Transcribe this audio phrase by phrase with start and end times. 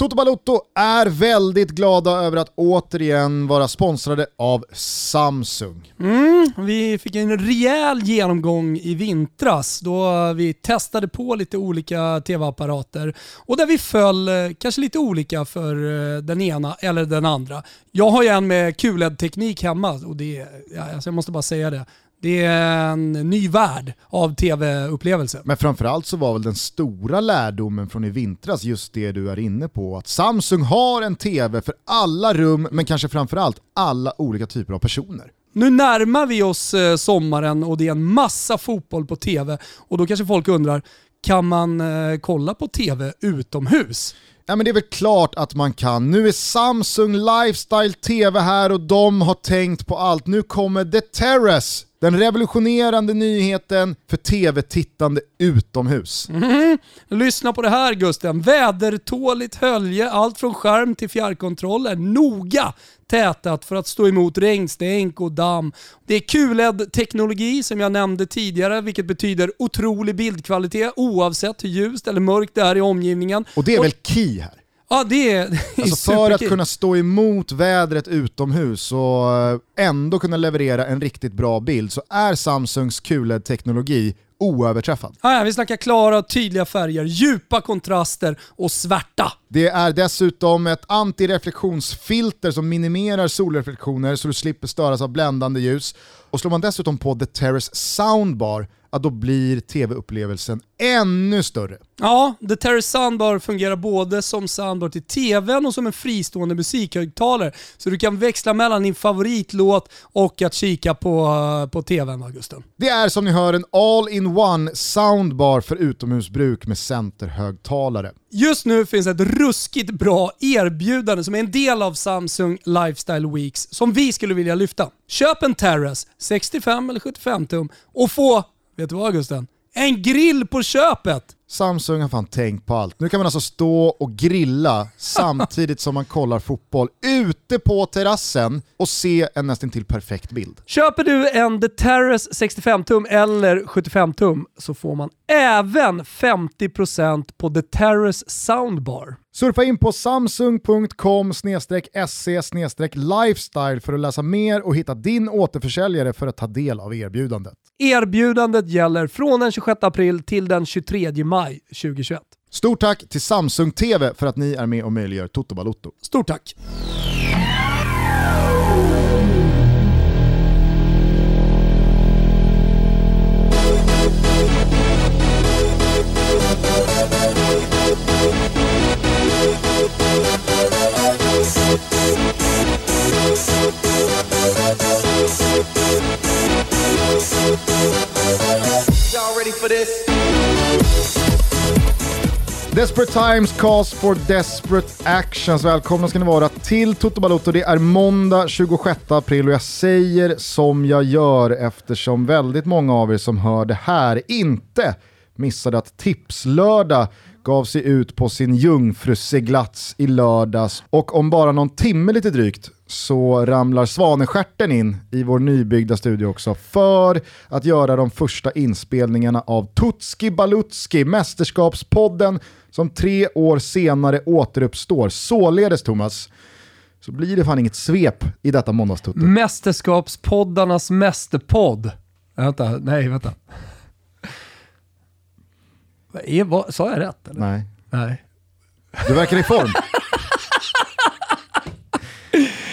[0.00, 5.92] Toto Balotto är väldigt glada över att återigen vara sponsrade av Samsung.
[6.00, 13.14] Mm, vi fick en rejäl genomgång i vintras då vi testade på lite olika tv-apparater
[13.36, 17.62] och där vi föll eh, kanske lite olika för eh, den ena eller den andra.
[17.90, 21.70] Jag har ju en med QLED-teknik hemma och det, ja, alltså jag måste bara säga
[21.70, 21.86] det.
[22.22, 25.40] Det är en ny värld av tv-upplevelser.
[25.44, 29.38] Men framförallt så var väl den stora lärdomen från i vintras just det du är
[29.38, 29.96] inne på.
[29.96, 34.78] Att Samsung har en tv för alla rum, men kanske framförallt alla olika typer av
[34.78, 35.30] personer.
[35.52, 39.98] Nu närmar vi oss eh, sommaren och det är en massa fotboll på tv och
[39.98, 40.82] då kanske folk undrar,
[41.22, 44.14] kan man eh, kolla på tv utomhus?
[44.50, 46.10] Ja men det är väl klart att man kan.
[46.10, 50.26] Nu är Samsung Lifestyle TV här och de har tänkt på allt.
[50.26, 56.28] Nu kommer The Terrace den revolutionerande nyheten för tv-tittande utomhus.
[56.28, 56.78] Mm.
[57.08, 58.40] Lyssna på det här Gusten.
[58.40, 62.74] Vädertåligt hölje, allt från skärm till fjärrkontroll är noga
[63.10, 65.72] tätat för att stå emot regnstänk och damm.
[66.06, 72.20] Det är QLED-teknologi som jag nämnde tidigare, vilket betyder otrolig bildkvalitet oavsett hur ljust eller
[72.20, 73.44] mörkt det är i omgivningen.
[73.54, 74.39] Och det är och, väl key?
[74.92, 79.58] Ja, det är, det är alltså För att kunna stå emot vädret utomhus och eh,
[79.78, 85.16] ändå kunna leverera en riktigt bra bild så är Samsungs QLED-teknologi oöverträffad.
[85.22, 89.32] Ja, ja, vi snackar klara, tydliga färger, djupa kontraster och svärta.
[89.48, 95.94] Det är dessutom ett antireflektionsfilter som minimerar solreflektioner så du slipper störas av bländande ljus.
[96.30, 101.78] Och slår man dessutom på The Terrace Soundbar ja, då blir tv-upplevelsen ännu större.
[101.98, 107.52] Ja, The Terrace Soundbar fungerar både som soundbar till tvn och som en fristående musikhögtalare.
[107.76, 112.62] Så du kan växla mellan din favoritlåt och att kika på, på tvn, Augusten.
[112.76, 118.12] Det är som ni hör en all-in-one soundbar för utomhusbruk med centerhögtalare.
[118.32, 123.68] Just nu finns ett ruskigt bra erbjudande som är en del av Samsung Lifestyle Weeks
[123.70, 124.90] som vi skulle vilja lyfta.
[125.08, 128.44] Köp en Terrace, 65 eller 75 tum, och få
[128.80, 129.46] Vet du vad Gusten?
[129.74, 131.36] En grill på köpet!
[131.48, 133.00] Samsung har fan tänkt på allt.
[133.00, 138.62] Nu kan man alltså stå och grilla samtidigt som man kollar fotboll ute på terrassen
[138.76, 140.60] och se en nästan till perfekt bild.
[140.66, 147.62] Köper du en The Terrace 65-tum eller 75-tum så får man även 50% på The
[147.62, 149.16] Terrace Soundbar.
[149.32, 151.32] Surfa in på samsung.com
[152.06, 152.42] se
[152.96, 157.54] lifestyle för att läsa mer och hitta din återförsäljare för att ta del av erbjudandet.
[157.78, 162.22] Erbjudandet gäller från den 26 april till den 23 maj 2021.
[162.50, 165.90] Stort tack till Samsung TV för att ni är med och möjliggör Toto Balotto.
[166.02, 166.54] Stort tack!
[192.74, 195.64] Desperate times calls for desperate actions.
[195.64, 197.52] Välkomna ska ni vara till Toto Balotto.
[197.52, 203.12] Det är måndag 26 april och jag säger som jag gör eftersom väldigt många av
[203.12, 204.94] er som hör det här inte
[205.36, 207.06] missade att Tipslördag
[207.44, 212.70] gav sig ut på sin jungfruseglats i lördags och om bara någon timme lite drygt
[212.90, 219.40] så ramlar Svaneskärten in i vår nybyggda studio också för att göra de första inspelningarna
[219.40, 222.40] av Tutski Balutski, mästerskapspodden
[222.70, 225.08] som tre år senare återuppstår.
[225.08, 226.28] Således Thomas,
[227.00, 229.18] så blir det fan inget svep i detta måndagstutto.
[229.18, 231.90] Mästerskapspoddarnas mästerpodd.
[232.36, 233.32] Vänta, nej vänta.
[236.24, 237.28] Är, vad, sa jag rätt?
[237.28, 237.40] Eller?
[237.40, 237.64] Nej.
[237.90, 238.24] Nej.
[239.08, 239.68] Du verkar i form.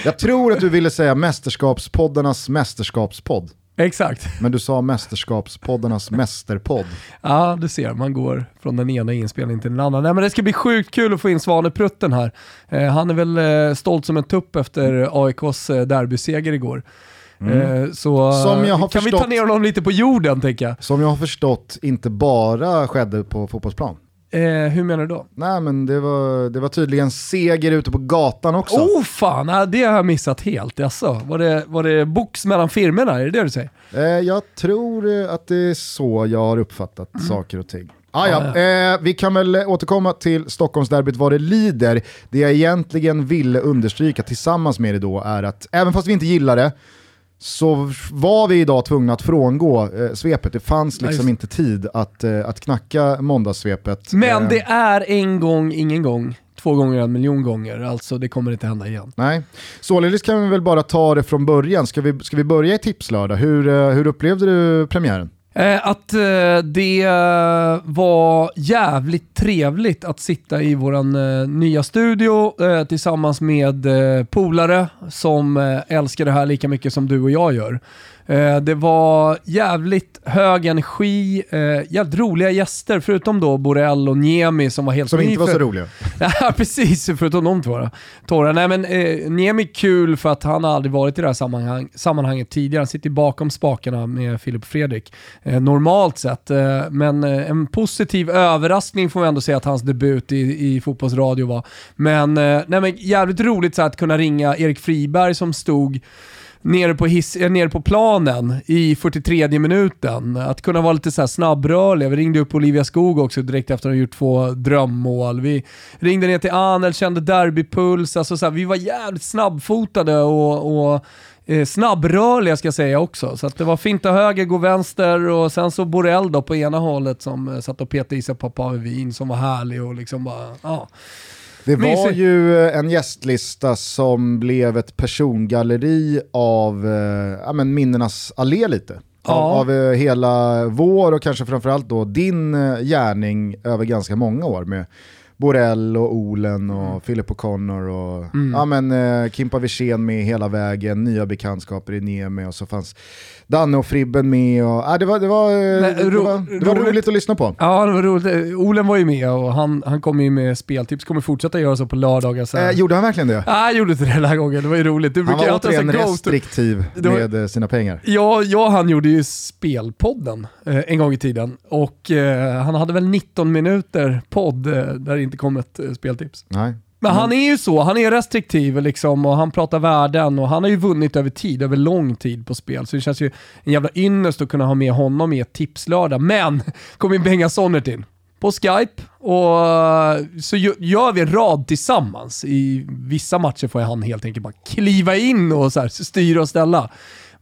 [0.05, 3.51] Jag tror att du ville säga mästerskapspoddarnas mästerskapspodd.
[3.79, 4.41] Exakt.
[4.41, 6.85] Men du sa mästerskapspoddarnas mästerpodd.
[7.21, 7.93] Ja, du ser.
[7.93, 10.01] Man går från den ena inspelningen till den andra.
[10.01, 12.31] Nej, men det ska bli sjukt kul att få in Svaneprutten här.
[12.69, 16.83] Eh, han är väl eh, stolt som en tupp efter AIKs eh, derbyseger igår.
[17.41, 17.83] Mm.
[17.83, 20.83] Eh, så kan förstått, vi ta ner honom lite på jorden tänker jag.
[20.83, 23.95] Som jag har förstått inte bara skedde på fotbollsplan.
[24.31, 24.41] Eh,
[24.71, 25.27] hur menar du då?
[25.35, 28.75] Nej men det var, det var tydligen seger ute på gatan också.
[28.75, 30.79] Oh fan, det har jag missat helt.
[30.79, 33.19] Jaså, var det, var det box mellan firmorna?
[33.19, 33.69] Är det det du säger?
[33.93, 37.27] Eh, jag tror att det är så jag har uppfattat mm.
[37.27, 37.91] saker och ting.
[38.11, 38.57] Ah, ja.
[38.57, 42.01] eh, vi kan väl återkomma till Stockholmsderbyt vad det lider.
[42.29, 46.25] Det jag egentligen ville understryka tillsammans med det då är att även fast vi inte
[46.25, 46.71] gillar det
[47.39, 50.53] så var vi idag tvungna att frångå eh, svepet.
[50.53, 51.29] Det fanns liksom nice.
[51.29, 54.13] inte tid att, eh, att knacka måndagssvepet.
[54.13, 54.49] Men eh.
[54.49, 56.39] det är en gång, ingen gång.
[56.61, 57.79] två gånger en miljon gånger.
[57.79, 59.11] Alltså det kommer inte hända igen.
[59.15, 59.41] Nej,
[59.81, 61.87] således kan vi väl bara ta det från början.
[61.87, 63.35] Ska vi, ska vi börja i tipslördag?
[63.35, 65.29] Hur, eh, hur upplevde du premiären?
[65.57, 71.03] Eh, att eh, det eh, var jävligt trevligt att sitta i vår
[71.47, 72.53] nya studio
[72.85, 73.87] tillsammans med
[74.29, 75.57] polare som
[75.87, 77.79] älskar det här lika mycket som du och jag gör.
[78.27, 81.59] Eh, det var jävligt hög energi, eh,
[81.93, 85.59] jävligt roliga gäster, förutom då Borrell och Niemi som var helt Som inte var så
[85.59, 85.87] roliga.
[86.19, 87.05] Ja, precis.
[87.05, 87.89] Förutom de två.
[88.27, 88.51] Torra.
[88.51, 91.33] Nej men eh, Niemi är kul för att han har aldrig varit i det här
[91.33, 92.79] sammanhang, sammanhanget tidigare.
[92.79, 95.13] Han sitter bakom spakarna med Filip och Fredrik.
[95.43, 96.51] Eh, normalt sett.
[96.51, 100.81] Eh, men eh, en positiv överraskning får vi ändå säga att hans debut i, i
[100.81, 101.65] fotbollsradio var.
[101.95, 105.99] Men, nej, men jävligt roligt så att kunna ringa Erik Friberg som stod
[106.61, 110.37] nere på, hiss, eh, nere på planen i 43 minuten.
[110.37, 112.09] Att kunna vara lite så här snabbrörlig.
[112.09, 115.41] Vi ringde upp Olivia Skog också direkt efter att hon gjort två drömmål.
[115.41, 115.63] Vi
[115.99, 118.17] ringde ner till Anel, kände derbypuls.
[118.17, 121.05] Alltså så här, vi var jävligt snabbfotade och, och
[121.45, 123.37] eh, snabbrörliga ska jag säga också.
[123.37, 126.79] Så att det var finta höger, gå vänster och sen så Borrell då på ena
[126.79, 130.47] hållet som eh, satt och petade i sig Papavin som var härlig och liksom bara,
[130.61, 130.87] ja.
[131.67, 138.33] Det var ju eh, en gästlista som blev ett persongalleri av eh, ja, men minnenas
[138.37, 138.93] allé lite.
[138.93, 139.33] Av, Ja.
[139.59, 144.65] av eh, hela vår och kanske framförallt då din eh, gärning över ganska många år
[144.65, 144.85] med
[145.37, 151.03] Borrell och Olen och Philip O'Connor och ja, men, eh, Kimpa Wirsén med hela vägen,
[151.03, 152.95] nya bekantskaper i Niemi och så fanns
[153.47, 154.63] Danne och Fribben med.
[154.65, 156.87] Och, ja, det, var, det, var, eh, Nej, det, ro- var, det var roligt.
[156.87, 157.55] roligt att lyssna på.
[157.59, 158.55] Ja, det var roligt.
[158.57, 161.85] Olen var ju med och han, han kommer ju med speltips, kommer fortsätta göra så
[161.85, 162.65] på lördagar sen.
[162.69, 163.43] Eh, gjorde han verkligen det?
[163.47, 164.63] Nej, jag gjorde inte det den här gången.
[164.63, 165.13] Det var ju roligt.
[165.13, 168.01] Du Han var så återigen restriktiv var- med eh, sina pengar.
[168.03, 169.23] Ja, och han gjorde ju
[169.71, 175.15] Spelpodden eh, en gång i tiden och eh, han hade väl 19 minuter podd där
[175.15, 176.45] det inte kom ett eh, speltips.
[176.47, 176.73] Nej.
[176.99, 180.63] Men han är ju så, han är restriktiv liksom och han pratar värden och han
[180.63, 182.87] har ju vunnit över tid, över lång tid på spel.
[182.87, 183.31] Så det känns ju
[183.63, 186.21] en jävla ynnest att kunna ha med honom i ett tipslördag.
[186.21, 186.63] Men,
[186.97, 188.05] kom in Benga Sonnert in
[188.39, 192.45] på Skype och så gö- gör vi en rad tillsammans.
[192.45, 196.49] I vissa matcher får han helt enkelt bara kliva in och så här, styra och
[196.49, 196.89] ställa.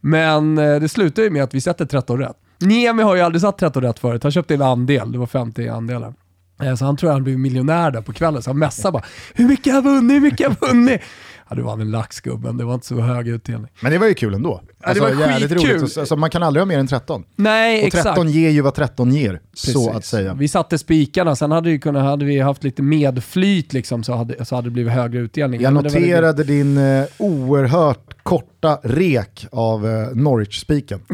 [0.00, 2.36] Men eh, det slutar ju med att vi sätter 13 rätt.
[2.58, 4.22] Niemi har ju aldrig satt 13 rätt förut.
[4.22, 6.14] Han köpte en andel, det var 50 andelar.
[6.62, 9.04] Eh, Så han tror han blev miljonär där på kvällen, så han messade bara
[9.34, 10.16] “Hur mycket har jag vunnit?
[10.16, 11.00] Hur mycket har jag vunnit?”
[11.48, 13.70] Ja, det var en laxgubben, det var inte så hög utdelning.
[13.80, 14.62] Men det var ju kul ändå.
[14.82, 15.80] Ja, det var jävligt skitkul.
[15.80, 15.98] roligt.
[15.98, 17.24] Alltså, man kan aldrig ha mer än 13.
[17.36, 18.04] Nej, Och exakt.
[18.04, 19.88] 13 ger ju vad 13 ger, så Precis.
[19.96, 20.34] att säga.
[20.34, 24.44] Vi satte spikarna, sen hade vi, kunnat, hade vi haft lite medflyt liksom, så, hade,
[24.44, 25.60] så hade det blivit högre utdelning.
[25.60, 31.00] Jag noterade din eh, oerhört korta rek av eh, Norwich-spiken.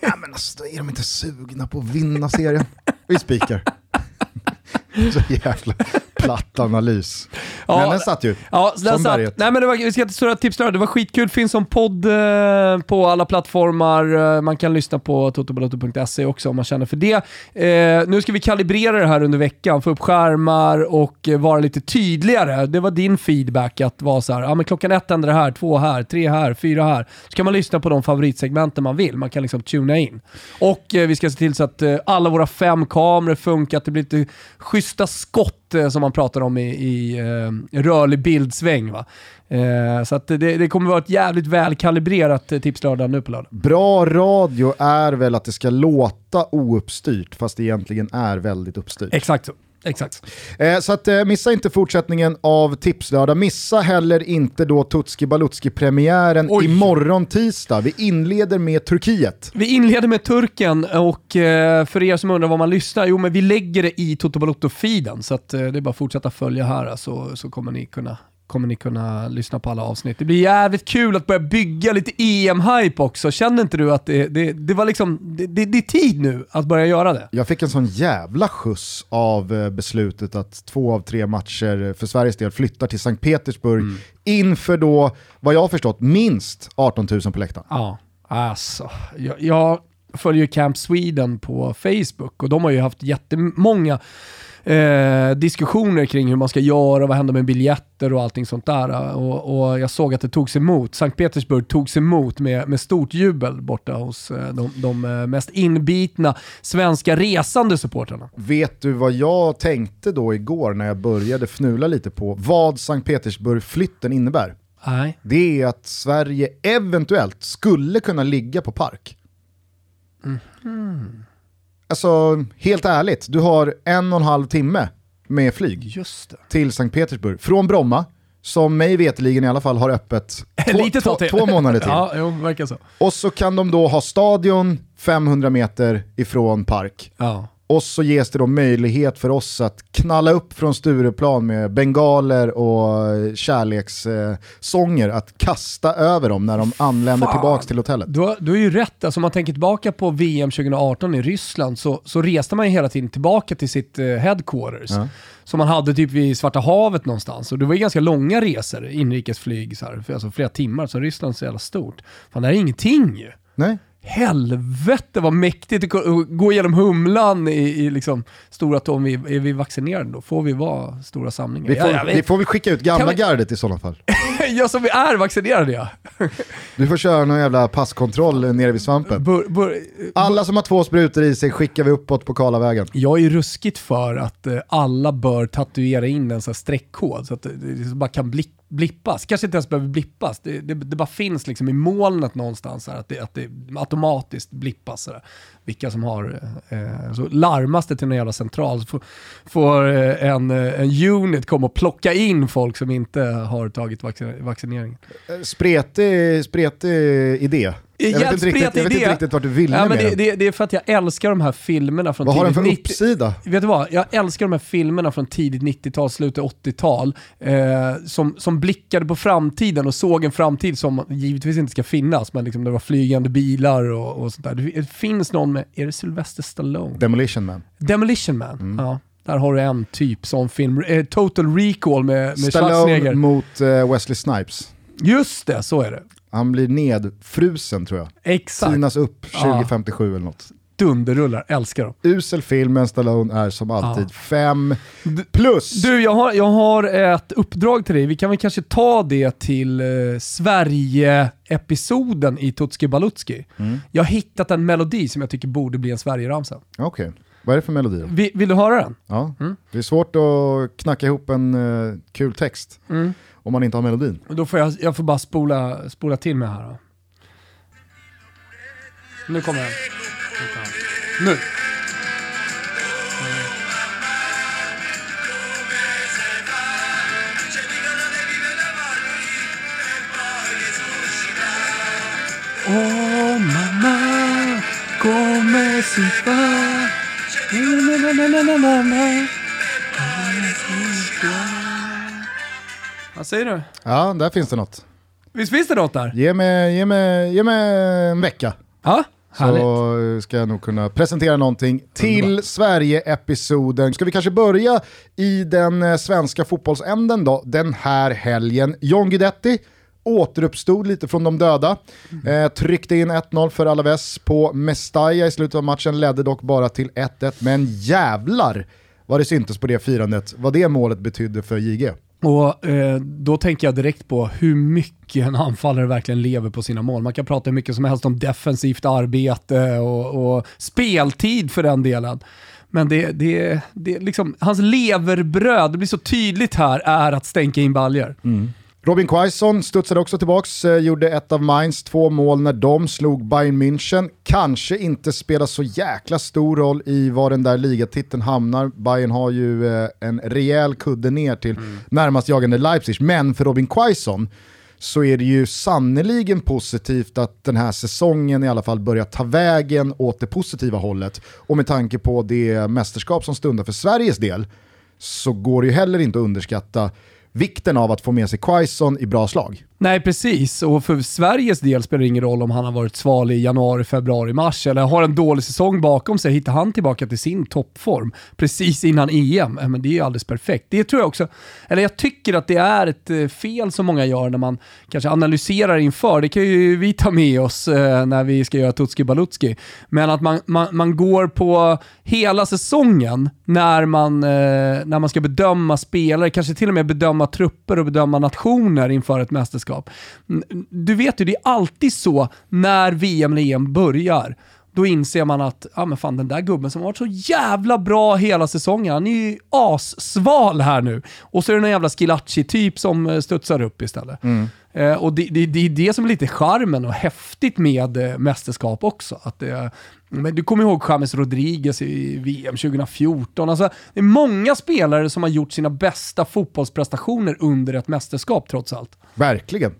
[0.00, 2.64] ja, men alltså, är de inte sugna på att vinna serien.
[3.08, 3.62] Vi spikar.
[5.12, 5.74] så jävla
[6.22, 7.28] platt analys.
[7.66, 8.34] Ja, men den satt ju.
[8.50, 9.34] Ja, den Som satt, berget.
[9.36, 10.72] nej men det var, vi ska inte störa tips där.
[10.72, 14.34] Det var skitkul, finns som podd eh, på alla plattformar.
[14.36, 17.14] Eh, man kan lyssna på totobaloto.se också om man känner för det.
[17.54, 21.58] Eh, nu ska vi kalibrera det här under veckan, få upp skärmar och eh, vara
[21.60, 22.66] lite tydligare.
[22.66, 25.50] Det var din feedback att vara så här, ja men klockan ett händer det här,
[25.52, 27.06] två här, tre här, fyra här.
[27.28, 29.16] Så kan man lyssna på de favoritsegmenten man vill.
[29.16, 30.20] Man kan liksom tuna in.
[30.58, 33.84] Och eh, vi ska se till så att eh, alla våra fem kameror funkar, att
[33.84, 38.92] det blir lite schyssta skott eh, som man pratar om i, i eh, rörlig bildsväng.
[38.92, 39.06] Va?
[39.48, 43.48] Eh, så att det, det kommer vara ett jävligt välkalibrerat eh, tipslördag nu på lördag.
[43.50, 49.14] Bra radio är väl att det ska låta ouppstyrt, fast det egentligen är väldigt uppstyrt.
[49.14, 49.52] Exakt så.
[49.84, 50.22] Exakt.
[50.58, 53.36] Eh, så att, eh, missa inte fortsättningen av Tipslördag.
[53.36, 57.80] Missa heller inte då Tutski Balutski-premiären imorgon tisdag.
[57.80, 59.50] Vi inleder med Turkiet.
[59.54, 63.32] Vi inleder med turken och eh, för er som undrar var man lyssnar, jo men
[63.32, 66.64] vi lägger det i Toto Balotto-feeden så att, eh, det är bara att fortsätta följa
[66.64, 68.18] här så, så kommer ni kunna
[68.50, 70.18] kommer ni kunna lyssna på alla avsnitt.
[70.18, 73.30] Det blir jävligt kul att börja bygga lite EM-hype också.
[73.30, 76.46] Känner inte du att det, det, det var liksom, det, det, det är tid nu
[76.50, 77.28] att börja göra det?
[77.32, 82.06] Jag fick en sån jävla skjuts av eh, beslutet att två av tre matcher för
[82.06, 83.84] Sveriges del flyttar till Sankt Petersburg
[84.24, 87.66] inför då, vad jag har förstått, minst 18 000 på läktaren.
[87.70, 88.90] Ja, alltså.
[89.16, 89.80] Jag, jag
[90.14, 93.98] följer Camp Sweden på Facebook och de har ju haft jättemånga
[94.64, 99.14] eh, diskussioner kring hur man ska göra, vad händer med biljetter och allting sånt där.
[99.16, 103.14] Och, och jag såg att det togs emot, Sankt Petersburg togs emot med, med stort
[103.14, 108.30] jubel borta hos eh, de, de eh, mest inbitna svenska resande supportrarna.
[108.34, 113.06] Vet du vad jag tänkte då igår när jag började fnula lite på vad Sankt
[113.06, 114.54] Petersburg-flytten innebär?
[114.86, 115.18] Nej.
[115.22, 119.16] Det är att Sverige eventuellt skulle kunna ligga på park.
[121.90, 124.88] Alltså, helt ärligt, du har en och en halv timme
[125.28, 125.94] med flyg
[126.48, 127.40] till Sankt Petersburg.
[127.40, 128.04] Från Bromma,
[128.42, 131.88] som mig veteligen i alla fall har öppet två, Lite två, två månader till.
[131.92, 132.76] Ja, jo, verkar så.
[132.98, 137.12] Och så kan de då ha stadion 500 meter ifrån park.
[137.16, 137.48] Ja.
[137.70, 142.58] Och så ges det då möjlighet för oss att knalla upp från Stureplan med bengaler
[142.58, 147.36] och kärlekssånger att kasta över dem när de anländer Fan.
[147.36, 148.14] tillbaka till hotellet.
[148.14, 151.22] Du har, du har ju rätt, alltså om man tänker tillbaka på VM 2018 i
[151.22, 154.90] Ryssland så, så reste man ju hela tiden tillbaka till sitt eh, headquarters.
[154.90, 155.08] Ja.
[155.44, 157.52] Som man hade typ vid Svarta havet någonstans.
[157.52, 161.00] Och det var ju ganska långa resor, inrikesflyg, så här, för alltså flera timmar, så
[161.00, 162.02] Ryssland är så jävla stort.
[162.30, 163.32] Fan det här är ingenting ju.
[163.54, 163.78] Nej?
[164.02, 165.90] Helvete vad mäktigt att
[166.28, 167.52] gå- igenom Humlan i,
[167.84, 169.06] i liksom stora tom.
[169.06, 170.20] Är vi vaccinerade då?
[170.20, 171.68] Får vi vara stora samlingar?
[171.68, 173.96] Vi får, ja, vi får vi skicka ut gamla vi- gardet i sådana fall.
[174.48, 175.88] jag som är vaccinerad ja.
[176.76, 179.24] Du får köra någon jävla passkontroll eh, nere vid svampen.
[179.24, 179.76] Bör, bör,
[180.14, 182.86] Alla som har två sprutor i sig skickar vi uppåt på Karlavägen.
[182.92, 187.26] Jag är ju ruskigt för att eh, alla bör tatuera in en sån här streckkod
[187.26, 189.26] så att det, bara kan bli, blippas.
[189.26, 192.96] Kanske inte ens behöver blippas, det, det, det bara finns liksom i molnet någonstans här,
[192.96, 195.02] att, det, att det automatiskt blippas.
[195.02, 195.22] Så där.
[195.64, 199.00] Vilka som har, eh, så larmas det till någon jävla central så får,
[199.44, 204.02] får eh, en, eh, en unit komma och plocka in folk som inte har tagit
[204.02, 204.98] vaccin, vaccineringen.
[205.28, 206.88] Eh, Spretig, spretig
[207.42, 207.72] idé.
[208.02, 210.08] Jag vet, inte riktigt, jag vet inte riktigt vart du ville ja, men med det,
[210.08, 210.18] den.
[210.18, 212.62] det, det är för att jag älskar de här filmerna från Vad har den för
[212.62, 213.34] tidigt 90 uppsida?
[213.44, 213.86] Vet du vad?
[213.90, 217.54] Jag älskar de här filmerna från tidigt 90-tal, slutet 80-tal, eh,
[218.06, 222.44] som, som blickade på framtiden och såg en framtid som givetvis inte ska finnas, men
[222.44, 224.54] liksom det var flygande bilar och, och sånt där.
[224.54, 226.98] Det finns någon med, är det Sylvester Stallone?
[226.98, 227.62] Demolition Man.
[227.78, 228.60] Demolition Man.
[228.60, 228.84] Mm.
[228.84, 228.98] Ja.
[229.24, 230.82] Där har du en typ sån film.
[230.86, 233.14] Eh, Total Recall med, med Stallone Schwarzenegger.
[233.14, 234.72] mot eh, Wesley Snipes.
[235.02, 236.02] Just det, så är det.
[236.30, 238.08] Han blir nedfrusen tror jag.
[238.22, 238.72] Exakt.
[238.72, 239.38] Tinas upp Ja.
[239.40, 240.48] 2057 eller något.
[240.76, 241.94] Dunderrullar, älskar dem.
[242.02, 244.74] Usel film, men Stallone är som alltid fem
[245.32, 245.82] plus.
[245.82, 248.06] Du, jag har, jag har ett uppdrag till dig.
[248.06, 249.86] Vi kan väl kanske ta det till eh,
[251.10, 253.46] Sverige-episoden i Tutski Balutski.
[253.56, 253.78] Mm.
[253.92, 256.60] Jag har hittat en melodi som jag tycker borde bli en Sverige-ramsa.
[256.78, 257.12] Okej,
[257.42, 258.06] vad är det för melodi då?
[258.10, 258.94] Vi, vill du höra den?
[259.06, 259.34] Ja.
[259.40, 259.56] Mm.
[259.70, 262.80] Det är svårt att knacka ihop en eh, kul text
[263.42, 264.20] om man inte har melodin.
[264.28, 266.62] Då får jag, jag får bara spola, spola till mig här.
[266.62, 266.78] Då.
[269.28, 269.70] Nu kommer den.
[271.20, 271.36] Nu.
[282.68, 284.62] Oh mamma,
[285.02, 286.99] come si fa?
[293.16, 293.60] Vad säger du?
[293.82, 294.84] Ja, där finns det något.
[295.32, 296.12] Visst finns det något där?
[296.14, 298.52] Ge mig, ge mig, ge mig en vecka.
[298.82, 299.04] Ja,
[299.36, 299.60] härligt.
[299.60, 303.94] Så ska jag nog kunna presentera någonting till Sverige-episoden.
[303.94, 304.80] Ska vi kanske börja
[305.16, 308.76] i den eh, svenska fotbollsänden då, den här helgen.
[308.80, 309.58] John Guidetti
[310.04, 311.76] återuppstod lite från de döda.
[312.26, 316.68] Eh, tryckte in 1-0 för Alaves på Mestalla i slutet av matchen, ledde dock bara
[316.68, 317.32] till 1-1.
[317.38, 318.66] Men jävlar
[319.06, 321.90] vad det syntes på det firandet, vad det målet betydde för JG.
[322.22, 326.82] Och eh, då tänker jag direkt på hur mycket en anfallare verkligen lever på sina
[326.82, 327.02] mål.
[327.02, 331.82] Man kan prata hur mycket som helst om defensivt arbete och, och speltid för den
[331.82, 332.20] delen.
[332.70, 337.60] Men det, det, det liksom, hans leverbröd, det blir så tydligt här, är att stänka
[337.60, 338.16] in baljor.
[338.82, 343.24] Robin Quaison studsade också tillbaks, eh, gjorde ett av Mainz två mål när de slog
[343.24, 344.10] Bayern München.
[344.22, 348.68] Kanske inte spelar så jäkla stor roll i var den där ligatiteln hamnar.
[348.68, 351.56] Bayern har ju eh, en rejäl kudde ner till
[351.90, 354.28] närmast jagande Leipzig, men för Robin Quaison
[354.78, 359.24] så är det ju sannoliken positivt att den här säsongen i alla fall börjar ta
[359.24, 361.20] vägen åt det positiva hållet.
[361.26, 364.46] Och med tanke på det mästerskap som stundar för Sveriges del
[364.98, 366.90] så går det ju heller inte att underskatta
[367.32, 369.64] vikten av att få med sig Quaison i bra slag.
[369.82, 370.62] Nej, precis.
[370.62, 373.84] Och för Sveriges del spelar det ingen roll om han har varit sval i januari,
[373.84, 376.32] februari, mars eller har en dålig säsong bakom sig.
[376.32, 380.66] Hittar han tillbaka till sin toppform precis innan EM, men det är ju alldeles perfekt.
[380.68, 381.28] Det tror jag också,
[381.68, 384.58] eller jag tycker att det är ett eh, fel som många gör när man
[384.88, 386.20] kanske analyserar inför.
[386.20, 389.56] Det kan ju vi ta med oss eh, när vi ska göra Tutski Balutski.
[389.88, 394.28] Men att man, man, man går på hela säsongen när man, eh,
[394.84, 399.20] när man ska bedöma spelare, kanske till och med bedöma trupper och bedöma nationer inför
[399.20, 399.69] ett mästerskap.
[400.28, 404.36] Mm, Du vet ju, det är alltid så när VM eller EM börjar.
[404.72, 407.78] Då inser man att, ja men fan den där gubben som har varit så jävla
[407.78, 411.02] bra hela säsongen, han är ju assval här nu.
[411.20, 414.18] Och så är det någon jävla Schillaci-typ som eh, studsar upp istället.
[414.72, 418.18] Eh, och det, det, det är det som är lite charmen och häftigt med eh,
[418.18, 419.20] mästerskap också.
[419.22, 419.70] Att det,
[420.08, 423.48] Men du kommer ihåg James Rodriguez i VM 2014.
[423.48, 428.72] Alltså, det är många spelare som har gjort sina bästa fotbollsprestationer under ett mästerskap trots
[428.72, 428.98] allt.
[429.14, 429.74] Verkligen.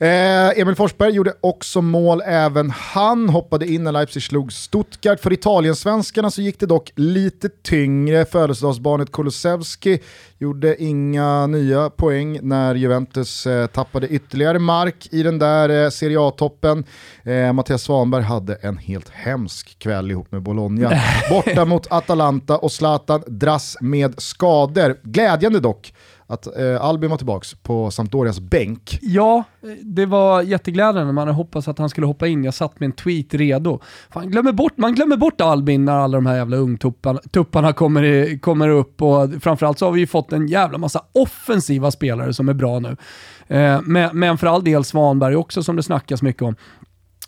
[0.00, 5.20] Eh, Emil Forsberg gjorde också mål även han, hoppade in när Leipzig slog Stuttgart.
[5.20, 8.24] För Italiensvenskarna så gick det dock lite tyngre.
[8.24, 9.98] Födelsedagsbarnet Kulusevski
[10.38, 16.20] gjorde inga nya poäng när Juventus eh, tappade ytterligare mark i den där eh, Serie
[16.20, 16.84] A-toppen.
[17.22, 20.92] Eh, Mattias Svanberg hade en helt hemsk kväll ihop med Bologna.
[21.30, 24.96] Borta mot Atalanta och Zlatan dras med skador.
[25.02, 25.92] Glädjande dock
[26.26, 28.98] att eh, Albin var tillbaka på Sampdorias bänk.
[29.02, 29.44] Ja,
[29.82, 31.12] det var jätteglädjande.
[31.12, 32.44] Man hade hoppats att han skulle hoppa in.
[32.44, 33.80] Jag satt med en tweet redo.
[34.10, 38.38] Fan, glömmer bort, man glömmer bort Albin när alla de här jävla ungtupparna kommer, i,
[38.38, 42.48] kommer upp och framförallt så har vi ju fått en jävla massa offensiva spelare som
[42.48, 42.96] är bra nu.
[43.48, 46.56] Eh, men, men för all del Svanberg också som det snackas mycket om.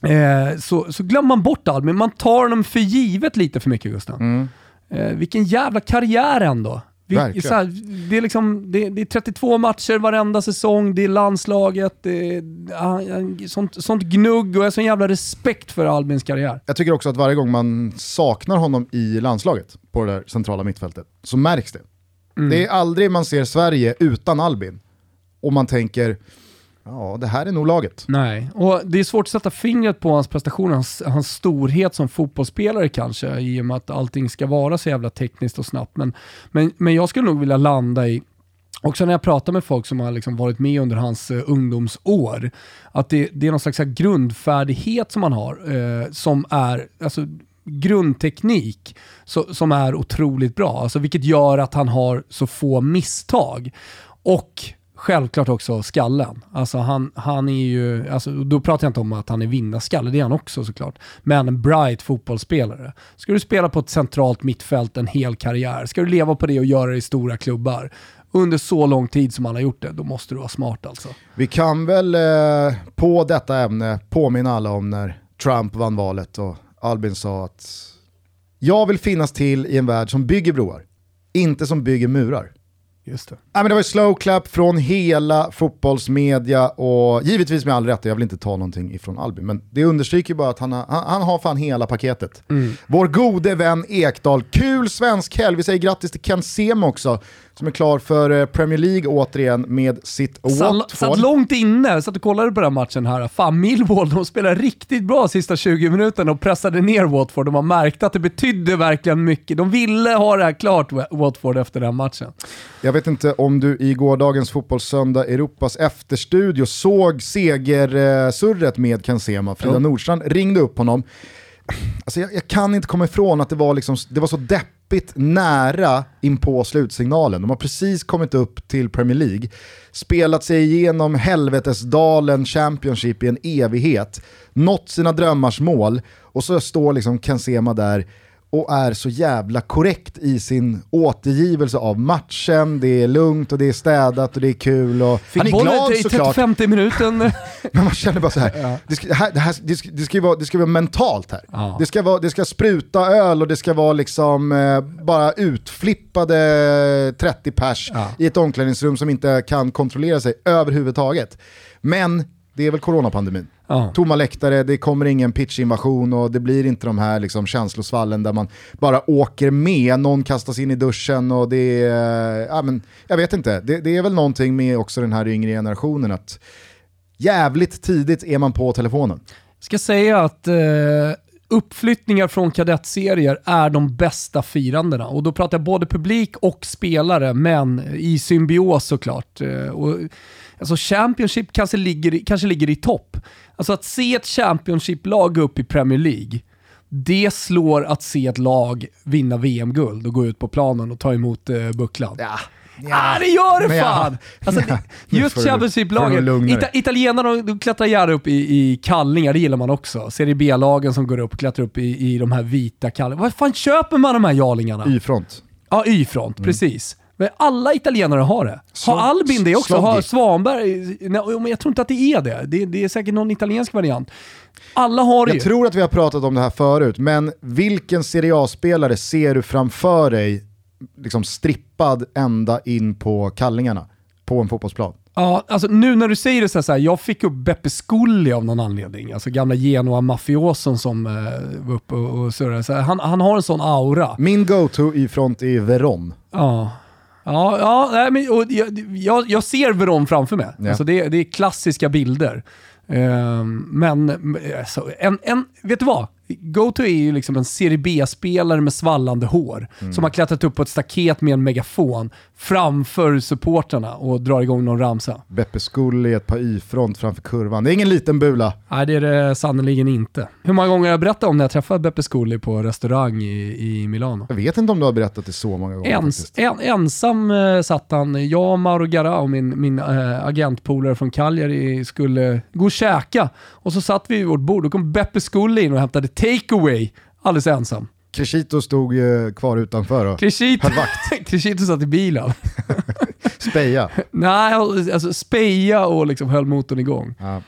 [0.02, 1.96] Eh, så, så glömmer man bort Albin.
[1.96, 4.20] Man tar honom för givet lite för mycket Gustav.
[4.20, 4.48] Mm.
[4.90, 6.80] Eh, vilken jävla karriär ändå.
[7.08, 7.64] Vi, här,
[8.10, 13.48] det, är liksom, det, det, är 32 matcher varenda säsong, det är landslaget, det är
[13.48, 16.60] sånt, sånt gnugg och jag har sån jävla respekt för Albins karriär.
[16.66, 20.64] Jag tycker också att varje gång man saknar honom i landslaget på det där centrala
[20.64, 21.80] mittfältet så märks det.
[22.36, 22.50] Mm.
[22.50, 24.80] Det är aldrig man ser Sverige utan Albin
[25.40, 26.16] och man tänker
[26.90, 28.04] Ja, det här är nog laget.
[28.09, 32.09] Nej, och det är svårt att sätta fingret på hans prestation, hans, hans storhet som
[32.09, 35.97] fotbollsspelare kanske, i och med att allting ska vara så jävla tekniskt och snabbt.
[35.97, 36.12] Men,
[36.50, 38.23] men, men jag skulle nog vilja landa i,
[38.83, 42.50] också när jag pratar med folk som har liksom varit med under hans uh, ungdomsår,
[42.92, 47.26] att det, det är någon slags grundfärdighet som han har, uh, som är, alltså
[47.64, 53.71] grundteknik så, som är otroligt bra, alltså vilket gör att han har så få misstag.
[54.23, 56.44] Och Självklart också skallen.
[56.52, 60.10] Alltså han, han är ju, alltså då pratar jag inte om att han är vinnarskalle,
[60.10, 60.98] det är han också såklart.
[61.22, 62.92] Men en bright fotbollsspelare.
[63.16, 66.58] Ska du spela på ett centralt mittfält en hel karriär, ska du leva på det
[66.58, 67.90] och göra det i stora klubbar
[68.32, 71.08] under så lång tid som han har gjort det, då måste du vara smart alltså.
[71.34, 76.56] Vi kan väl eh, på detta ämne påminna alla om när Trump vann valet och
[76.80, 77.66] Albin sa att
[78.58, 80.82] jag vill finnas till i en värld som bygger broar,
[81.32, 82.52] inte som bygger murar.
[83.11, 83.37] Just det.
[83.53, 88.14] Ja, men det var slow clap från hela fotbollsmedia och givetvis med all rätt, jag
[88.14, 91.23] vill inte ta någonting ifrån Albin, men det understryker bara att han har, han, han
[91.23, 92.42] har fan hela paketet.
[92.51, 92.73] Mm.
[92.87, 97.21] Vår gode vän Ekdal, kul svensk helg, vi säger grattis till Ken Sem också,
[97.59, 100.90] som är klar för eh, Premier League återigen med sitt Watford.
[100.90, 103.29] Satt långt inne, satt och kollade på den matchen här.
[103.29, 107.47] Fan, Millwall, de spelade riktigt bra sista 20 minuterna och pressade ner Watford.
[107.47, 109.57] De har märkt att det betydde verkligen mycket.
[109.57, 112.33] De ville ha det här klart, Watford, efter den matchen.
[112.81, 119.55] Jag vet inte om du i gårdagens Fotbollssöndag Europas efterstudio såg segersurret med Kansema.
[119.55, 119.83] Frida mm.
[119.83, 121.03] Nordstrand ringde upp honom.
[122.04, 125.12] Alltså jag, jag, kan inte komma ifrån att det var, liksom, det var så deppigt
[125.14, 127.40] nära in på slutsignalen.
[127.40, 129.48] De har precis kommit upp till Premier League,
[129.92, 136.92] spelat sig igenom helvetesdalen Championship i en evighet, nått sina drömmars mål och så står
[136.92, 138.07] liksom Kansema där
[138.50, 142.80] och är så jävla korrekt i sin återgivelse av matchen.
[142.80, 145.02] Det är lugnt och det är städat och det är kul.
[145.02, 146.34] Och Fick han är glad i såklart.
[146.34, 147.18] 35 minuten.
[147.72, 148.78] Men man känner bara så här, ja.
[148.87, 151.44] det, ska, här, det, här, det, ska, det, ska vara, det ska vara mentalt här.
[151.52, 151.76] Ja.
[151.78, 157.14] Det, ska vara, det ska spruta öl och det ska vara liksom eh, bara utflippade
[157.18, 158.08] 30 pers ja.
[158.18, 161.38] i ett omklädningsrum som inte kan kontrollera sig överhuvudtaget.
[161.80, 163.46] Men det är väl coronapandemin.
[163.70, 163.92] Ja.
[163.94, 168.33] Tomma läktare, det kommer ingen pitchinvasion och det blir inte de här liksom känslosvallen där
[168.33, 173.16] man bara åker med, någon kastas in i duschen och det är, ja, men, jag
[173.16, 176.40] vet inte, det, det är väl någonting med också den här yngre generationen att
[177.16, 179.20] jävligt tidigt är man på telefonen.
[179.59, 180.54] Jag ska säga att eh,
[181.48, 185.07] uppflyttningar från kadettserier är de bästa firandena.
[185.07, 189.40] Och då pratar jag både publik och spelare, men i symbios såklart.
[189.40, 189.98] Eh, och,
[190.59, 193.16] alltså Championship kanske ligger, kanske ligger i topp.
[193.59, 196.40] Alltså att se ett Championship-lag gå upp i Premier League,
[196.88, 201.14] det slår att se ett lag vinna VM-guld och gå ut på planen och ta
[201.14, 202.16] emot eh, bucklan.
[202.18, 202.38] Ja.
[202.83, 204.18] Ja, ah, det gör det fan!
[204.40, 204.47] Ja.
[204.47, 204.62] Alltså,
[205.09, 206.49] det, just Championship-lagen.
[206.49, 210.11] Ita italienarna de klättrar gärna upp i, i kallingar, det gillar man också.
[210.11, 213.23] Serie B-lagen som går upp och klättrar upp i, i de här vita kallingarna.
[213.23, 214.85] Vad fan köper man de här jarlingarna?
[214.87, 215.42] Y-front.
[215.71, 216.47] Ja, Y-front, mm.
[216.47, 216.97] precis.
[217.37, 218.61] Alla italienare har det.
[218.87, 219.76] Har Albin det också?
[219.76, 220.96] Har Svanberg?
[221.00, 222.44] Nej, men jag tror inte att det är det.
[222.46, 222.66] det.
[222.66, 224.11] Det är säkert någon italiensk variant.
[224.74, 225.40] Alla har det Jag ju.
[225.40, 229.42] tror att vi har pratat om det här förut, men vilken Serie A-spelare ser du
[229.42, 230.44] framför dig
[230.96, 233.87] liksom strippad ända in på kallingarna?
[234.28, 234.92] på en fotbollsplan.
[235.14, 237.70] Ja, alltså nu när du säger det så här, så här jag fick upp Beppe
[237.70, 239.12] Scully av någon anledning.
[239.12, 241.12] Alltså gamla Genoa-mafiosen som eh,
[241.66, 242.62] var uppe och, och surrade.
[242.62, 244.14] Så här, han, han har en sån aura.
[244.18, 246.14] Min go-to i front är Veron.
[246.31, 246.70] Ja.
[247.32, 248.44] Ja, ja nej, men, och
[248.96, 250.46] jag, jag, ser Veron framför mig.
[250.58, 250.68] Ja.
[250.68, 252.42] Alltså det, det är klassiska bilder.
[252.88, 256.06] Ehm, men, alltså, en, en, vet du vad?
[256.28, 260.62] Goto är ju liksom en Serie B-spelare med svallande hår som har klättrat upp på
[260.62, 265.22] ett staket med en megafon framför supporterna och drar igång någon ramsa.
[265.28, 267.64] Beppe Scully i ett par Y-front framför kurvan.
[267.64, 268.52] Det är ingen liten bula.
[268.68, 270.28] Nej, det är det sannerligen inte.
[270.42, 273.56] Hur många gånger har jag berättat om när jag träffade Beppe Scully på restaurang i,
[273.58, 274.26] i Milano?
[274.28, 277.60] Jag vet inte om du har berättat det så många gånger Ens, en, ensam eh,
[277.60, 283.28] satt han, jag, Mauro Garau, min, min eh, agentpolare från Cagliari, skulle gå och käka.
[283.38, 286.92] Och så satt vi vid vårt bord och kom Beppe Scully in och hämtade takeaway
[287.22, 287.88] alldeles ensam.
[288.11, 291.26] Crescito stod ju kvar utanför och Crescito, höll vakt.
[291.31, 292.33] Crescito satt i bilen.
[293.38, 293.90] Speja.
[294.11, 294.54] Nej,
[294.92, 297.14] alltså speja och liksom höll motorn igång.
[297.18, 297.42] Ja.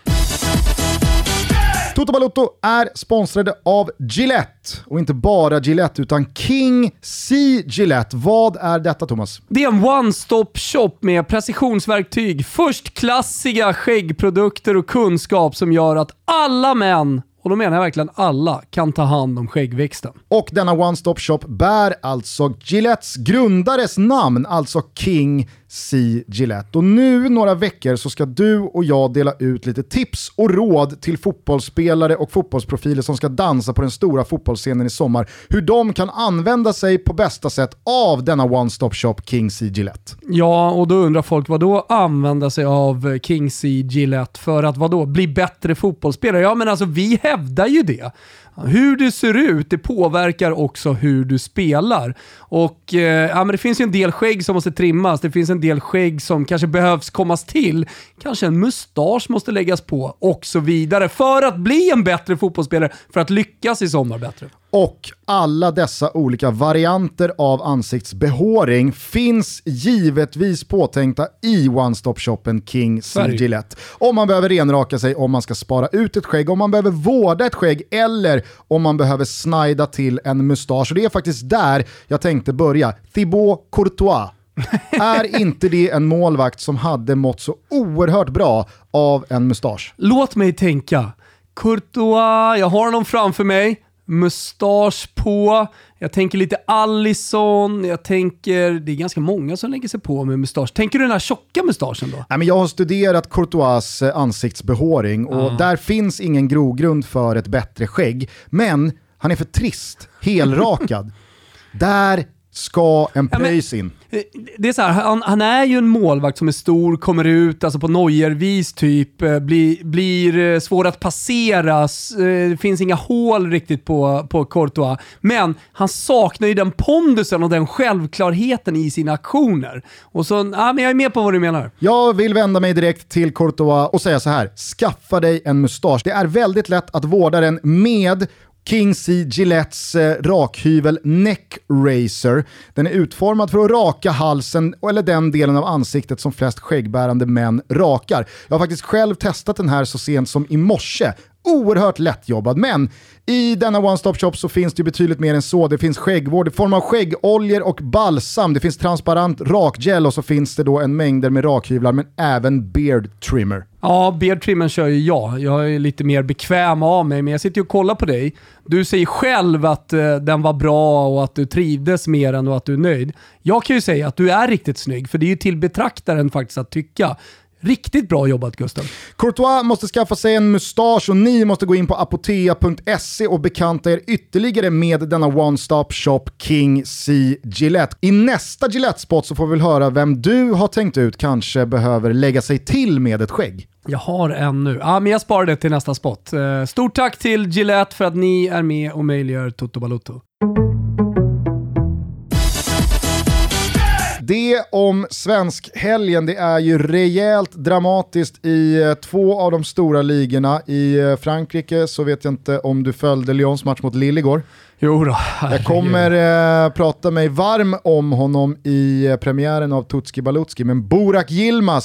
[1.94, 4.70] Toto Balotto är sponsrade av Gillette.
[4.86, 7.34] Och inte bara Gillette utan King C
[7.66, 8.16] Gillette.
[8.16, 9.40] Vad är detta Thomas?
[9.48, 16.74] Det är en one-stop shop med precisionsverktyg, förstklassiga skäggprodukter och kunskap som gör att alla
[16.74, 20.12] män, och då menar jag verkligen alla, kan ta hand om skäggväxten.
[20.28, 26.78] Och denna one-stop shop bär alltså Gillettes grundares namn, alltså King C Gillette.
[26.78, 31.00] Och nu några veckor så ska du och jag dela ut lite tips och råd
[31.00, 35.30] till fotbollsspelare och fotbollsprofiler som ska dansa på den stora fotbollsscenen i sommar.
[35.48, 40.12] Hur de kan använda sig på bästa sätt av denna one-stop shop King C Gillette.
[40.28, 44.62] Ja, och då undrar folk vad då använda sig av eh, King C Gillette för
[44.62, 46.42] att vad då bli bättre fotbollsspelare?
[46.42, 48.12] Ja, men alltså vi hävdar ju det.
[48.56, 52.14] Hur du ser ut, det påverkar också hur du spelar.
[52.38, 55.50] Och eh, ja, men det finns ju en del skägg som måste trimmas, det finns
[55.50, 57.86] en del skägg som kanske behövs kommas till.
[58.22, 62.92] Kanske en mustasch måste läggas på och så vidare för att bli en bättre fotbollsspelare,
[63.12, 64.50] för att lyckas i sommar bättre.
[64.70, 73.36] Och alla dessa olika varianter av ansiktsbehåring finns givetvis påtänkta i one-stop-shoppen King Sverige.
[73.36, 73.76] Gillette.
[73.98, 76.90] Om man behöver renraka sig, om man ska spara ut ett skägg, om man behöver
[76.90, 80.90] vårda ett skägg eller om man behöver snida till en mustasch.
[80.90, 82.94] Och det är faktiskt där jag tänkte börja.
[83.14, 84.30] Thibaut Courtois.
[84.90, 89.94] är inte det en målvakt som hade mått så oerhört bra av en mustasch?
[89.96, 91.12] Låt mig tänka.
[91.56, 93.80] Courtois, jag har honom framför mig.
[94.10, 95.66] Mustasch på.
[95.98, 97.84] Jag tänker lite Allison.
[97.84, 100.74] Jag tänker, det är ganska många som lägger sig på med mustasch.
[100.74, 102.24] Tänker du den här tjocka mustaschen då?
[102.28, 107.46] Nej, men jag har studerat Courtois eh, ansiktsbehåring och där finns ingen grogrund för ett
[107.46, 108.30] bättre skägg.
[108.46, 111.12] Men han är för trist, helrakad.
[111.72, 113.90] där ska en pröjs in.
[114.58, 117.64] Det är så här, han, han är ju en målvakt som är stor, kommer ut
[117.64, 123.50] alltså på nojervis, typ, eh, blir, blir svår att passera, det eh, finns inga hål
[123.50, 124.98] riktigt på, på Courtois.
[125.20, 129.82] Men han saknar ju den pondusen och den självklarheten i sina aktioner.
[130.00, 131.70] Och så, ja, men jag är med på vad du menar.
[131.78, 134.50] Jag vill vända mig direkt till Courtois och säga så här.
[134.56, 136.00] Skaffa dig en mustasch.
[136.04, 138.26] Det är väldigt lätt att vårda den med
[138.70, 142.44] King C Gillettes eh, rakhyvel Neck Racer.
[142.74, 147.26] Den är utformad för att raka halsen eller den delen av ansiktet som flest skäggbärande
[147.26, 148.26] män rakar.
[148.48, 151.12] Jag har faktiskt själv testat den här så sent som i morse.
[151.50, 152.90] Oerhört lättjobbad, men
[153.26, 155.68] i denna one-stop shop så finns det ju betydligt mer än så.
[155.68, 160.22] Det finns skäggvård i form av skäggoljor och balsam, det finns transparent rakgel och så
[160.22, 163.64] finns det då en mängder med rakhyvlar men även beard trimmer.
[163.82, 165.40] Ja, beard trimmen kör ju jag.
[165.40, 168.36] Jag är lite mer bekväm av mig, men jag sitter ju och kollar på dig.
[168.66, 172.56] Du säger själv att eh, den var bra och att du trivdes med den och
[172.56, 173.12] att du är nöjd.
[173.42, 176.30] Jag kan ju säga att du är riktigt snygg, för det är ju till betraktaren
[176.30, 177.16] faktiskt att tycka.
[177.60, 178.84] Riktigt bra jobbat Gustav.
[179.16, 183.90] Courtois måste skaffa sig en mustasch och ni måste gå in på apotea.se och bekanta
[183.90, 187.96] er ytterligare med denna one-stop shop King C Gillette.
[188.00, 192.12] I nästa Gillette-spot så får vi väl höra vem du har tänkt ut kanske behöver
[192.12, 193.66] lägga sig till med ett skägg.
[193.86, 194.78] Jag har en nu.
[194.80, 196.32] Ja, men jag sparar det till nästa spot.
[196.32, 200.20] Eh, Stort tack till Gillette för att ni är med och möjliggör Toto Balotto.
[204.30, 210.60] Det om svensk-helgen, det är ju rejält dramatiskt i eh, två av de stora ligorna.
[210.66, 211.86] I eh, Frankrike.
[211.86, 214.42] Så vet jag inte om du följde Lyons match mot Lille igår.
[214.78, 216.10] Jo då, Jag kommer
[216.64, 221.84] eh, prata mig varm om honom i eh, premiären av Tutski Balutski, men Borak Yilmaz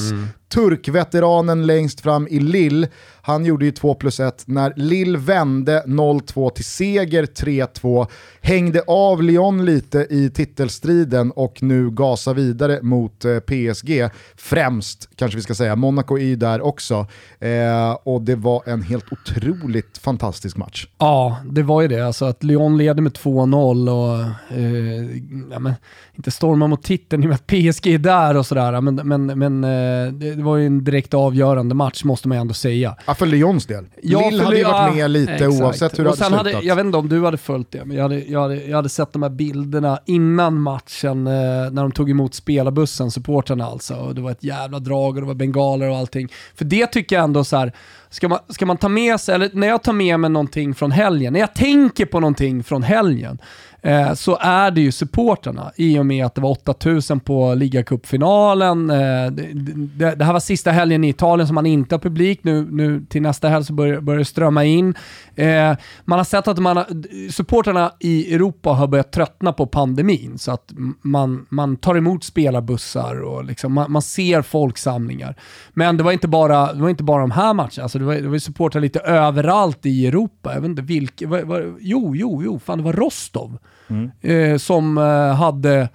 [0.55, 2.87] turkveteranen längst fram i Lille,
[3.25, 8.07] han gjorde ju 2 plus 1 när Lille vände 0-2 till seger 3-2,
[8.41, 14.09] hängde av Lyon lite i titelstriden och nu gasar vidare mot eh, PSG.
[14.35, 17.07] Främst, kanske vi ska säga, Monaco är ju där också.
[17.39, 20.87] Eh, och det var en helt otroligt fantastisk match.
[20.97, 22.07] Ja, det var ju det.
[22.07, 24.19] Alltså att Lyon leder med 2-0 och
[24.57, 25.17] eh,
[25.51, 25.73] ja, men,
[26.15, 28.81] inte stormar mot titeln i och med att PSG är där och sådär.
[28.81, 32.53] Men, men, men eh, det var ju en direkt avgörande match måste man ju ändå
[32.53, 32.95] säga.
[33.05, 33.85] Ja, för Lyons del.
[34.01, 36.37] Ja, Lille hade ju varit med lite ja, oavsett hur det hade slutat.
[36.37, 38.75] Hade, jag vet inte om du hade följt det, men jag hade, jag hade, jag
[38.75, 41.33] hade sett de här bilderna innan matchen eh,
[41.71, 43.95] när de tog emot spelarbussen, supportrarna alltså.
[43.95, 46.31] Och det var ett jävla drag och det var bengaler och allting.
[46.55, 47.71] För det tycker jag ändå så här,
[48.09, 50.91] ska man, ska man ta med sig, eller när jag tar med mig någonting från
[50.91, 53.39] helgen, när jag tänker på någonting från helgen,
[53.85, 58.89] eh, så är det ju supporterna i och med att det var 8000 på ligacupfinalen.
[58.89, 62.39] Eh, det, det, det, här var sista helgen i Italien som man inte har publik.
[62.43, 64.95] Nu, nu till nästa helg så börjar, börjar det strömma in.
[65.35, 66.83] Eh, man har sett att man,
[67.31, 73.21] supporterna i Europa har börjat tröttna på pandemin så att man, man tar emot spelarbussar
[73.21, 75.35] och liksom, man, man ser folksamlingar.
[75.73, 77.83] Men det var inte bara, det var inte bara de här matcherna.
[77.83, 80.53] Alltså det var, det var supportrar lite överallt i Europa.
[80.53, 81.27] Jag vet inte vilka.
[81.27, 83.57] Var, var, jo, jo, jo, fan det var Rostov.
[83.87, 84.11] Mm.
[84.21, 85.89] Eh, som eh, hade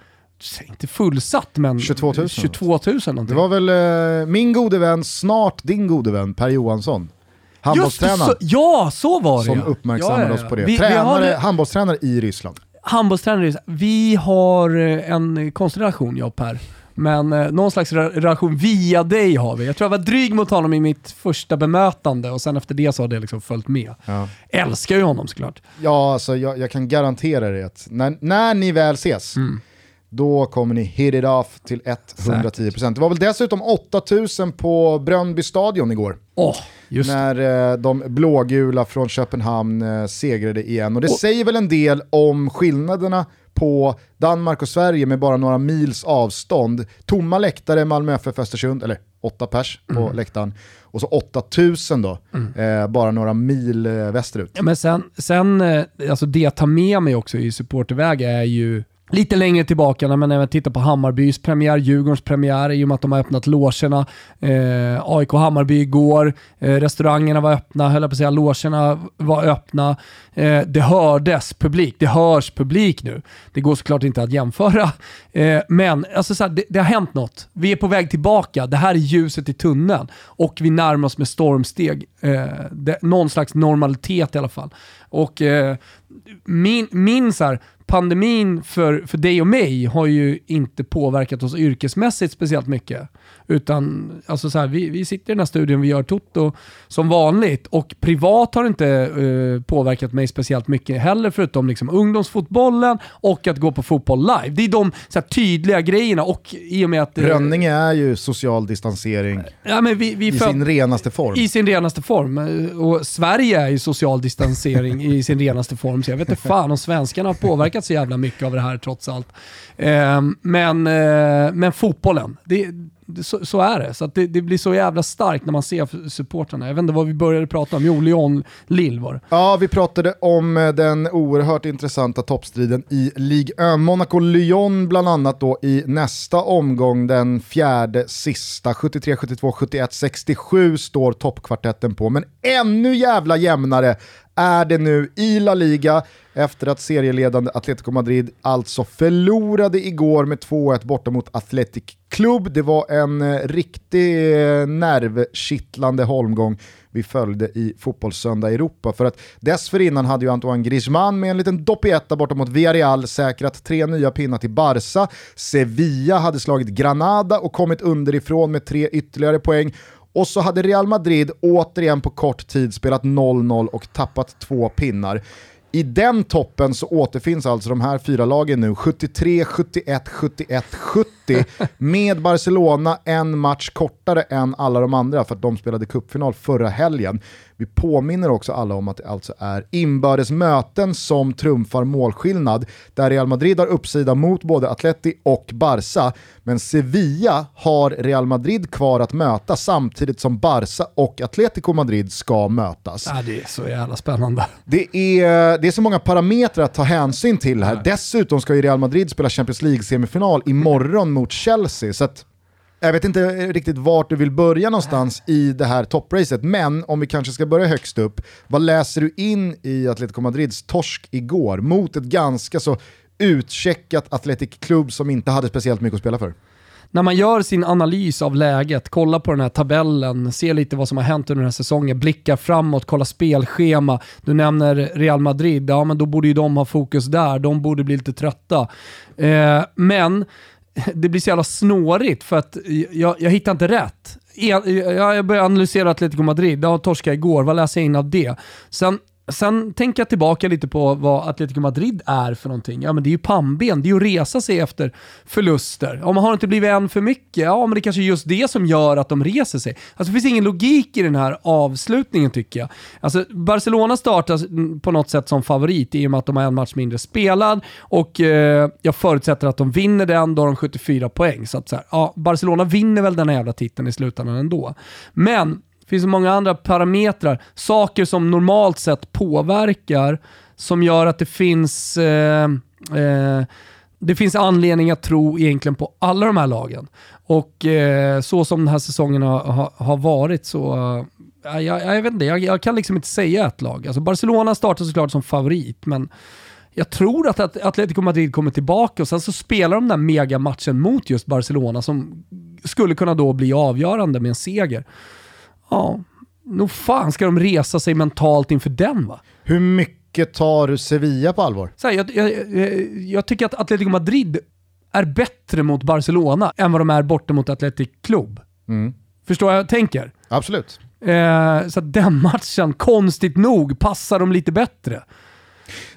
[0.67, 2.29] inte fullsatt, men 22 000.
[2.29, 3.25] 22 000 någonting.
[3.25, 3.69] Det var väl
[4.21, 7.09] eh, min gode vän, snart din gode vän, Per Johansson.
[7.61, 8.35] Handbollstränaren.
[8.39, 9.65] ja, så var det Som ja.
[9.65, 10.65] uppmärksammade ja, ja, oss på det.
[10.65, 12.59] Vi, Tränare, vi handbollstränare i Ryssland.
[12.81, 16.59] Handbollstränare Vi har eh, en konstig relation, jag och Per.
[16.93, 19.65] Men eh, någon slags relation via dig har vi.
[19.65, 22.91] Jag tror jag var dryg mot honom i mitt första bemötande och sen efter det
[22.91, 23.95] så har det liksom följt med.
[24.05, 24.27] Ja.
[24.49, 25.61] Älskar ju honom såklart.
[25.81, 29.61] Ja, alltså, jag, jag kan garantera dig att när, när ni väl ses, mm.
[30.09, 31.97] då kommer ni hit it off till 110%.
[32.15, 32.95] Säkert.
[32.95, 36.17] Det var väl dessutom 8000 på Bröndby stadion igår.
[36.35, 36.55] Oh,
[36.89, 40.95] när eh, de blågula från Köpenhamn eh, segrade igen.
[40.95, 41.17] Och det oh.
[41.17, 46.85] säger väl en del om skillnaderna på Danmark och Sverige med bara några mils avstånd.
[47.05, 50.15] Tomma läktare Malmö FF Östersund, eller åtta pers på mm.
[50.15, 50.53] läktaren.
[50.81, 52.81] Och så 8000 då, mm.
[52.81, 54.51] eh, bara några mil eh, västerut.
[54.53, 58.43] Ja, men sen, sen eh, alltså det jag tar med mig också i supporterväg är
[58.43, 58.83] ju
[59.13, 62.95] Lite längre tillbaka när man även tittar på Hammarbys premiär, Djurgårdens premiär i och med
[62.95, 64.05] att de har öppnat logerna.
[64.39, 69.43] Eh, AIK Hammarby igår, eh, restaurangerna var öppna, höll jag på att säga, logerna var
[69.43, 69.95] öppna.
[70.33, 73.21] Eh, det hördes publik, det hörs publik nu.
[73.53, 74.91] Det går såklart inte att jämföra,
[75.31, 77.47] eh, men alltså så här, det, det, har hänt något.
[77.53, 81.17] Vi är på väg tillbaka, det här är ljuset i tunneln och vi närmar oss
[81.17, 82.05] med stormsteg.
[82.21, 84.69] Eh, det, någon slags normalitet i alla fall.
[85.09, 85.75] Och eh,
[86.45, 91.55] min, min så här, pandemin för, för dig och mig har ju inte påverkat oss
[91.55, 93.09] yrkesmässigt speciellt mycket.
[93.47, 96.51] Utan alltså så här, vi, vi sitter i den här studion, vi gör Toto
[96.87, 101.89] som vanligt och privat har det inte uh, påverkat mig speciellt mycket heller förutom liksom
[101.89, 104.55] ungdomsfotbollen och att gå på fotboll live.
[104.55, 107.17] Det är de så här, tydliga grejerna och i och med att...
[107.17, 111.35] Uh, Rönninge är ju social distansering ja, men vi, vi i sin renaste form.
[111.37, 112.37] I sin renaste form.
[112.79, 116.71] Och Sverige är ju social distansering i sin renaste form så jag vet inte fan
[116.71, 119.27] om svenskarna har påverkat så jävla mycket av det här trots allt.
[119.79, 120.83] Uh, men,
[121.53, 122.65] men fotbollen, det
[123.21, 123.93] så, så, är det.
[123.93, 126.67] Så det, det, blir så jävla starkt när man ser supportrarna.
[126.67, 127.85] Jag vet inte vad vi började prata om.
[127.85, 129.21] Jo, Lyon, Lille var det.
[129.29, 133.79] Ja, vi pratade om eh, den oerhört intressanta toppstriden i Ligue 1.
[133.79, 138.73] Monaco-Lyon bland annat då i nästa omgång, den fjärde sista.
[138.73, 142.09] 73, 72, 71, 67 står toppkvartetten på.
[142.09, 143.95] Men ännu jävla jämnare
[144.41, 150.39] är det nu i La Liga efter att serieledande Atletico Madrid alltså förlorade igår med
[150.39, 152.53] 2-1 borta mot Athletic Club.
[152.53, 156.59] Det var en eh, riktig eh, nervkittlande holmgång
[156.91, 158.93] vi följde i Fotbollssöndag Europa.
[158.93, 163.63] För att dessförinnan hade ju Antoine Griezmann med en liten doppietta borta mot Villarreal säkrat
[163.63, 165.07] tre nya pinnar till Barca.
[165.35, 169.73] Sevilla hade slagit Granada och kommit underifrån med tre ytterligare poäng.
[170.13, 175.21] Och så hade Real Madrid återigen på kort tid spelat 0-0 och tappat två pinnar.
[175.71, 181.09] I den toppen så återfinns alltså de här fyra lagen nu 73, 71, 71, 70
[181.77, 186.69] med Barcelona en match kortare än alla de andra för att de spelade cupfinal förra
[186.69, 187.21] helgen.
[187.57, 193.09] Vi påminner också alla om att det alltså är inbördes möten som trumfar målskillnad, där
[193.09, 196.13] Real Madrid har uppsida mot både Atleti och Barca,
[196.43, 202.47] men Sevilla har Real Madrid kvar att möta samtidigt som Barca och Atletico Madrid ska
[202.47, 203.07] mötas.
[203.07, 204.45] Ja, det är så jävla spännande.
[204.65, 207.81] Det är, det är så många parametrar att ta hänsyn till här.
[207.83, 212.25] Dessutom ska ju Real Madrid spela Champions League-semifinal imorgon mot Chelsea, så att
[212.79, 216.99] Jag vet inte riktigt vart du vill börja någonstans i det här toppracet, men om
[216.99, 221.57] vi kanske ska börja högst upp, vad läser du in i Atletico Madrids torsk igår
[221.57, 222.77] mot ett ganska så
[223.17, 226.33] utcheckat Athletic Club som inte hade speciellt mycket att spela för?
[226.91, 230.87] när man gör sin analys av läget, kollar på den här tabellen, ser lite vad
[230.87, 233.99] som har hänt under den här säsongen, blickar framåt, kollar spelschema.
[234.21, 237.83] Du nämner Real Madrid, ja men då borde ju de ha fokus där, de borde
[237.83, 238.67] bli lite trötta.
[239.17, 240.25] Eh, men
[240.93, 242.57] det blir så jävla snårigt för att
[242.91, 244.17] jag, jag hittar inte rätt.
[244.33, 244.63] Jag
[245.25, 248.35] började analysera Atletico Madrid, jag torskade igår, vad läser jag in av det?
[248.69, 248.99] Sen
[249.31, 252.81] Sen tänker jag tillbaka lite på vad Atletico Madrid är för någonting.
[252.81, 256.01] Ja men det är ju pannben, det är ju att resa sig efter förluster.
[256.03, 258.51] Om man har inte blivit en för mycket, ja men det kanske är just det
[258.51, 259.77] som gör att de reser sig.
[259.95, 262.69] Alltså det finns ingen logik i den här avslutningen tycker jag.
[262.99, 266.55] Alltså Barcelona startar på något sätt som favorit i och med att de har en
[266.55, 271.09] match mindre spelad och eh, jag förutsätter att de vinner den, då har de 74
[271.09, 271.47] poäng.
[271.47, 274.75] Så att så här, ja, Barcelona vinner väl den här jävla titeln i slutändan ändå.
[275.13, 280.19] Men finns så många andra parametrar, saker som normalt sett påverkar,
[280.55, 282.43] som gör att det finns, eh,
[282.95, 283.43] eh,
[283.99, 286.87] det finns anledning att tro egentligen på alla de här lagen.
[287.25, 290.75] Och eh, så som den här säsongen har, har varit så,
[291.45, 293.87] eh, jag, jag, vet inte, jag, jag, kan liksom inte säga ett lag.
[293.87, 296.09] Alltså Barcelona startar såklart som favorit, men
[296.73, 300.79] jag tror att Atletico Madrid kommer tillbaka och sen så spelar de den där megamatchen
[300.79, 302.23] mot just Barcelona som
[302.63, 304.85] skulle kunna då bli avgörande med en seger.
[305.71, 305.99] Ja,
[306.45, 309.21] nog fan ska de resa sig mentalt inför den va?
[309.43, 311.73] Hur mycket tar du Sevilla på allvar?
[311.75, 312.31] Så här, jag, jag,
[312.97, 314.37] jag, tycker att Atletico Madrid
[314.91, 318.39] är bättre mot Barcelona än vad de är borta mot Athletic Club.
[318.67, 318.93] Mm.
[319.27, 320.11] Förstår vad jag tänker?
[320.27, 320.79] Absolut.
[321.05, 325.03] Eh, så att den matchen, konstigt nog, passar de lite bättre.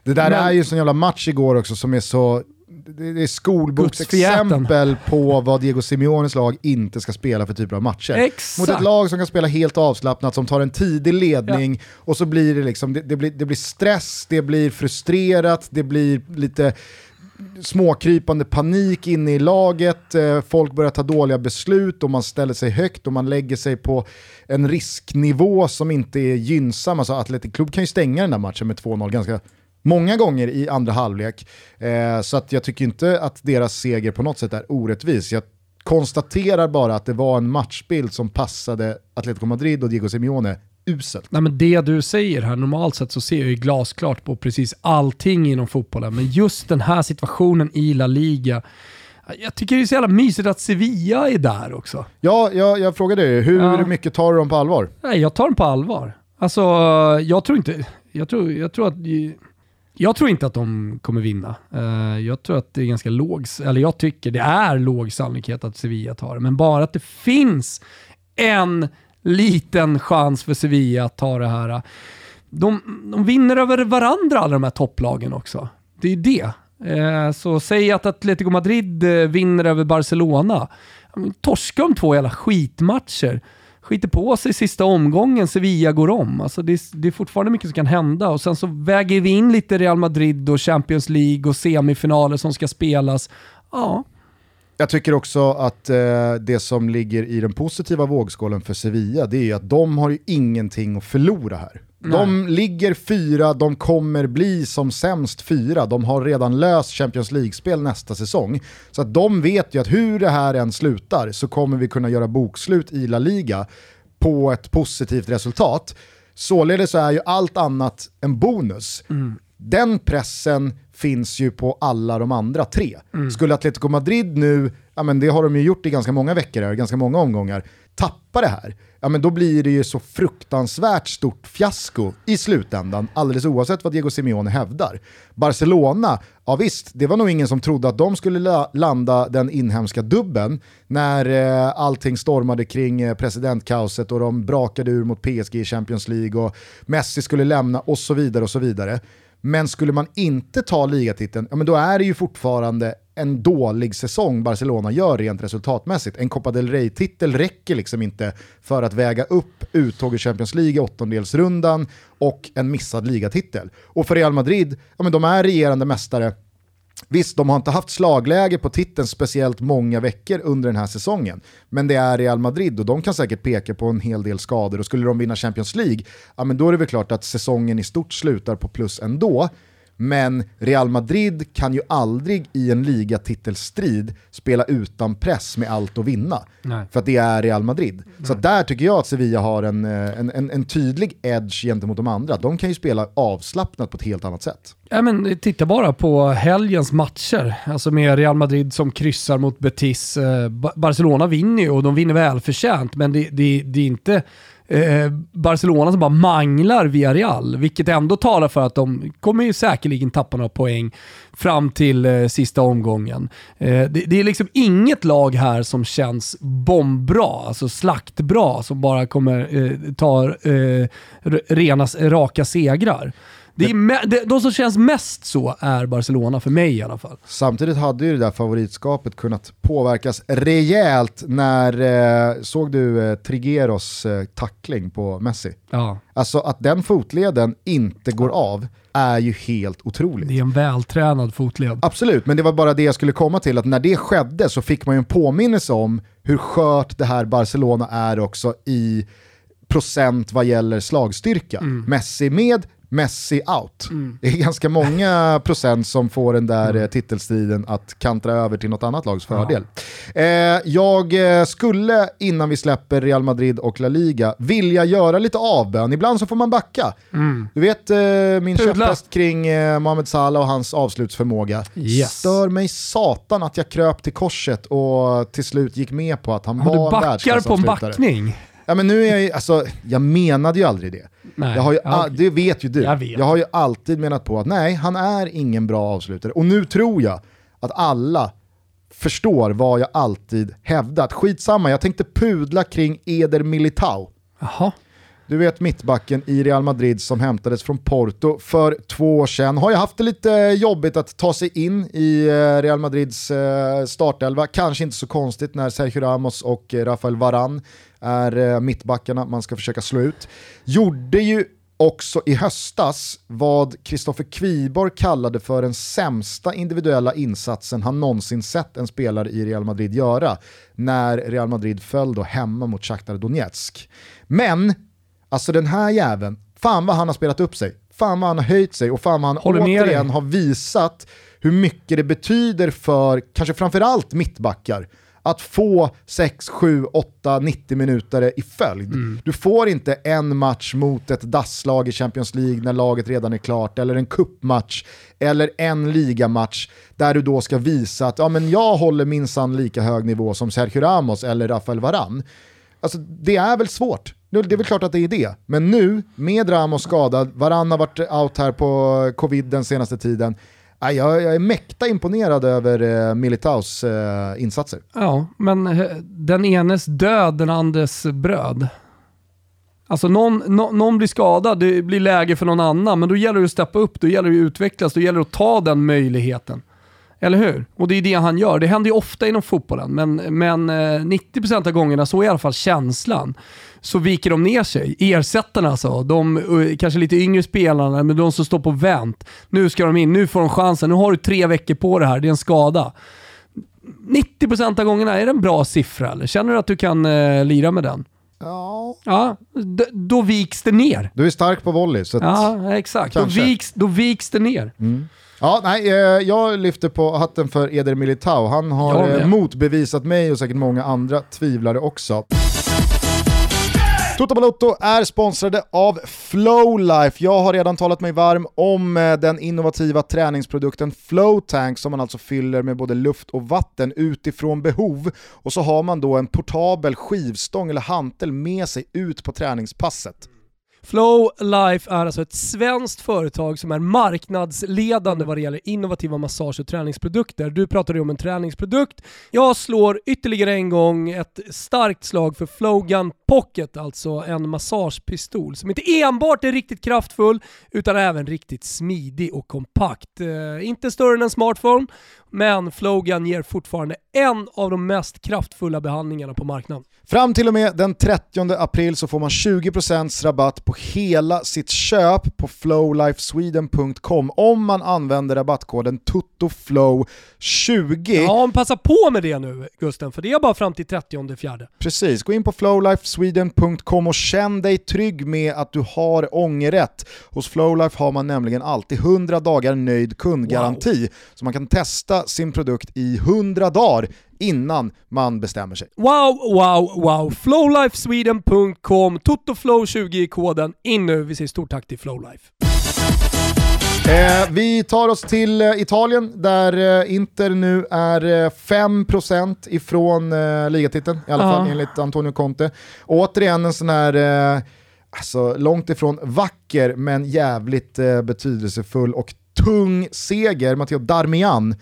[0.03, 2.43] Det där Men, är ju en sån jävla match igår också som är så
[2.87, 8.13] det är skolboksexempel på vad Diego Simeones lag inte ska spela för typer av matcher.
[8.13, 8.59] Exakt.
[8.59, 11.81] Mot ett lag som kan spela helt avslappnat, som tar en tidig ledning ja.
[11.95, 15.83] och så blir det liksom, det, det, blir, det blir stress, det blir frustrerat, det
[15.83, 16.75] blir lite
[17.61, 22.71] småkrypande panik inne i laget, eh, folk börjar ta dåliga beslut och man ställer sig
[22.71, 24.07] högt och man lägger sig på
[24.49, 26.99] en risknivå som inte är gynnsam.
[26.99, 29.41] Alltså Atletic Club kan ju stänga den där matchen med 2-0 ganska
[29.85, 31.47] många gånger i andra halvlek.
[31.79, 35.33] Eh, så att jag tycker inte att deras seger på något sätt är orättvis.
[35.33, 35.43] Jag
[35.83, 41.27] konstaterar bara att det var en matchbild som passade Atletico Madrid och Diego Simeone uselt.
[41.31, 44.75] Nej, men det du säger här, normalt sett så ser jag ju glasklart på precis
[44.81, 48.63] allting inom fotbollen, men just den här situationen i La Liga,
[49.39, 52.05] jag tycker det är så jävla mysigt att Sevilla är där också.
[52.21, 53.87] Ja, jag, jag frågade dig, hur ja.
[53.87, 54.89] mycket tar du dem på allvar?
[55.03, 56.17] Nej, jag tar dem på allvar.
[56.39, 56.61] Alltså,
[57.23, 57.87] jag tror inte...
[58.17, 58.95] Jag tror, jag tror att
[59.97, 61.55] jag tror inte att de kommer vinna.
[61.73, 65.65] Eh, jag tror att det är ganska låg, eller jag tycker det är låg sannolikhet
[65.65, 67.81] att Sevilla tar det, men bara att det finns
[68.37, 68.89] en
[69.23, 71.69] liten chans för Sevilla att ta det här.
[71.69, 71.83] Eh,
[72.51, 72.81] de,
[73.13, 75.69] de vinner över varandra alla de här topplagen också.
[76.01, 76.51] Det är det.
[76.85, 80.69] Eh, så säg att Atletico Madrid vinner över Barcelona.
[81.41, 83.41] Torska de två jävla skitmatcher
[83.85, 86.41] skiter på sig sista omgången, Sevilla går om.
[86.41, 89.31] Alltså det, är, det är fortfarande mycket som kan hända och sen så väger vi
[89.31, 93.31] in lite Real Madrid och Champions League och semifinaler som ska spelas.
[93.73, 94.05] Ja.
[94.77, 99.51] Jag tycker också att eh, det som ligger i den positiva vågskålen för Sevilla, det
[99.51, 101.83] är att de har ju ingenting att förlora här.
[102.11, 105.87] De ligger fyra, de kommer bli som sämst fyra.
[105.87, 108.61] De har redan löst Champions League-spel nästa säsong.
[108.91, 112.09] Så att de vet ju att hur det här än slutar så kommer vi kunna
[112.09, 113.67] göra bokslut i La Liga
[114.19, 115.97] på ett positivt resultat.
[116.35, 119.05] Således är ju allt annat en bonus.
[119.11, 119.39] Mm.
[119.57, 122.99] Den pressen finns ju på alla de andra tre.
[123.15, 123.31] Mm.
[123.31, 126.73] Skulle Atletico Madrid nu, ja men det har de ju gjort i ganska många veckor,
[126.73, 127.65] ganska många omgångar,
[127.95, 133.09] tappa det här, ja men då blir det ju så fruktansvärt stort fiasko i slutändan,
[133.15, 135.01] alldeles oavsett vad Diego Simeone hävdar.
[135.35, 139.51] Barcelona, ja visst, det var nog ingen som trodde att de skulle la landa den
[139.51, 145.55] inhemska dubben när eh, allting stormade kring eh, presidentkaoset och de brakade ur mot PSG
[145.55, 149.01] i Champions League och Messi skulle lämna och så vidare och så vidare.
[149.41, 153.95] Men skulle man inte ta ligatiteln, ja men då är det ju fortfarande en dålig
[153.95, 156.17] säsong Barcelona gör rent resultatmässigt.
[156.17, 160.73] En Copa del Rey-titel räcker liksom inte för att väga upp uttåg i Champions League
[160.73, 161.87] i åttondelsrundan
[162.19, 163.71] och en missad ligatitel.
[163.83, 166.33] Och för Real Madrid, ja men de är regerande mästare
[167.09, 171.41] Visst, de har inte haft slagläge på titeln speciellt många veckor under den här säsongen.
[171.69, 174.79] Men det är Real Madrid och de kan säkert peka på en hel del skador.
[174.79, 175.99] Och skulle de vinna Champions League,
[176.37, 179.49] ja men då är det väl klart att säsongen i stort slutar på plus ändå.
[179.97, 186.05] Men Real Madrid kan ju aldrig i en ligatitelstrid spela utan press med allt att
[186.05, 186.39] vinna.
[186.63, 186.87] Nej.
[186.91, 188.03] För att det är Real Madrid.
[188.25, 191.63] Så att där tycker jag att Sevilla har en, eh, en, en, en tydlig edge
[191.65, 192.37] gentemot de andra.
[192.37, 194.75] De kan ju spela avslappnat på ett helt annat sätt.
[194.89, 200.17] Ja, men titta bara på helgens matcher, alltså med Real Madrid som kryssar mot Betis.
[200.17, 204.23] Eh, Ba- Barcelona vinner ju och de vinner välförtjänt, men det, det, det är inte
[204.69, 209.53] eh, Barcelona som bara manglar via Real, vilket ändå talar för att de kommer ju
[209.53, 210.91] säkerligen tappa några poäng
[211.33, 213.29] fram till eh, sista omgången.
[213.59, 219.07] Eh, det, det är liksom inget lag här som känns bombbra, alltså slaktbra, som bara
[219.07, 220.89] kommer eh, ta eh,
[221.49, 223.13] rena, raka segrar.
[223.55, 227.17] Det är det, de som känns mest så är Barcelona, för mig i alla fall.
[227.25, 234.07] Samtidigt hade ju det där favoritskapet kunnat påverkas rejält när, eh, såg du eh, Trigueros
[234.07, 235.53] eh, tackling på Messi?
[235.71, 235.99] Ja.
[236.13, 240.29] Alltså att den fotleden inte går av är ju helt otroligt.
[240.29, 241.79] Det är en vältränad fotled.
[241.83, 244.63] Absolut, men det var bara det jag skulle komma till, att när det skedde så
[244.63, 249.07] fick man ju en påminnelse om hur skört det här Barcelona är också i
[249.69, 251.61] procent vad gäller slagstyrka.
[251.61, 253.89] Messi med, Messi out.
[254.21, 258.71] Det är ganska många procent som får den där eh, titelstriden att kantra över till
[258.71, 259.63] något annat lags fördel.
[260.15, 260.25] Eh,
[260.65, 265.93] jag eh, skulle, innan vi släpper Real Madrid och La Liga, vilja göra lite avbön.
[265.93, 266.95] Ibland så får man backa.
[267.55, 267.97] Du vet eh,
[268.43, 271.65] min käpphäst kring eh, Mohamed Salah och hans avslutsförmåga.
[271.75, 272.19] Yes.
[272.19, 276.47] Stör mig satan att jag kröp till korset och till slut gick med på att
[276.47, 278.37] han Ja, var du en backar på en backning.
[278.67, 281.09] Ja men nu är jag ju, alltså, jag menade ju aldrig det.
[281.35, 281.57] Nej.
[281.57, 282.83] Jag har ju, Ja, det vet ju du.
[282.83, 283.21] Jag vet.
[283.21, 286.33] har ju alltid menat på att nej, han är ingen bra avslutare.
[286.33, 287.21] Och nu tror jag
[287.61, 288.33] att alla
[288.91, 291.13] förstår vad jag alltid hävdat.
[291.13, 294.11] Skitsamma, jag tänkte pudla kring Eder Militao.
[294.41, 294.73] Jaha.
[295.27, 299.59] Du vet mittbacken i Real Madrid som hämtades från Porto för två år sedan.
[299.59, 303.85] Har ju haft det lite jobbigt att ta sig in i eh, Real Madrids eh,
[303.85, 304.47] startelva.
[304.47, 307.63] Kanske inte så konstigt när Sergio Ramos och Rafael Varan
[308.01, 310.29] är eh, mittbackarna man ska försöka slå ut.
[310.65, 311.45] Gjorde ju
[311.77, 318.77] också i höstas vad Kristoffer Kviborg kallade för den sämsta individuella insatsen han någonsin sett
[318.77, 320.37] en spelare i Real Madrid göra
[320.75, 323.89] när Real Madrid föll då hemma mot Shakhtar Donetsk.
[324.27, 324.75] Men
[325.35, 327.77] Alltså den här jäveln, fan vad han har spelat upp sig.
[327.95, 331.07] Fan vad han har höjt sig och fan vad han Håller återigen har visat
[331.41, 334.89] hur mycket det betyder för kanske framförallt mittbackar
[335.23, 338.93] att få 6, 7, 8, 90 minuter i följd.
[338.93, 339.21] Mm.
[339.25, 343.39] Du får inte en match mot ett dasslag i Champions League när laget redan är
[343.39, 344.85] klart, eller en kuppmatch
[345.19, 349.83] eller en ligamatch där du då ska visa att ja, men jag håller minsann lika
[349.83, 352.23] hög nivå som Sergio Ramos eller Rafael Varan.
[352.81, 354.15] Alltså det är väl svårt.
[354.43, 355.37] Det är väl klart att det är det.
[355.47, 360.35] Men nu, med Ramos skadad, Varann har varit out här på covid den senaste tiden.
[360.83, 364.81] Äh, jag, jag är mäkta imponerad över eh, Militaus eh, insatser.
[364.95, 368.69] Ja, men eh, den enes död, den andres bröd.
[369.87, 373.39] Alltså någon, no, någon blir skadad, det blir läge för någon annan, men då gäller
[373.41, 375.87] det att steppa upp, då gäller det att utvecklas, då gäller det att ta den
[375.87, 376.63] möjligheten.
[377.21, 377.67] Eller hur?
[377.77, 378.59] Och det är det han gör.
[378.59, 382.29] Det händer ju ofta inom fotbollen, men, men eh, 90% av gångerna, så är i
[382.29, 383.35] alla fall känslan,
[383.81, 384.97] så viker de ner sig.
[384.99, 389.25] Ersättarna alltså, de eh, kanske lite yngre spelarna, men de som står på vänt.
[389.49, 392.07] Nu ska de in, nu får de chansen, nu har du tre veckor på det
[392.07, 392.93] här, det är en skada.
[394.41, 396.27] 90% av gångerna, är det en bra siffra eller?
[396.27, 398.05] Känner du att du kan eh, lira med den?
[399.05, 399.37] Ja.
[399.93, 401.11] Då viks det ner.
[401.15, 403.15] Du är stark på volley, så Ja, exakt.
[403.15, 404.73] Då viks, då viks det ner.
[405.45, 405.95] Ja, nej, eh,
[406.29, 408.47] jag lyfter på hatten för Eder Militao.
[408.47, 412.25] Han har eh, motbevisat mig och säkert många andra tvivlare också.
[414.19, 417.25] Toto Balotto är sponsrade av Flowlife.
[417.25, 422.19] Jag har redan talat mig varm om eh, den innovativa träningsprodukten Flowtank som man alltså
[422.19, 425.11] fyller med både luft och vatten utifrån behov.
[425.31, 430.29] Och så har man då en portabel skivstång eller hantel med sig ut på träningspasset.
[430.85, 436.61] Flow Life är alltså ett svenskt företag som är marknadsledande vad det gäller innovativa massage
[436.61, 437.51] och träningsprodukter.
[437.51, 439.03] Du pratade ju om en träningsprodukt.
[439.31, 445.71] Jag slår ytterligare en gång ett starkt slag för Flowgun Pocket, alltså en massagepistol som
[445.71, 450.21] inte enbart är riktigt kraftfull utan även riktigt smidig och kompakt.
[450.21, 451.87] Eh, inte större än en smartphone,
[452.35, 456.85] men Flogan ger fortfarande en av de mest kraftfulla behandlingarna på marknaden.
[457.07, 461.71] Fram till och med den 30 april så får man 20% rabatt på hela sitt
[461.71, 468.13] köp på flowlifesweden.com om man använder rabattkoden TUTTOFLOW20.
[468.13, 471.37] Ja, men passa på med det nu Gusten, för det är bara fram till 30
[471.37, 471.69] fjärde.
[471.79, 477.09] Precis, gå in på flowlifesweden.com och känn dig trygg med att du har ångerrätt.
[477.31, 481.09] Hos Flowlife har man nämligen alltid 100 dagar nöjd kundgaranti, wow.
[481.35, 484.09] så man kan testa sin produkt i 100 dagar
[484.39, 485.89] innan man bestämmer sig.
[485.97, 487.31] Wow, wow, wow!
[487.31, 490.73] Flowlifesweden.com, TOTOFLOW20 i koden.
[490.83, 492.51] In nu, vi säger stort tack till Flowlife.
[494.09, 500.33] Eh, vi tar oss till eh, Italien där eh, Inter nu är eh, 5% ifrån
[500.33, 501.51] eh, ligatiteln, i alla uh.
[501.51, 502.71] fall enligt Antonio Conte.
[503.01, 504.15] Och återigen en sån här,
[504.57, 504.63] eh,
[505.11, 510.77] alltså långt ifrån vacker men jävligt eh, betydelsefull och tung seger.
[510.77, 511.75] Matteo Darmian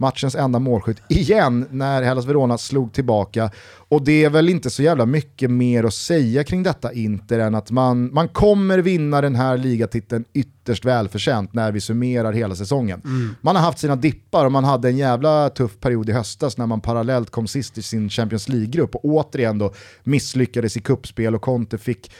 [0.00, 3.50] matchens enda målskytt igen när Hellas Verona slog tillbaka.
[3.88, 7.54] Och det är väl inte så jävla mycket mer att säga kring detta Inter än
[7.54, 13.02] att man, man kommer vinna den här ligatiteln ytterst välförtjänt när vi summerar hela säsongen.
[13.04, 13.34] Mm.
[13.40, 16.66] Man har haft sina dippar och man hade en jävla tuff period i höstas när
[16.66, 19.72] man parallellt kom sist i sin Champions League-grupp och återigen då
[20.04, 22.10] misslyckades i kuppspel och Conte fick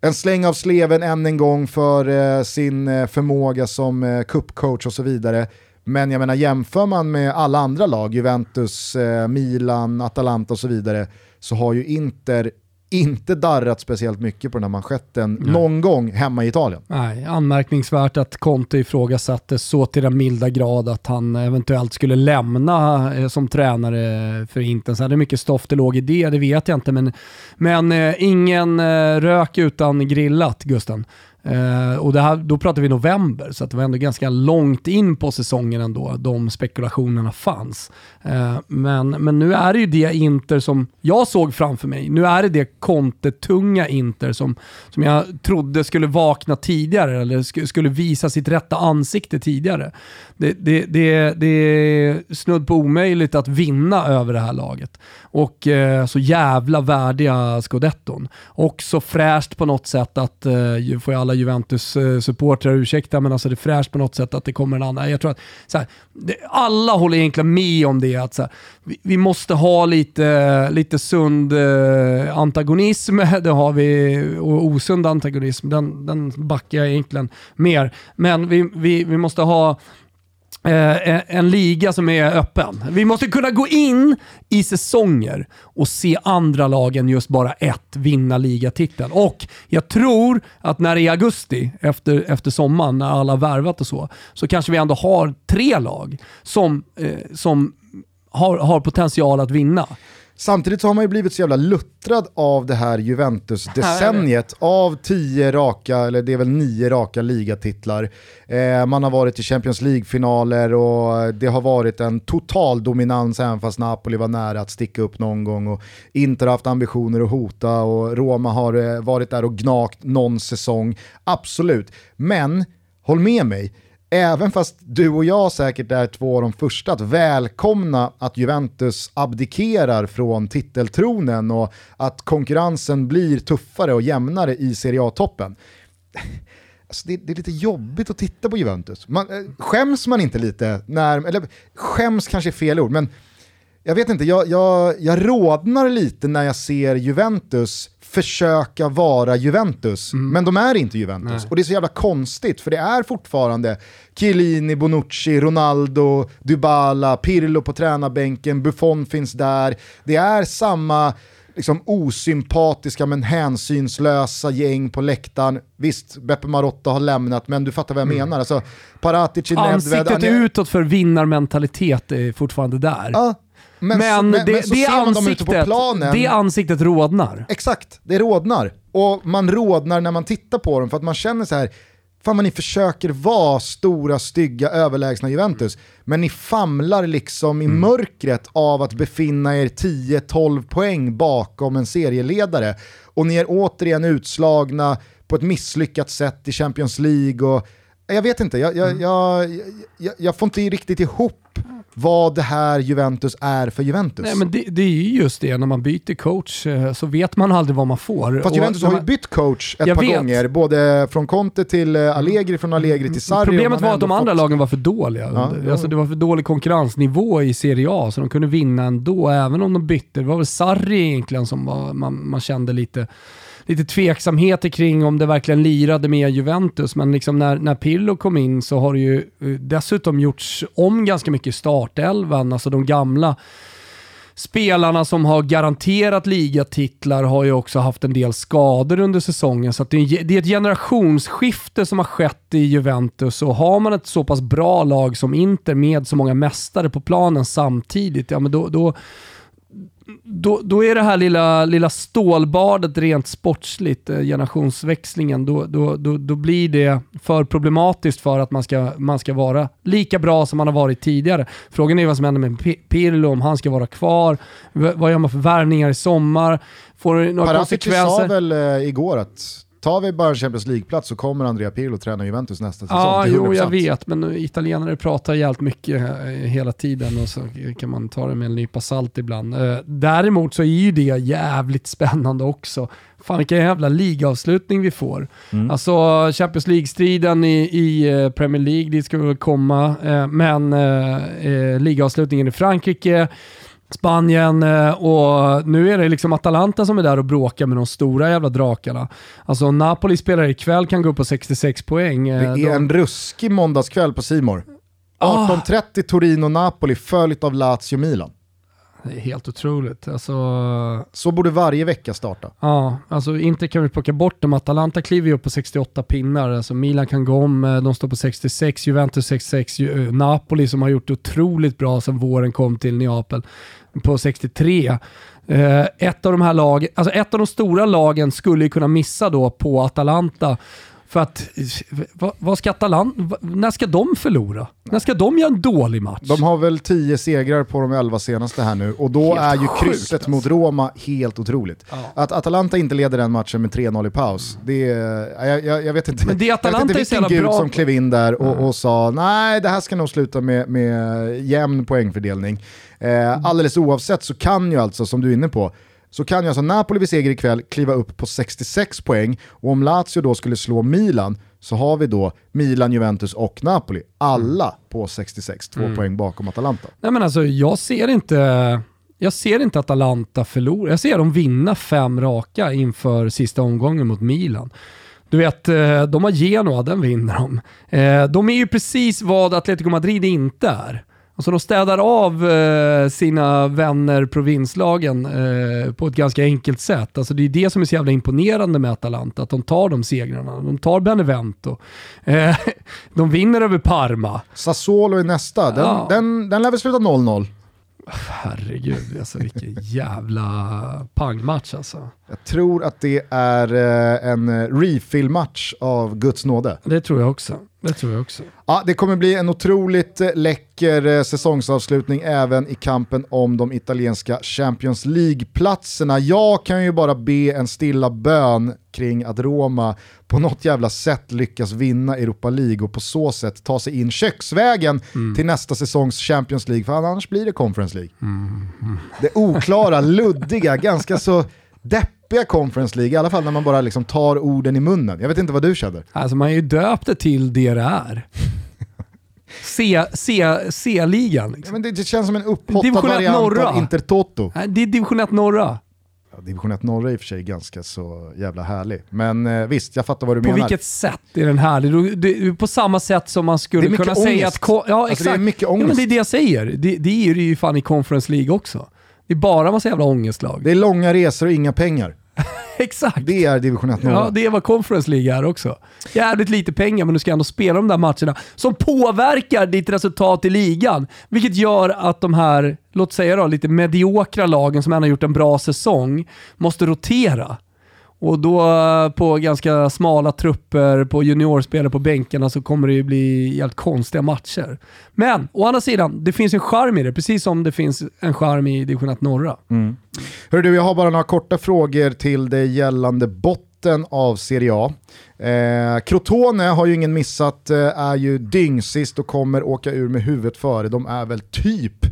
[0.00, 4.86] en släng av sleven än en gång för eh, sin eh, förmåga som eh, kuppcoach
[4.86, 5.46] och så vidare.
[5.92, 10.68] Men jag menar jämför man med alla andra lag, Juventus, eh, Milan, Atalanta och så
[10.68, 11.06] vidare,
[11.40, 12.50] så har ju Inter
[12.90, 15.52] inte darrat speciellt mycket på den här manschetten Nej.
[15.52, 16.82] någon gång hemma i Italien.
[16.86, 23.10] Nej, anmärkningsvärt att Conte ifrågasattes så till den milda grad att han eventuellt skulle lämna
[23.16, 24.94] eh, som tränare för Inter.
[24.94, 26.92] Så hade mycket stoff det låg i det, det vet jag inte.
[26.92, 27.12] Men,
[27.56, 28.80] men eh, ingen
[29.20, 31.04] rök utan grillat, Gusten.
[31.46, 35.16] Uh, och det här, då pratar vi november, så det var ändå ganska långt in
[35.16, 37.90] på säsongen ändå de spekulationerna fanns.
[38.26, 42.08] Uh, men, men nu är det ju det Inter som jag såg framför mig.
[42.08, 44.56] Nu är det det kontetunga Inter som,
[44.90, 49.92] som jag trodde skulle vakna tidigare, eller sk skulle visa sitt rätta ansikte tidigare.
[50.36, 54.98] Det, det, det, det är snudd på omöjligt att vinna över det här laget.
[55.22, 58.28] Och uh, så jävla värdiga scudetton.
[58.44, 60.46] Och så fräscht på något sätt att,
[61.02, 64.52] får jag alla Juventus-supportrar ursäkta, men alltså det är fräscht på något sätt att det
[64.52, 65.10] kommer en annan.
[65.10, 68.50] Jag tror att så här, det, alla håller egentligen med om det, att så här,
[68.84, 75.68] vi, vi, måste ha lite, lite sund eh, antagonism, det har vi, och osund antagonism,
[75.68, 77.90] den, den backar jag egentligen mer.
[78.16, 79.78] Men vi, vi, vi måste ha
[80.64, 82.84] Eh, en liga som är öppen.
[82.90, 84.16] Vi måste kunna gå in
[84.48, 89.12] i säsonger och se andra lagen just bara ett vinna ligatiteln.
[89.12, 93.86] Och jag tror att när det är augusti, efter, efter sommaren, när alla värvat och
[93.86, 97.72] så, så kanske vi ändå har tre lag som, eh, som
[98.30, 99.86] har, har potential att vinna.
[100.40, 104.54] Samtidigt så har man ju blivit så jävla luttrad av det här Juventus-decenniet.
[104.58, 108.10] Av tio raka, eller det är väl nio raka ligatitlar.
[108.46, 113.60] Eh, man har varit i Champions League-finaler och det har varit en total dominans även
[113.60, 115.66] fast Napoli var nära att sticka upp någon gång.
[115.66, 115.82] Och
[116.12, 120.40] Inter har haft ambitioner att hota och Roma har eh, varit där och gnagt någon
[120.40, 120.98] säsong.
[121.24, 122.64] Absolut, men
[123.02, 123.72] håll med mig
[124.10, 129.10] även fast du och jag säkert är två av de första att välkomna att Juventus
[129.14, 135.56] abdikerar från titeltronen och att konkurrensen blir tuffare och jämnare i Serie A-toppen.
[136.90, 139.08] Alltså det, det, är lite jobbigt att titta på Juventus.
[139.08, 141.42] Man, eh, skäms man inte lite när, eller
[141.74, 143.08] skäms kanske är fel ord, men
[143.82, 150.12] jag vet inte, jag, jag, jag rodnar lite när jag ser Juventus försöka vara Juventus,
[150.12, 150.32] mm.
[150.32, 151.42] men de är inte Juventus.
[151.42, 151.46] Nej.
[151.50, 153.78] Och det är så jävla konstigt, för det är fortfarande
[154.18, 159.76] Chiellini, Bonucci, Ronaldo, Dybala, Pirlo på tränarbänken, Buffon finns där.
[160.04, 161.14] Det är samma
[161.56, 165.60] liksom osympatiska men hänsynslösa gäng på läktaren.
[165.76, 168.18] Visst, Beppe Marotta har lämnat, men du fattar vad jag mm.
[168.18, 168.38] menar.
[168.38, 168.62] Alltså,
[169.00, 173.10] Paratici, Ansiktet Nedved, utåt för vinnarmentalitet är fortfarande där.
[173.12, 173.34] Ja,
[173.80, 176.12] men, men, det, men så det, ser man dem ute på planen.
[176.12, 177.46] Det ansiktet rodnar.
[177.48, 178.72] Exakt, det rodnar.
[178.92, 181.70] Och man rodnar när man tittar på dem för att man känner så här,
[182.24, 187.80] fan vad ni försöker vara stora, stygga, överlägsna Juventus, men ni famlar liksom i mm.
[187.80, 192.74] mörkret av att befinna er 10-12 poäng bakom en serieledare.
[193.04, 194.96] Och ni är återigen utslagna
[195.28, 197.66] på ett misslyckat sätt i Champions League och
[198.06, 199.50] Jag vet inte, jag, jag, jag,
[199.96, 201.58] jag, jag får inte riktigt ihop
[201.94, 204.24] vad det här Juventus är för Juventus.
[204.24, 207.36] Nej, men det, det är ju just det, när man byter coach eh, så vet
[207.36, 208.40] man aldrig vad man får.
[208.42, 210.16] Fast Juventus har ju bytt coach ett par vet.
[210.16, 213.46] gånger, både från Conte till eh, Allegri, från Allegri till Sarri.
[213.46, 215.30] Problemet var att de andra fått- lagen var för dåliga.
[215.34, 215.70] Ja.
[215.72, 219.62] alltså, det var för dålig konkurrensnivå i Serie A, så de kunde vinna ändå, även
[219.62, 220.20] om de bytte.
[220.20, 223.06] Det var väl Sarri egentligen som var, man, man kände lite,
[223.64, 226.96] lite tveksamheter kring om det verkligen lirade med Juventus.
[226.96, 231.04] Men liksom när, när Pirlo kom in så har det ju eh, dessutom gjorts om
[231.04, 233.36] ganska mycket i startelvan, alltså de gamla
[234.40, 239.72] spelarna som har garanterat ligatitlar har ju också haft en del skador under säsongen.
[239.72, 243.80] Så att det, är, det är ett generationsskifte som har skett i Juventus och har
[243.80, 248.30] man ett så pass bra lag som Inter med så många mästare på planen samtidigt,
[248.30, 248.94] ja men då, då,
[250.24, 256.16] då, då är det här lilla, lilla stålbadet rent sportsligt, eh, generationsväxlingen, då, då, då,
[256.16, 260.56] då blir det för problematiskt för att man ska, man ska vara lika bra som
[260.56, 261.46] man har varit tidigare.
[261.70, 264.38] Frågan är vad som händer med Pi- Pirlo, om han ska vara kvar,
[264.72, 266.58] vad gör man för värvningar i sommar,
[266.98, 268.28] får det några Paratici sa konsekvenser?
[268.28, 272.26] väl eh, igår att tar vi bara en Champions League-plats så kommer Andrea Pirlo träna
[272.26, 273.54] Juventus nästa säsong Ja, jo 100%.
[273.56, 277.40] jag vet, men italienare pratar jävligt mycket eh, hela tiden och så
[277.78, 279.54] kan man ta det med en nypa salt ibland.
[279.54, 282.88] Eh, Däremot så är ju det jävligt spännande också.
[283.24, 285.28] Fan vilken jävla ligaavslutning vi får.
[285.52, 285.70] Mm.
[285.70, 285.92] Alltså
[286.32, 289.94] Champions League-striden i, i eh, Premier League, dit ska vi väl komma,
[290.30, 293.28] men eh, ligaavslutningen i Frankrike,
[293.90, 297.86] Spanien eh, och nu är det liksom Atalanta som är där och bråkar med de
[297.86, 299.08] stora jävla drakarna.
[299.44, 302.28] Alltså Napoli spelar ikväll, kan gå upp på 66 poäng.
[302.28, 304.64] Eh, Det är de- en ruskig måndagskväll på Simor.
[305.18, 305.48] Ah.
[305.48, 308.30] 18.30 Torino-Napoli följt av Lazio-Milan.
[309.02, 310.08] Det är helt otroligt.
[310.08, 310.32] Alltså,
[311.12, 312.50] Så borde varje vecka starta.
[312.60, 314.52] ja, alltså inte kan vi plocka bort dem.
[314.52, 316.50] Atalanta kliver ju upp på 68 pinnar.
[316.50, 320.68] Alltså Milan kan gå om, eh, de står på 66, Juventus 66, Ju- eh, Napoli
[320.68, 323.42] som har gjort otroligt bra sedan våren kom till Neapel
[324.04, 324.98] på 63.
[325.46, 328.88] Eh, ett av de här lagen, alltså ett av de stora lagen skulle ju kunna
[328.88, 330.56] missa då på Atalanta.
[331.10, 331.42] För att,
[332.12, 334.66] vad, vad ska Atalanta, när ska de förlora?
[334.84, 336.22] När ska de göra en dålig match?
[336.22, 339.62] De har väl 10 segrar på de 11 senaste här nu och då Helt är
[339.62, 340.30] ju krysset alltså.
[340.30, 341.84] mot Roma helt otroligt.
[341.90, 341.96] Ja.
[342.14, 345.92] Att Atalanta inte leder den matchen med 3-0 i paus, det är, jag, jag, jag
[345.92, 348.42] vet inte, Men det jag vet Atalanta inte vilken gud bra- som klev in där
[348.42, 352.64] och, och sa nej det här ska nog sluta med, med jämn poängfördelning.
[352.98, 355.72] Eh, alldeles oavsett så kan ju alltså, som du är inne på,
[356.10, 359.82] så kan ju alltså Napoli vid seger ikväll kliva upp på 66 poäng och om
[359.82, 365.06] Lazio då skulle slå Milan så har vi då Milan, Juventus och Napoli, alla på
[365.06, 366.88] 66, två poäng bakom Atalanta.
[367.00, 368.36] Nej men alltså jag ser inte,
[369.18, 370.90] jag ser inte att Atalanta förlorar.
[370.90, 374.70] Jag ser dem vinna fem raka inför sista omgången mot Milan.
[375.28, 377.60] Du vet, eh, de har Genoa, den vinner de.
[377.98, 381.04] Eh, De är ju precis vad Atletico Madrid inte är.
[381.40, 387.18] Alltså de städar av eh, sina vänner provinslagen eh, på ett ganska enkelt sätt.
[387.18, 390.04] Alltså det är det som är så jävla imponerande med Atalanta, att de tar de
[390.04, 390.60] segrarna.
[390.60, 391.76] De tar Benevento.
[392.24, 392.56] Eh,
[393.14, 394.40] De vinner över Parma.
[394.54, 396.06] Sassuolo är nästa, den, Ja.
[396.10, 397.46] den, den lär väl sluta 0-0.
[398.28, 400.46] Herregud, alltså vilken jävla
[401.14, 402.08] pangmatch alltså.
[402.28, 406.78] Jag tror att det är eh, en eh, refill-match av Guds nåde.
[406.84, 407.54] Det tror jag också.
[407.82, 408.42] Det tror jag också.
[408.66, 413.72] Ja, det kommer bli en otroligt eh, läcker eh, säsongsavslutning även i kampen om de
[413.72, 416.18] italienska Champions League-platserna.
[416.18, 421.32] Jag kan ju bara be en stilla bön kring att Roma på något jävla sätt
[421.32, 425.00] lyckas vinna Europa League och på så sätt ta sig in köksvägen
[425.36, 428.12] till nästa säsongs Champions League, för annars blir det Conference League.
[429.20, 431.44] Det oklara, luddiga, ganska så
[431.82, 435.20] deppiga Conference League, i alla fall när man bara liksom tar orden i munnen.
[435.20, 436.04] Jag vet inte vad du känner.
[436.12, 438.26] Alltså man är ju döpt det till det det är.
[440.70, 441.50] C-ligan.
[441.50, 441.72] Ja, Liksom.
[441.72, 443.68] men det, det känns som en upphottad variant norra.
[443.68, 444.52] av Intertoto.
[444.68, 445.78] Det är division 1 norra.
[446.36, 449.02] Ja, Division 1 norra är i och för sig ganska så jävla härlig.
[449.10, 450.56] Men eh, visst, jag fattar vad du På menar.
[450.68, 451.92] vilket sätt är den härlig?
[451.92, 454.46] Du- du- På samma sätt som man skulle kunna säga ångest.
[454.56, 454.58] att...
[454.58, 455.30] ko- Ja, Alltså, exakt.
[455.30, 455.96] det är mycket Ja, men ångest.
[455.96, 456.66] det är det jag säger.
[456.66, 458.88] Det, det är det ju fan i Conference League också.
[459.26, 460.60] Det är bara massa jävla ångestlag.
[460.64, 462.16] Det är långa resor och inga pengar.
[462.78, 463.26] Exakt.
[463.26, 464.14] Det är division 1 norra.
[464.14, 465.78] Ja, det är vad Conference League är också.
[466.12, 470.44] Jävligt lite pengar, men du ska ändå spela de där matcherna som påverkar ditt resultat
[470.44, 471.06] i ligan.
[471.28, 475.22] Vilket gör att de här, låt säga då, lite mediokra lagen som ändå har gjort
[475.22, 477.56] en bra säsong, måste rotera.
[478.20, 483.02] Och då eh, på ganska smala trupper, på juniorspelare på bänkarna så kommer det ju
[483.02, 484.78] bli helt konstiga matcher.
[485.14, 488.34] Men å andra sidan, det finns en charm i det, precis som det finns en
[488.34, 489.56] charm i division 1 norra.
[489.70, 489.96] Mm.
[490.50, 494.92] Hör du, jag har bara några korta frågor till dig gällande botten av Serie A.
[495.38, 500.22] Eh, Crotone har ju ingen missat, eh, är ju dyngsist och kommer åka ur med
[500.22, 500.88] huvudet före.
[500.88, 502.06] De är väl typ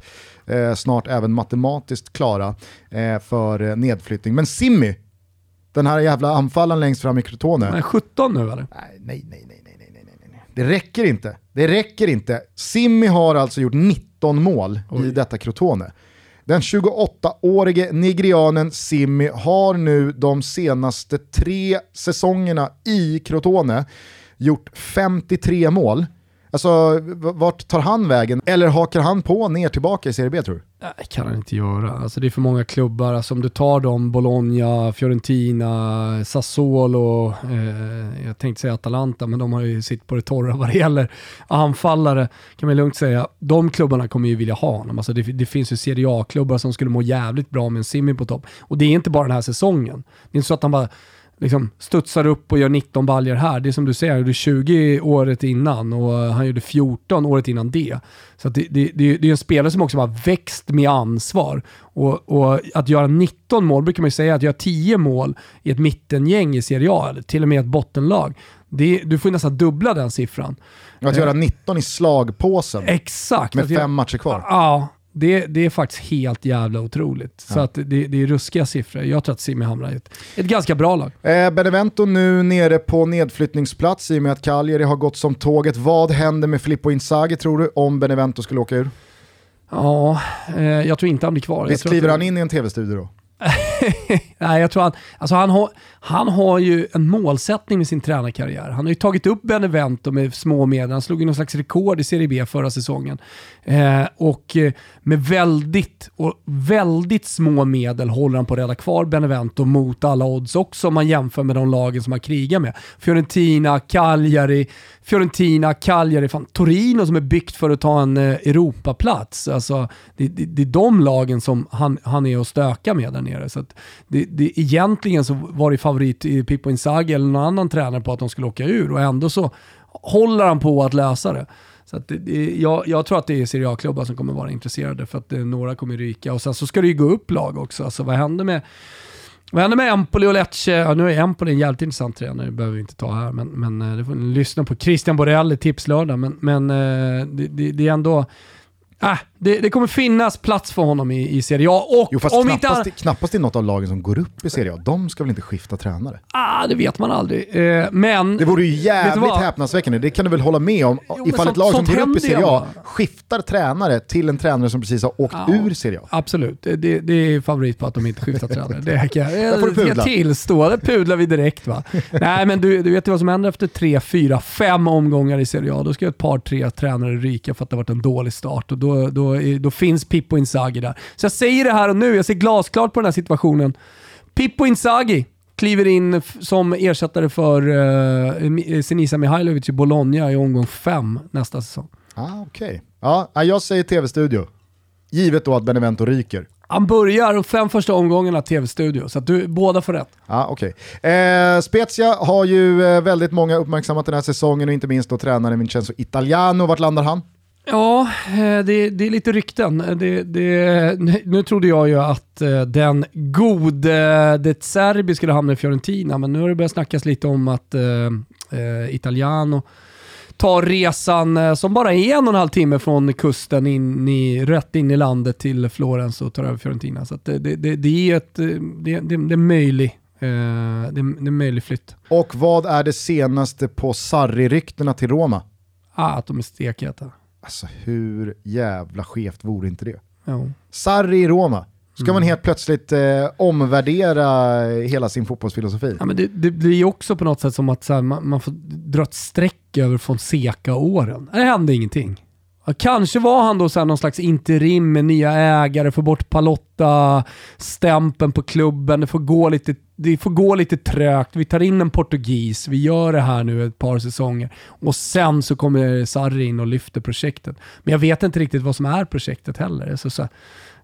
[0.46, 2.54] eh, snart även matematiskt klara
[2.90, 4.34] eh, för eh, nedflyttning.
[4.34, 4.94] Men Simmy
[5.78, 7.70] den här jävla anfallaren längst fram i Crotone.
[7.70, 8.56] Men 17 nu eller?
[8.56, 10.42] Nej, nej, nej, nej, nej, nej, nej, nej.
[10.54, 11.36] Det räcker inte.
[11.52, 12.40] Det räcker inte.
[12.54, 15.08] Simmi har alltså gjort 19 mål Oj.
[15.08, 15.92] i detta Crotone.
[16.44, 23.84] Den 28-årige nigerianen Simmi har nu de senaste tre säsongerna i Crotone
[24.36, 26.06] gjort 53 mål.
[26.50, 27.00] Alltså,
[27.34, 28.40] vart tar han vägen?
[28.46, 30.62] Eller hakar han på ner tillbaka i Serie B tror du?
[30.80, 31.90] Nej, kan han inte göra.
[31.90, 33.14] Alltså, det är för många klubbar.
[33.14, 39.52] Alltså, om du tar dem, Bologna, Fiorentina, Sassuolo, eh, jag tänkte säga Atalanta, men de
[39.52, 41.12] har ju sitt på det torra vad det gäller
[41.48, 43.28] anfallare, kan man lugnt säga.
[43.38, 44.98] De klubbarna kommer ju vilja ha honom.
[44.98, 48.14] Alltså, det, det finns ju Serie A-klubbar som skulle må jävligt bra med en Simi
[48.14, 48.46] på topp.
[48.60, 50.04] Och det är inte bara den här säsongen.
[50.30, 50.88] Det är inte så att han bara
[51.38, 53.60] liksom studsar upp och gör 19 baljer här.
[53.60, 57.48] Det är som du säger, han gjorde 20 året innan och han gjorde 14 året
[57.48, 58.00] innan det.
[58.36, 61.62] Så det, det, det, det, är en spelare som också har växt med ansvar.
[61.80, 65.70] Och, och, att göra 19 mål, brukar man ju säga, att göra 10 mål i
[65.70, 68.34] ett mittengäng i Serie A, eller till och med ett bottenlag,
[68.68, 70.56] det, du får nästan dubbla den siffran.
[71.00, 73.54] Att göra 19 i slagpåsen Exakt.
[73.54, 74.44] med fem matcher kvar.
[74.48, 74.88] Ja,
[75.18, 77.44] det, det är faktiskt helt jävla otroligt.
[77.48, 77.54] Ja.
[77.54, 79.02] Så att det, det är ruskiga siffror.
[79.02, 81.12] Jag tror att Simi hamnar i ett, ett ganska bra lag.
[81.22, 85.76] Eh, Benevento nu nere på nedflyttningsplats i och med att Cagliari har gått som tåget.
[85.76, 88.90] Vad händer med Filippo Inzaghi tror du om Benevento skulle åka ur?
[89.70, 90.22] Ja,
[90.56, 91.66] eh, jag tror inte han blir kvar.
[91.66, 93.08] Visst kliver han in i en tv-studio då?
[94.38, 95.70] Nej, jag tror han, alltså han, har,
[96.00, 98.70] han har ju en målsättning med sin tränarkarriär.
[98.70, 100.90] Han har ju tagit upp Benevento med små medel.
[100.90, 103.18] Han slog ju någon slags rekord i Serie B förra säsongen.
[103.64, 104.72] Eh, och eh,
[105.02, 110.24] med väldigt, och väldigt små medel håller han på att rädda kvar Benevento mot alla
[110.24, 112.72] odds också om man jämför med de lagen som han krigar med.
[112.98, 114.66] Fiorentina, Cagliari,
[115.02, 119.48] Fiorentina, Cagliari, fan, Torino som är byggt för att ta en eh, Europaplats.
[119.48, 123.22] Alltså, det, det, det, är de lagen som han, han är och stökar med där
[123.22, 123.48] nere.
[123.48, 123.64] Så
[124.08, 128.12] det, det, egentligen så var det favorit i Pippo Inzaghi eller någon annan tränare på
[128.12, 129.50] att de skulle åka ur och ändå så
[129.86, 131.46] håller han på att lösa det.
[131.84, 135.06] Så att det, jag, jag, tror att det är Serie A-klubbar som kommer vara intresserade
[135.06, 136.32] för att det, några kommer ryka.
[136.32, 137.84] Och sen så ska det ju gå upp lag också.
[137.84, 138.60] Alltså vad händer med
[139.52, 140.70] vad händer med Empoli och Lecce?
[140.70, 143.48] Ja, nu är Empoli en jävligt intressant tränare, det behöver vi inte ta här, men,
[143.48, 144.76] men eh, det får ni lyssna på.
[144.76, 148.26] Christian Borrell i Tipslördag, men, men eh, det, det, det är ändå
[149.02, 151.84] Äh, det, det, kommer finnas plats för honom i, i Serie A.
[151.88, 152.90] Och jo, fast om knappast, inte...
[152.90, 154.76] knappast i något av lagen som går upp i Serie A.
[154.84, 156.20] De ska väl inte skifta tränare?
[156.32, 157.56] Ah, det vet man aldrig.
[157.56, 158.36] Eh, men...
[158.36, 160.98] Det vore ju jävligt häpnadsväckande, det kan du väl hålla med om?
[161.08, 164.38] Jo, Ifall sånt, ett lag som går upp i Serie A skiftar tränare till en
[164.38, 166.06] tränare som precis har åkt ja, ur Serie A.
[166.10, 168.80] Absolut, det, det, det är favorit på att de inte skiftar tränare.
[168.80, 171.82] Det kan jag, får du jag tillstå, det pudlar vi direkt va.
[172.12, 175.46] Nej men du, du vet ju vad som händer efter tre, fyra, fem omgångar i
[175.46, 175.82] Serie A.
[175.82, 178.72] Då ska ett par, tre tränare ryka för att det har varit en dålig start.
[178.72, 179.27] Och då, då,
[179.60, 180.98] då finns Pippo Inzaghi där.
[181.16, 183.76] Så jag säger det här och nu, jag ser glasklart på den här situationen.
[184.34, 185.26] Pippo Inzaghi
[185.56, 191.88] kliver in som ersättare för uh, Senisa Mihailovic i Bologna i omgång fem nästa säsong.
[192.14, 192.68] Ah, Okej.
[192.68, 192.80] Okay.
[193.34, 194.46] Ja, jag säger tv-studio.
[195.10, 196.46] Givet då att Benevento ryker.
[196.70, 200.08] Han börjar de fem första omgångarna tv-studio, så du, båda får rätt.
[200.26, 200.72] Ja, okay.
[201.12, 205.18] Eh, Spezia har ju eh, väldigt många uppmärksammat den här säsongen och inte minst då
[205.18, 206.66] tränaren Vincenzo Italiano.
[206.66, 207.22] Vart landar han?
[207.70, 209.78] Ja, eh, det, det, är lite rykten.
[209.96, 215.56] Det, det, nu trodde jag ju att eh, den gode Det Serbi skulle hamna i
[215.56, 219.62] Fiorentina, men nu har det börjat snackas lite om att eh, Italiano
[220.36, 224.76] tar resan som bara är en och en halv timme från kusten in i, rätt
[224.76, 227.04] in i landet till Florens och tar över Fiorentina.
[227.04, 231.96] Så det, det, det, är ett, det, det, är möjlig det är en möjlig flytt.
[232.08, 235.42] Och vad är det senaste på Sarri-ryktena till Roma?
[235.94, 237.10] Ah, att de är stekheta.
[237.40, 240.00] Alltså hur jävla skevt vore inte det?
[240.24, 240.46] Ja.
[240.70, 241.66] Sarri i Roma.
[241.94, 242.14] Ska mm.
[242.14, 245.96] man helt plötsligt eh, omvärdera hela sin fotbollsfilosofi?
[245.98, 248.52] Ja, men det, det blir också på något sätt som att här, man, man, får
[248.90, 251.30] dra ett streck över Fonseca-åren.
[251.32, 252.24] Det hände ingenting.
[252.76, 258.42] Kanske var han då så någon slags interim med nya ägare, få bort Palotta-stämpeln på
[258.42, 262.68] klubben, det får, gå lite, det får gå lite trögt, vi tar in en portugis,
[262.68, 266.66] vi gör det här nu ett par säsonger och sen så kommer Sarri in och
[266.66, 267.56] lyfter projektet.
[267.82, 269.90] Men jag vet inte riktigt vad som är projektet heller.
[269.90, 270.28] Alltså så,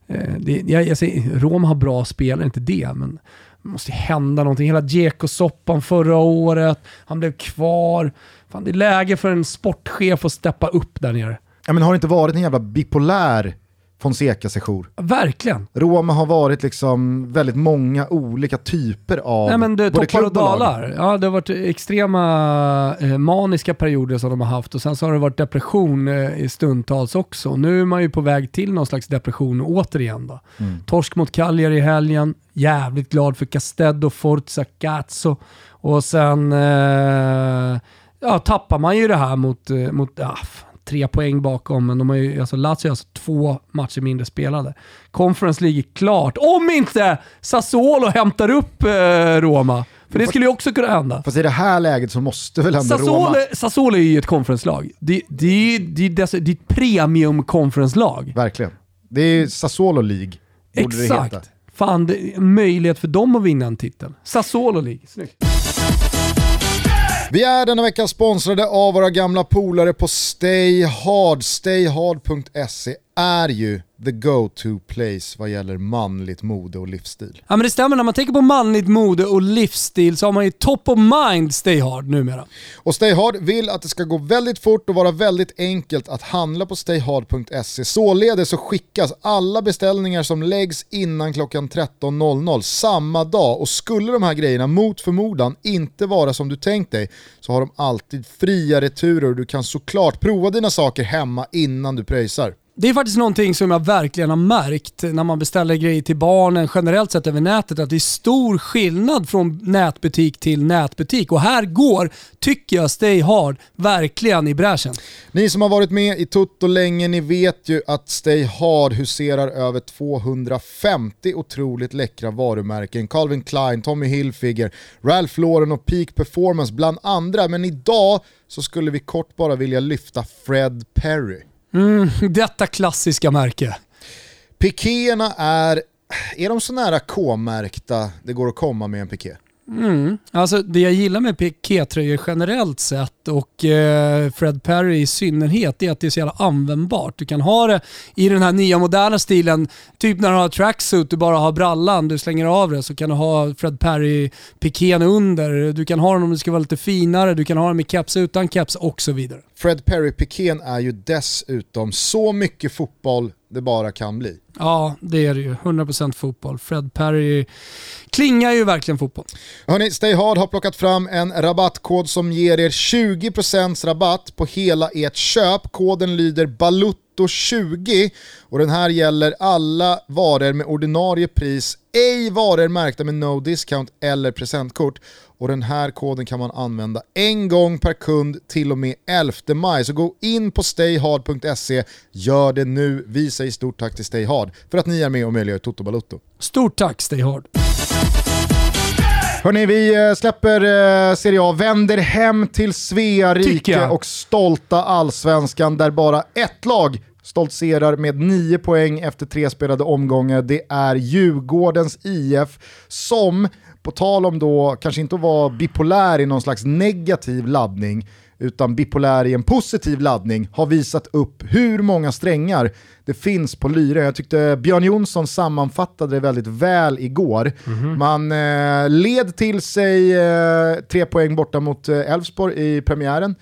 [0.07, 3.19] så, eh, det, jag, jag säger, Rom har bra spelare, inte det, men
[3.63, 4.67] det måste hända någonting.
[4.67, 8.13] Hela Dzeko-soppan förra året, han blev kvar.
[8.49, 11.39] Fan, det är läge för en sportchef att steppa upp där nere.
[11.67, 13.55] Ja, men har det inte varit en jävla bipolär
[14.05, 14.91] Fonseca-sejour.
[14.97, 15.67] Verkligen.
[15.75, 20.33] Roma har varit liksom väldigt många olika typer av Nej, men det, både toppar och
[20.33, 20.95] dalar.
[20.97, 25.07] Ja, det har varit extrema eh, maniska perioder som de har haft och sen så
[25.07, 27.57] har det varit depression eh, i stundtals också.
[27.57, 30.27] Nu är man ju på väg till någon slags depression återigen.
[30.27, 30.41] Då.
[30.59, 30.81] Mm.
[30.87, 35.37] Torsk mot Cagliari i helgen, jävligt glad för Castedo, Forza, Cazzo
[35.71, 37.79] och sen eh,
[38.21, 40.39] ja, tappar man ju det här mot, eh, mot ah,
[40.85, 44.75] tre poäng bakom, men de har ju, alltså Lazio har alltså två matcher mindre spelade.
[45.11, 48.89] Conference League är klart, om inte Sassuolo hämtar upp eh,
[49.41, 49.85] Roma.
[50.09, 51.23] För det skulle ju också kunna hända.
[51.23, 53.37] Fast i det här läget så måste väl ändå Sassuolo, Roma...
[53.53, 54.91] Sassuolo är ju ett conference-lag.
[55.01, 58.33] Det, det, det, dess- det är ett premium conference-lag.
[58.37, 58.73] Verkligen.
[59.09, 60.33] Det är Sassuolo League.
[60.77, 61.27] Borde Det heta.
[61.27, 61.51] Exakt.
[61.75, 64.13] Fan, det är en möjlighet för dem att vinna en titel.
[64.25, 65.01] Sassuolo League.
[65.07, 65.45] Snyggt.
[67.31, 71.45] Vi är denna vecka sponsrade av våra gamla polare på Stay Hard.
[71.45, 77.43] Stayhard.se är ju the go-to place vad gäller manligt mode och livsstil.
[77.49, 80.45] Ja men det stämmer, när man tänker på manligt mode och livsstil så har man
[80.45, 82.47] ju top of mind Stay Hard numera.
[82.77, 86.23] Och Stay Hard vill att det ska gå väldigt fort och vara väldigt enkelt att
[86.23, 87.85] handla på stayhard.se.
[87.85, 94.23] Således så skickas alla beställningar som läggs innan klockan 13.00 samma dag och skulle de
[94.23, 98.81] här grejerna mot förmodan inte vara som du tänkt dig så har de alltid fria
[98.81, 102.55] returer och du kan såklart prova dina saker hemma innan du pröjsar.
[102.77, 106.69] Det är faktiskt någonting som jag verkligen har märkt när man beställer grejer till barnen
[106.75, 111.33] generellt sett över nätet, att det är stor skillnad från nätbutik till nätbutik.
[111.33, 114.95] Och här går, tycker jag, Stay Hard verkligen i bräschen.
[115.33, 119.49] Ni som har varit med i Toto länge, ni vet ju att Stay Hard huserar
[119.49, 123.09] över 250 otroligt läckra varumärken.
[123.09, 127.49] Calvin Klein, Tommy Hilfiger, Ralph Lauren och Peak Performance bland andra.
[127.49, 131.43] Men idag så skulle vi kort bara vilja lyfta Fred Perry.
[131.75, 133.77] Mm, detta klassiska märke.
[134.59, 135.83] Pikéerna är,
[136.37, 139.37] är de så nära K-märkta det går att komma med en piké?
[139.69, 140.19] Mm.
[140.31, 145.91] Alltså det jag gillar med pikétröjor generellt sett och eh, Fred Perry i synnerhet är
[145.91, 147.19] att det är så jävla användbart.
[147.19, 147.81] Du kan ha det
[148.17, 152.09] i den här nya moderna stilen, typ när du har tracksuit, du bara har brallan,
[152.09, 155.73] du slänger av det så kan du ha Fred Perry-pikén under.
[155.73, 157.91] Du kan ha den om det ska vara lite finare, du kan ha den med
[157.91, 159.41] keps utan keps och så vidare.
[159.57, 164.39] Fred Perry-pikén är ju dessutom så mycket fotboll det bara kan bli.
[164.59, 165.55] Ja, det är det ju.
[165.55, 166.59] 100% fotboll.
[166.59, 167.47] Fred Perry
[168.15, 169.25] klingar ju verkligen fotboll.
[169.67, 174.89] Hörni, Stay Hard har plockat fram en rabattkod som ger er 20% rabatt på hela
[174.95, 175.73] ert köp.
[175.73, 178.11] Koden lyder BALUTTO20
[178.41, 183.93] och den här gäller alla varor med ordinarie pris, ej varor märkta med no discount
[184.03, 185.01] eller presentkort.
[185.39, 189.35] Och den här koden kan man använda en gång per kund till och med 11
[189.55, 189.85] maj.
[189.85, 193.05] Så gå in på stayhard.se, gör det nu.
[193.09, 195.85] Vi säger stort tack till Stay Hard för att ni är med och möjliggör Toto
[195.85, 196.21] Balutto.
[196.39, 197.74] Stort tack Stay Hard.
[199.45, 205.77] Hörni, vi eh, släpper eh, Serie A, vänder hem till Svea rike och stolta allsvenskan
[205.77, 210.43] där bara ett lag stoltserar med nio poäng efter tre spelade omgångar.
[210.43, 213.49] Det är Djurgårdens IF som,
[213.83, 218.09] på tal om då kanske inte att vara bipolär i någon slags negativ laddning,
[218.45, 222.71] utan bipolär i en positiv laddning, har visat upp hur många strängar
[223.05, 224.03] det finns på lyra.
[224.03, 227.53] Jag tyckte Björn Jonsson sammanfattade det väldigt väl igår.
[227.97, 233.35] Man eh, led till sig eh, tre poäng borta mot eh, Elfsborg i premiären.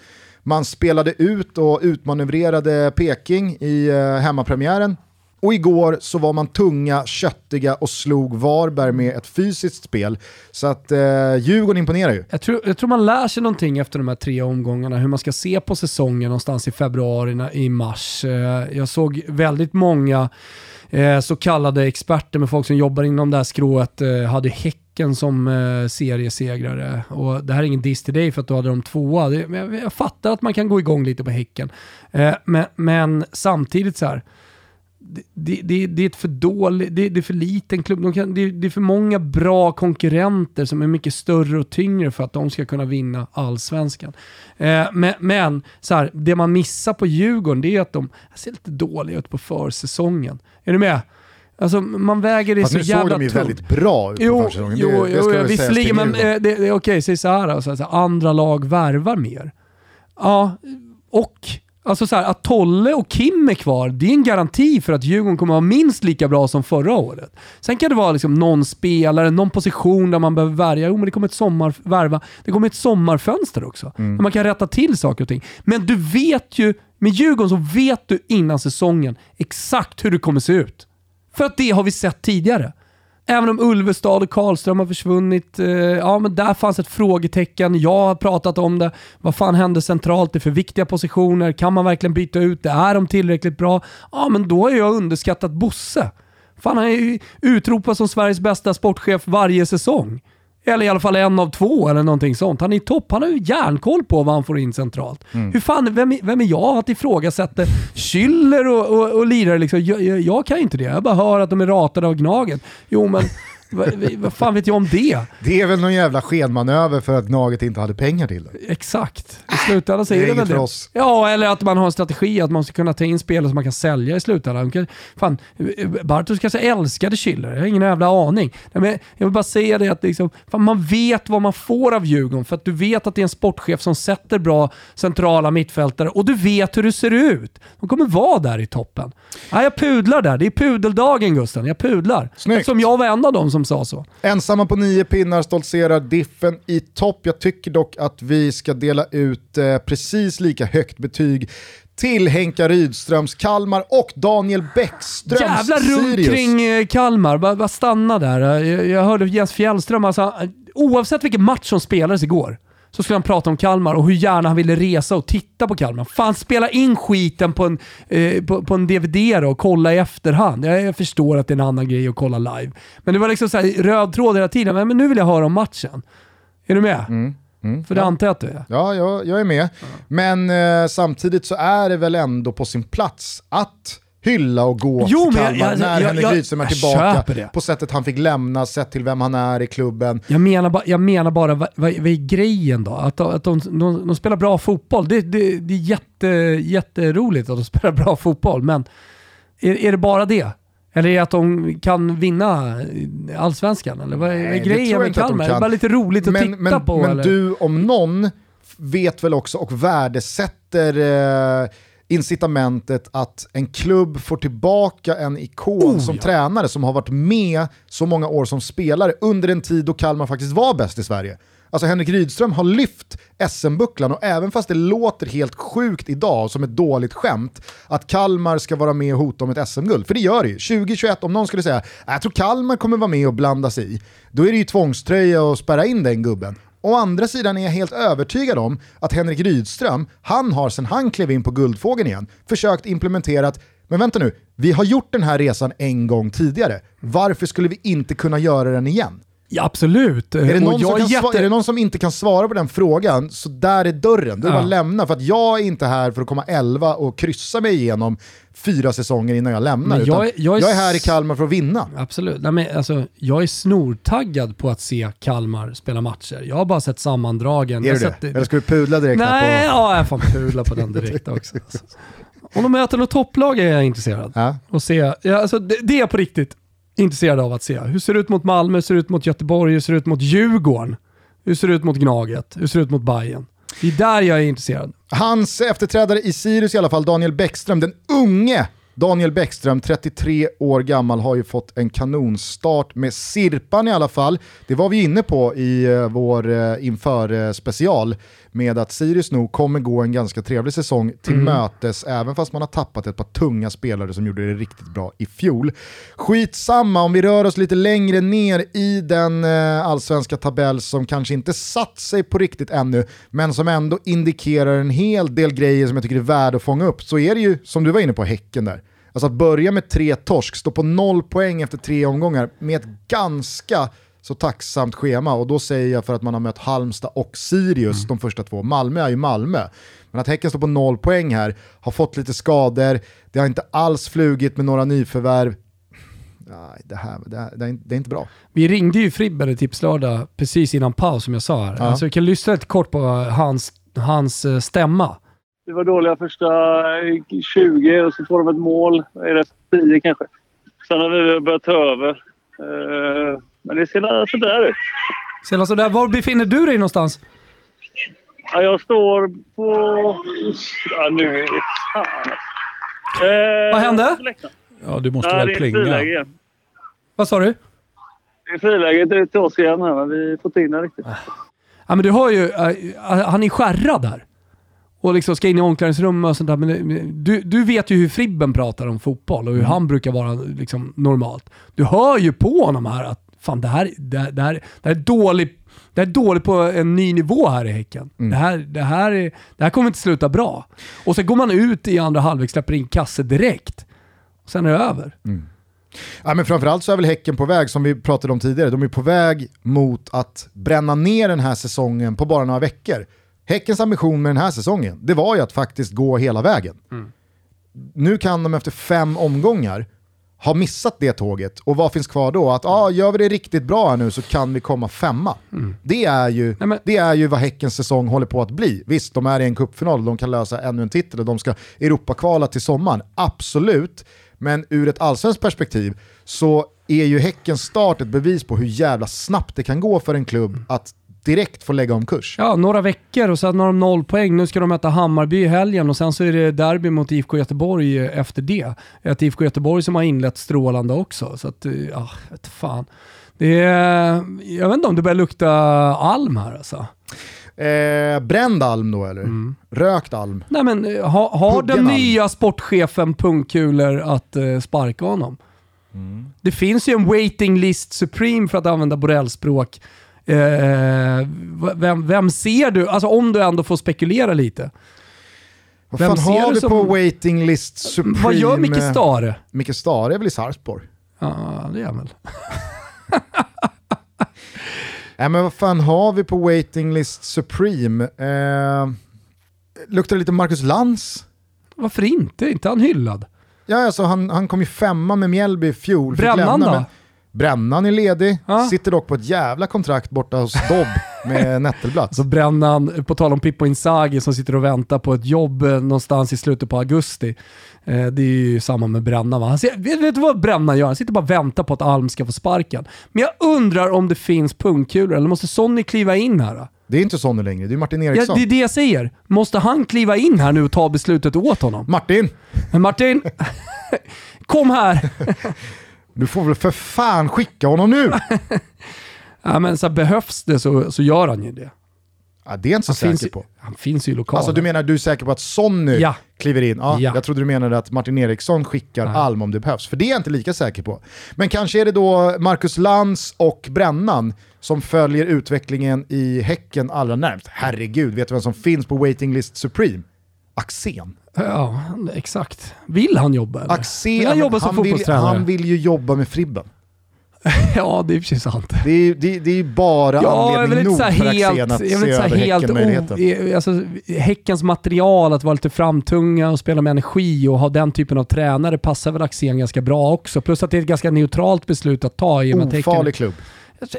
[0.43, 4.97] Man spelade ut och utmanövrerade Peking i eh, hemmapremiären.
[5.43, 10.19] Och igår så var man tunga, köttiga och slog Varberg med ett fysiskt spel.
[10.51, 12.25] Så att eh, Djurgården imponerar ju.
[12.31, 15.19] Jag tror, jag tror man lär sig någonting efter de här tre omgångarna, hur man
[15.19, 18.25] ska se på säsongen någonstans i februari, i mars.
[18.25, 20.31] Eh, jag såg väldigt många
[20.91, 25.15] eh, så kallade experter med folk som jobbar inom det här skrået eh, hade Häcken
[25.15, 27.05] som eh, seriesegrare.
[27.09, 29.29] Och det här är ingen diss till dig för att du hade dem tvåa.
[29.29, 31.73] Det, jag, jag fattar att man kan gå igång lite på Häcken.
[32.11, 34.23] Eh, Men, men samtidigt så här,
[35.35, 38.03] det, det, det, är ett för dåligt, det, det är för liten klubb.
[38.03, 42.25] De kan, det, är för många bra konkurrenter som är mycket större och tyngre för
[42.25, 44.13] att de ska kunna vinna allsvenskan.
[44.57, 48.51] Eh, men men så här, det man missar på Djurgården det är att de ser
[48.51, 50.39] lite dåliga ut på försäsongen.
[50.65, 51.01] Är du med?
[51.59, 53.41] Alltså man väger det Fast så nu såg jävla de ju tungt.
[53.41, 54.79] väldigt bra ut på Jo, försäsongen.
[54.79, 57.77] jo, Det- jo, jo visserligen, men eh, det, okej, säg så här, då, så här,
[57.77, 59.53] så här, andra lag värvar mer.
[60.17, 60.57] Ja,
[61.11, 61.39] och
[61.83, 65.05] alltså så här, att Tolle och Kim är kvar, det är en garanti för att
[65.05, 67.37] Djurgården kommer att vara minst lika bra som förra året.
[67.61, 70.89] Sen kan det vara liksom någon spelare, någon position där man behöver värja.
[70.89, 72.21] Jo, men det kommer ett sommar, värva.
[72.45, 74.17] Det kommer ett sommarfönster också, Mm.
[74.17, 75.43] där man kan rätta till saker och ting.
[75.65, 80.41] Men du vet ju Med Djurgården så vet du innan säsongen exakt hur det kommer
[80.41, 80.87] se ut.
[81.35, 82.73] För att det har vi sett tidigare.
[83.27, 87.81] Även om Ulvestad och Karlström har försvunnit, eh, ja men där fanns ett frågetecken.
[87.81, 88.91] Jag har pratat om det.
[89.19, 90.33] Vad fan hände centralt?
[90.33, 91.53] Det är för viktiga positioner.
[91.53, 92.71] Kan man verkligen byta ut det?
[92.71, 93.81] Är de tillräckligt bra?
[94.13, 96.11] Ja men då har jag underskattat Bosse.
[96.59, 100.21] Fan han är ju utropad som Sveriges bästa sportchef varje säsong.
[100.65, 102.61] Eller i alla fall en av två eller någonting sånt.
[102.61, 103.13] Han är i topp.
[103.13, 105.25] Han har ju järnkoll på vad han får in centralt.
[105.33, 105.53] Mm.
[105.53, 109.59] Hur fan, vem, vem är jag att ifrågasätta Schüller och, och, och lirare?
[109.59, 109.81] Liksom?
[109.81, 110.85] Jag, jag, jag kan ju inte det.
[110.85, 112.61] Jag bara hör att de är ratade av Gnaget.
[112.89, 113.23] Jo men
[113.73, 115.19] vad, fan vet jag om det?
[115.41, 118.73] Det är väl någon jävla skenmanöver för att Gnaget inte hade pengar till det.
[118.73, 119.39] Exakt.
[119.53, 120.61] I slutändan så Det är det väl för det.
[120.61, 120.91] oss.
[120.93, 123.55] Ja, eller att man har en strategi att man ska kunna ta in spelare som
[123.55, 124.87] man kan sälja i slutändan.
[125.17, 125.39] Fan,
[126.03, 128.53] Bartos kanske älskade Schiller, jag har ingen jävla aning.
[128.73, 128.85] Men
[129.17, 132.45] jag vill bara säga det att liksom, fan, man vet vad man får av Djurgården
[132.45, 136.25] för att du vet att det är en sportchef som sätter bra centrala mittfältare och
[136.25, 137.59] du vet hur det ser ut.
[137.81, 139.13] De kommer vara där i toppen.
[139.51, 140.39] Ja, jag pudlar där.
[140.39, 141.67] Det är pudeldagen Gusten.
[141.67, 142.29] Jag pudlar.
[142.37, 142.59] Snyggt.
[142.61, 144.05] Eftersom jag var en av dem som sa så.
[144.23, 147.21] Ensamma på nio pinnar stoltserar Diffen i topp.
[147.23, 151.51] Jag tycker dock att vi ska dela ut eh, precis lika högt betyg
[151.97, 157.39] till Henka Rydströms Kalmar och Daniel Bäckströms Jävla runt kring eh, Kalmar.
[157.39, 158.41] Bara, bara stanna där.
[158.41, 160.35] Jag, jag hörde Jens Fjällström, alltså,
[160.75, 162.59] oavsett vilken match som spelades igår,
[162.97, 165.75] så skulle han prata om Kalmar och hur gärna han ville resa och titta på
[165.75, 166.05] Kalmar.
[166.05, 167.79] Fan, spela in skiten på en,
[168.09, 170.65] eh, på, på en DVD då och kolla i efterhand.
[170.65, 172.73] Jag, jag förstår att det är en annan grej att kolla live.
[172.99, 174.75] Men det var liksom så här, röd tråd hela tiden.
[174.75, 176.03] Men, men nu vill jag höra om matchen.
[176.67, 177.05] Är du med?
[177.09, 178.65] Mm, För det antar jag att du är.
[178.69, 179.69] Ja, jag, jag är med.
[180.09, 185.07] Men eh, samtidigt så är det väl ändå på sin plats att hylla och gå
[185.09, 188.19] Jo, till Kalmar jag- jag- när jag- Henrik Rydström är tillbaka på sättet han fick
[188.19, 190.21] lämna, sett till vem han är i klubben.
[190.27, 192.95] Jag menar, ba, jag menar bara, vad, vad, vad är grejen då?
[192.95, 195.09] Att, att de, de, de spelar bra fotboll.
[195.09, 196.27] Det, det, det är jätte,
[196.63, 198.85] jätteroligt att de spelar bra fotboll, men
[199.61, 200.47] är, är det bara det?
[200.95, 202.81] Eller är det att de kan vinna
[203.39, 204.01] allsvenskan?
[204.01, 205.45] Eller vad är, är Nej, tror grejen med de Kalmar?
[205.45, 205.61] Är det kan.
[205.61, 206.97] bara lite roligt att men, titta men, på?
[207.03, 207.23] Men eller?
[207.25, 208.31] du om någon
[208.77, 210.97] vet väl också och värdesätter
[211.63, 211.69] eh,
[212.13, 216.23] incitamentet att en klubb får tillbaka en ikon Oh, som ja.
[216.23, 220.27] tränare som har varit med så många år som spelare under en tid då Kalmar
[220.27, 221.39] faktiskt var bäst i Sverige.
[221.71, 226.65] Alltså Henrik Rydström har lyft SM-bucklan och även fast det låter helt sjukt idag som
[226.65, 230.21] ett dåligt skämt att Kalmar ska vara med och hota om ett SM-guld, för det
[230.21, 230.59] gör det ju.
[230.59, 233.95] 2021, om någon skulle säga "Äh, jag tror Kalmar kommer vara med och blanda sig
[233.95, 234.01] i,
[234.31, 236.57] då är det ju tvångströja att spärra in den gubben.
[236.83, 241.11] Å andra sidan är jag helt övertygad om att Henrik Rydström, han har sen han
[241.11, 245.23] klev in på Guldfågeln igen, försökt implementera att men vänta nu, vi har gjort den
[245.23, 246.81] här resan en gång tidigare.
[247.01, 249.21] Varför skulle vi inte kunna göra den igen?
[249.55, 250.35] Ja, absolut.
[250.35, 253.31] Är det, någon som kan är det någon som inte kan svara på den frågan,
[253.31, 254.41] så där är dörren.
[254.41, 254.53] Du Ja.
[254.55, 257.75] bara lämna, för att jag är inte här för att komma 11 och kryssa mig
[257.75, 258.17] igenom
[258.55, 260.03] fyra säsonger innan jag lämnar.
[260.07, 261.89] Jag är- jag är jag är här i Kalmar för att vinna.
[261.97, 262.43] Absolut.
[262.43, 266.43] Nej, men alltså, jag är snortaggad på att se Kalmar spela matcher.
[266.45, 267.85] Jag har bara sett sammandragen.
[267.85, 268.29] Är jag du det?
[268.29, 269.75] Eller ska vi pudla direkt Nej, på...
[269.75, 271.57] ja, jag får pudla på den direkt också.
[272.55, 274.33] Om de möter något topplag är jag intresserad.
[274.35, 274.57] Ja.
[274.69, 276.57] Och se, ja, alltså, det, det är på riktigt
[277.03, 277.81] intresserad av att se.
[277.81, 278.77] Hur ser det ut mot Malmö?
[278.77, 279.73] Hur ser det ut mot Göteborg?
[279.73, 280.97] Hur ser det ut mot Djurgården?
[281.45, 282.57] Hur ser det ut mot Gnaget?
[282.61, 283.47] Hur ser det ut mot Bayern?
[283.81, 284.93] Det är där jag är intresserad.
[285.11, 290.81] Hans efterträdare i Sirius i alla fall, Daniel Bäckström, den unge Daniel Bäckström, 33 år
[290.81, 294.39] gammal, har ju fått en kanonstart med Sirpan i alla fall.
[294.67, 298.17] Det var vi inne på i eh, vår uh, inför eh, special
[298.53, 302.63] med att Sirius nog kommer gå en ganska trevlig säsong till mötes, även fast man
[302.63, 305.73] har tappat ett par tunga spelare som gjorde det riktigt bra i fjol.
[306.17, 311.35] Skitsamma, om vi rör oss lite längre ner i den eh, allsvenska tabell som kanske
[311.35, 315.97] inte satt sig på riktigt ännu, men som ändå indikerar en hel del grejer som
[315.97, 318.13] jag tycker är värda att fånga upp, så är det ju, som du var inne
[318.13, 318.82] på, Häcken där.
[319.13, 322.89] Alltså att börja med tre torsk, stå på noll poäng efter tre omgångar med ett
[323.09, 323.89] ganska
[324.23, 328.07] så tacksamt schema och då säger jag för att man har mött Halmstad och Sirius
[328.07, 328.63] de första två.
[328.63, 329.69] Malmö är ju Malmö.
[330.11, 333.01] Men att Häcken står på noll poäng här, har fått lite skador,
[333.33, 335.55] det har inte alls flugit med några nyförvärv.
[336.39, 338.29] Nej, det, här, det, här, det, är, inte- det är inte bra.
[338.53, 341.77] Vi ringde ju Fribber i Tipslördag precis innan paus som jag sa här.
[341.79, 341.85] Ja.
[341.85, 345.17] Alltså, vi kan lyssna lite kort på hans, hans eh, stämma.
[345.65, 346.47] Vi var dåliga första
[347.55, 349.05] 20 och så får de ett mål.
[349.15, 350.25] Är det 10 kanske?
[350.89, 352.09] Sen har vi börjat ta över.
[352.59, 354.75] Eh, Men det ser sådär ut.
[355.49, 357.21] Sen så där, var befinner du dig någonstans?
[358.53, 359.75] Ja, jag står på...
[360.91, 361.63] Ja, nu är det
[361.95, 362.33] fan.
[363.29, 364.17] Eh, Vad hände?
[364.87, 365.73] Ja, du måste Ja, väl det är plinga?
[365.85, 366.39] friläge igen.
[367.17, 367.55] Vad sa du?
[368.47, 371.07] Det är friläge till oss igen här, men vi får inte in det riktigt.
[371.89, 374.25] Ja, men du har ju, eh, han är skärrad där.
[375.03, 376.57] Och liksom ska in i omklädningsrummet och sånt där.
[376.57, 379.71] Men du, du vet ju hur Fribben pratar om fotboll och hur mm.
[379.71, 381.51] han brukar vara liksom normalt.
[381.75, 384.91] Du hör ju på honom här att fan det här, det, det här, det här
[384.91, 385.59] är dåligt
[385.95, 388.11] det är dåligt på en ny nivå här i Häcken.
[388.19, 388.31] Mm.
[388.31, 390.67] Det, här, det, här är, det här kommer inte sluta bra.
[391.05, 393.87] Och så går man ut i andra halvlek, släpper in kasse direkt.
[394.45, 395.17] Och sen är det över.
[395.25, 395.47] Mm.
[396.25, 398.83] Ja, men framförallt så är väl Häcken på väg, som vi pratade om tidigare, de
[398.83, 403.07] är på väg mot att bränna ner den här säsongen på bara några veckor.
[403.53, 406.77] Häckens ambition med den här säsongen, det var ju att faktiskt gå hela vägen.
[406.91, 407.13] Mm.
[407.95, 409.87] Nu kan de efter fem omgångar
[410.39, 412.51] ha missat det tåget och vad finns kvar då?
[412.51, 415.37] Att ah, gör vi det riktigt bra här nu så kan vi komma femma.
[415.53, 415.77] Mm.
[415.83, 416.79] Det, är ju, Nej, men...
[416.85, 418.83] det är ju vad Häckens säsong håller på att bli.
[418.87, 421.55] Visst, de är i en cupfinal, de kan lösa ännu en titel och de ska
[421.81, 423.03] Europakvala till sommaren.
[423.15, 424.05] Absolut,
[424.39, 429.07] men ur ett allsvenskt perspektiv så är ju Häckens start ett bevis på hur jävla
[429.07, 430.95] snabbt det kan gå för en klubb att
[431.25, 432.35] direkt få lägga om kurs.
[432.39, 434.37] Ja, några veckor och sen har de noll poäng.
[434.37, 437.39] Nu ska de möta Hammarby i helgen och sen så är det derby mot IFK
[437.39, 438.75] Göteborg efter det.
[439.03, 441.37] Ett IFK Göteborg som har inlett strålande också.
[441.37, 442.85] Så att, ja, vet fan.
[443.39, 444.25] Det är,
[444.59, 445.51] jag vet inte om det börjar lukta
[445.97, 446.87] alm här alltså.
[447.57, 449.23] Eh, bränd alm då eller?
[449.23, 449.57] Mm.
[449.71, 450.45] Rökt alm?
[450.49, 455.37] Nej men eh, ha, har den nya sportchefen pungkulor att eh, sparka honom?
[455.95, 456.27] Mm.
[456.41, 460.02] Det finns ju en waiting list supreme för att använda Borrell-språk Eh,
[461.75, 462.89] vem, vem ser du?
[462.89, 464.71] Alltså om du ändå får spekulera lite.
[465.91, 466.71] Vad fan har vi som...
[466.71, 468.19] på waiting list supreme?
[468.23, 469.35] Vad gör Micke Stare?
[469.51, 470.85] Micke Stare är väl i Sarpsborg?
[471.19, 472.09] Ja, det är han väl.
[475.17, 478.05] Nej men vad fan har vi på waiting list supreme?
[478.05, 478.91] Eh,
[479.89, 481.25] luktar lite Marcus Lantz?
[481.77, 482.51] Varför inte?
[482.51, 483.25] inte han hyllad?
[483.67, 486.17] Ja, alltså han, han kom ju femma med Mjällby i fjol.
[486.17, 486.85] Brännan då?
[487.33, 488.67] Brännan är ledig, ja.
[488.67, 490.87] sitter dock på ett jävla kontrakt borta hos Dobb
[491.27, 492.17] med Nettelplats.
[492.17, 495.69] Så Brännan, på tal om Pippo Inzaghi som sitter och väntar på ett jobb eh,
[495.69, 497.35] någonstans i slutet på augusti.
[497.85, 499.49] Eh, det är ju samma med Brännan va?
[499.49, 500.87] Han ser, vet, du vad Brännan gör?
[500.87, 502.85] Han sitter bara och väntar på att Alm ska få sparken.
[503.13, 506.55] Men jag undrar om det finns pungkulor, eller måste Sonny kliva in här?
[506.55, 506.69] Då?
[506.87, 508.27] Det är inte Sonny längre, det är Martin Eriksson.
[508.29, 509.11] Ja, det är det jag säger.
[509.27, 511.85] Måste han kliva in här nu och ta beslutet åt honom?
[511.89, 512.29] Martin!
[512.73, 513.23] Martin,
[514.47, 515.11] kom här!
[516.15, 518.13] Du får väl för fan skicka honom nu!
[519.43, 521.71] ja, men så behövs det så, så gör han ju det.
[522.45, 523.45] Ja, det är jag inte så säker finns, på.
[523.59, 524.39] Han finns ju i lokalen.
[524.39, 526.17] Alltså du menar du är säker på att Sonny ja.
[526.39, 526.79] kliver in?
[526.79, 529.13] Ja, ja, Jag trodde du menade att Martin Eriksson skickar ja.
[529.13, 529.89] Alm om det behövs.
[529.89, 531.01] För det är jag inte lika säker på.
[531.33, 537.17] Men kanske är det då Marcus Lantz och Brännan som följer utvecklingen i Häcken allra
[537.17, 537.47] närmst.
[537.49, 540.03] Herregud, vet du vem som finns på waiting list Supreme?
[540.55, 541.17] Axén.
[541.35, 541.81] Ja,
[542.15, 542.75] exakt.
[542.87, 543.75] Vill han jobba eller?
[543.75, 546.65] Axén, vill han, jobba som han, vill, han vill ju jobba med Fribben.
[547.77, 548.73] ja, det är precis sant.
[548.85, 553.55] Det är, det, det är bara ja, anledning nog för Axén att se över Häcken-möjligheten.
[553.55, 558.19] Alltså, häckens material, att vara lite framtunga och spela med energi och ha den typen
[558.19, 560.41] av tränare passar väl Axén ganska bra också.
[560.41, 562.45] Plus att det är ett ganska neutralt beslut att ta.
[562.45, 563.35] I Ofarlig klubb.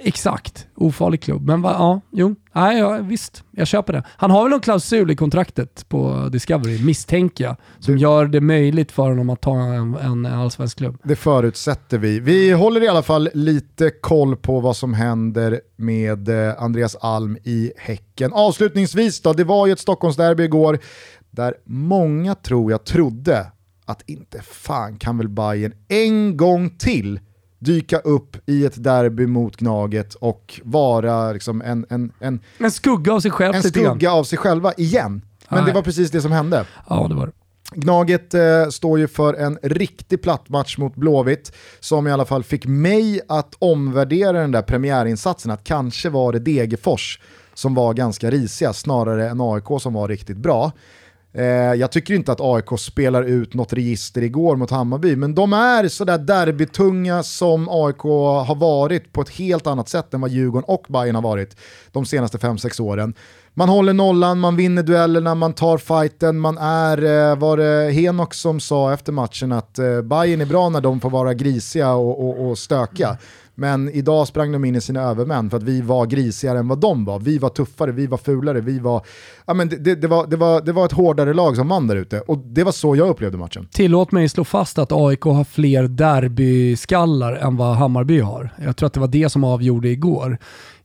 [0.01, 1.47] Exakt, ofarlig klubb.
[1.47, 4.03] Men va, ja, jo, nej, ja, visst, jag köper det.
[4.07, 8.41] Han har väl någon klausul i kontraktet på Discovery, misstänker jag, som du, gör det
[8.41, 10.97] möjligt för honom att ta en, en allsvensk klubb.
[11.03, 12.19] Det förutsätter vi.
[12.19, 17.37] Vi håller i alla fall lite koll på vad som händer med eh, Andreas Alm
[17.43, 18.33] i Häcken.
[18.33, 20.79] Avslutningsvis då, det var ju ett Stockholmsderby igår
[21.31, 23.47] där många tror jag trodde
[23.85, 27.19] att inte fan kan väl Bayern en gång till
[27.63, 33.13] dyka upp i ett derby mot Gnaget och vara liksom en, en, en, en skugga
[33.13, 33.55] av sig själv.
[33.55, 35.21] En skugga av sig själva igen.
[35.49, 35.67] Men Nej.
[35.67, 36.65] det var precis det som hände.
[36.89, 37.33] Ja, det var det.
[37.75, 42.65] Gnaget eh, står ju för en riktig plattmatch mot Blåvitt som i alla fall fick
[42.65, 47.19] mig att omvärdera den där premiärinsatsen, att kanske var det Degerfors
[47.53, 50.71] som var ganska risiga snarare än AIK som var riktigt bra.
[51.35, 55.53] Eh, jag tycker inte att AIK spelar ut något register igår mot Hammarby, men de
[55.53, 58.01] är sådär derbytunga som AIK
[58.47, 61.57] har varit på ett helt annat sätt än vad Djurgården och Bayern har varit
[61.91, 63.13] de senaste 5-6 åren.
[63.53, 68.33] Man håller nollan, man vinner duellerna, man tar fighten, man är, eh, var det Henok
[68.33, 72.29] som sa efter matchen att eh, Bayern är bra när de får vara grisiga och,
[72.29, 73.17] och, och stökiga.
[73.55, 76.79] Men idag sprang de in i sina övermän för att vi var grisigare än vad
[76.79, 77.19] de var.
[77.19, 79.05] Vi var tuffare, vi var fulare, vi var...
[79.45, 81.95] Ja, men det, det, var, det, var, det var ett hårdare lag som vann där
[81.95, 83.67] ute och det var så jag upplevde matchen.
[83.71, 88.49] Tillåt mig slå fast att AIK har fler derbyskallar än vad Hammarby har.
[88.63, 90.37] Jag tror att det var det som avgjorde igår.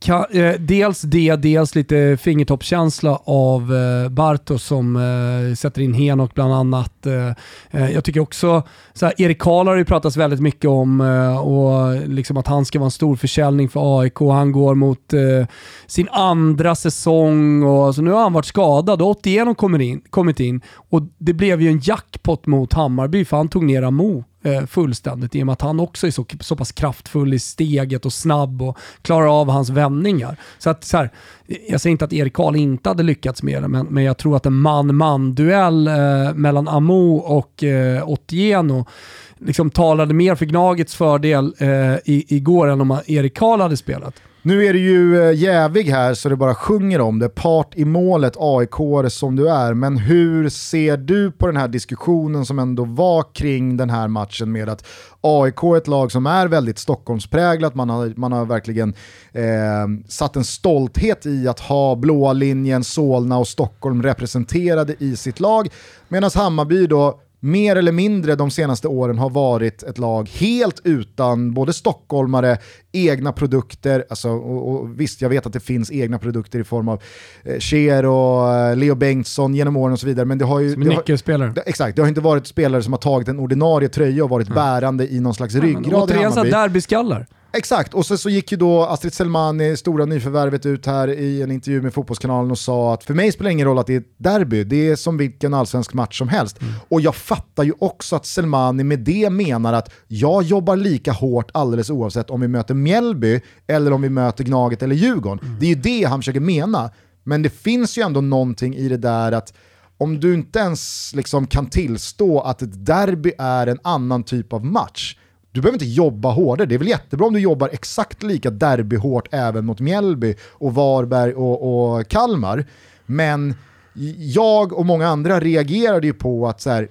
[0.06, 6.54] Eh, dels det, dels lite fingertoppskänsla av eh, Bartos som eh, sätter in Henok bland
[6.54, 7.06] annat.
[7.06, 7.28] Eh,
[7.70, 8.62] eh, jag tycker också,
[8.94, 12.64] så Erik Karl har det pratats väldigt mycket om eh, och liksom att han han
[12.64, 14.18] ska vara en stor försäljning för AIK.
[14.18, 15.46] Han går mot eh,
[15.86, 20.40] sin andra säsong och så nu har han varit skadad och 81 kommer in, kommit
[20.40, 20.60] in
[20.90, 25.35] och det blev ju en jackpot mot Hammarby för han tog ner Amo eh, fullständigt
[25.35, 28.62] i och med att han också är så, så pass kraftfull i steget och snabb
[28.62, 30.36] och klarar av hans vändningar.
[30.59, 31.10] Så att, så här,
[31.68, 34.36] jag säger inte att Erik Karl inte hade lyckats med det, men, men jag tror
[34.36, 38.86] att en man-man-duell eh, mellan Amo och eh, Otieno
[39.39, 41.69] liksom talade mer för Gnagets fördel eh,
[42.05, 44.15] i, igår än om Erik Karl hade spelat.
[44.43, 47.28] Nu är du ju eh, jävig här så det bara sjunger om det.
[47.28, 49.74] Part i målet, aik som du är.
[49.74, 54.52] Men hur ser du på den här diskussionen som ändå var kring den här matchen
[54.52, 54.86] med att
[55.20, 57.74] AIK är ett lag som är väldigt Stockholmspräglat.
[57.74, 58.94] Man har, man har verkligen
[59.32, 59.44] eh,
[60.09, 65.69] satt en stolthet i att ha blåa linjen, Solna och Stockholm representerade i sitt lag.
[66.09, 71.55] Medan Hammarby då mer eller mindre de senaste åren har varit ett lag helt utan
[71.55, 72.59] både stockholmare,
[72.93, 76.89] egna produkter, alltså, och, och visst jag vet att det finns egna produkter i form
[76.89, 77.02] av
[77.44, 80.27] eh, Cher och eh, Leo Bengtsson genom åren och så vidare.
[80.27, 80.73] Men det har ju...
[80.73, 81.52] Som nyckelspelare.
[81.66, 84.55] Exakt, det har inte varit spelare som har tagit en ordinarie tröja och varit mm.
[84.55, 86.51] bärande i någon slags ryggrad ja, Hammarby.
[86.51, 87.27] derbyskallar.
[87.52, 91.50] Exakt, och så, så gick ju då Astrid Selmani, stora nyförvärvet, ut här i en
[91.50, 94.00] intervju med Fotbollskanalen och sa att för mig spelar det ingen roll att det är
[94.00, 96.62] ett derby, det är som vilken allsvensk match som helst.
[96.62, 96.74] Mm.
[96.88, 101.50] Och jag fattar ju också att Selmani med det menar att jag jobbar lika hårt
[101.54, 105.46] alldeles oavsett om vi möter Mjällby eller om vi möter Gnaget eller Djurgården.
[105.46, 105.58] Mm.
[105.60, 106.90] Det är ju det han försöker mena.
[107.24, 109.52] Men det finns ju ändå någonting i det där att
[109.98, 114.64] om du inte ens liksom kan tillstå att ett derby är en annan typ av
[114.64, 115.16] match,
[115.59, 116.66] du behöver inte jobba hårdare.
[116.66, 121.35] Det är väl jättebra om du jobbar exakt lika derbyhårt även mot Mjällby och Varberg
[121.35, 122.64] och, och Kalmar.
[123.06, 123.55] Men
[124.18, 126.89] jag och många andra reagerade ju på att så här,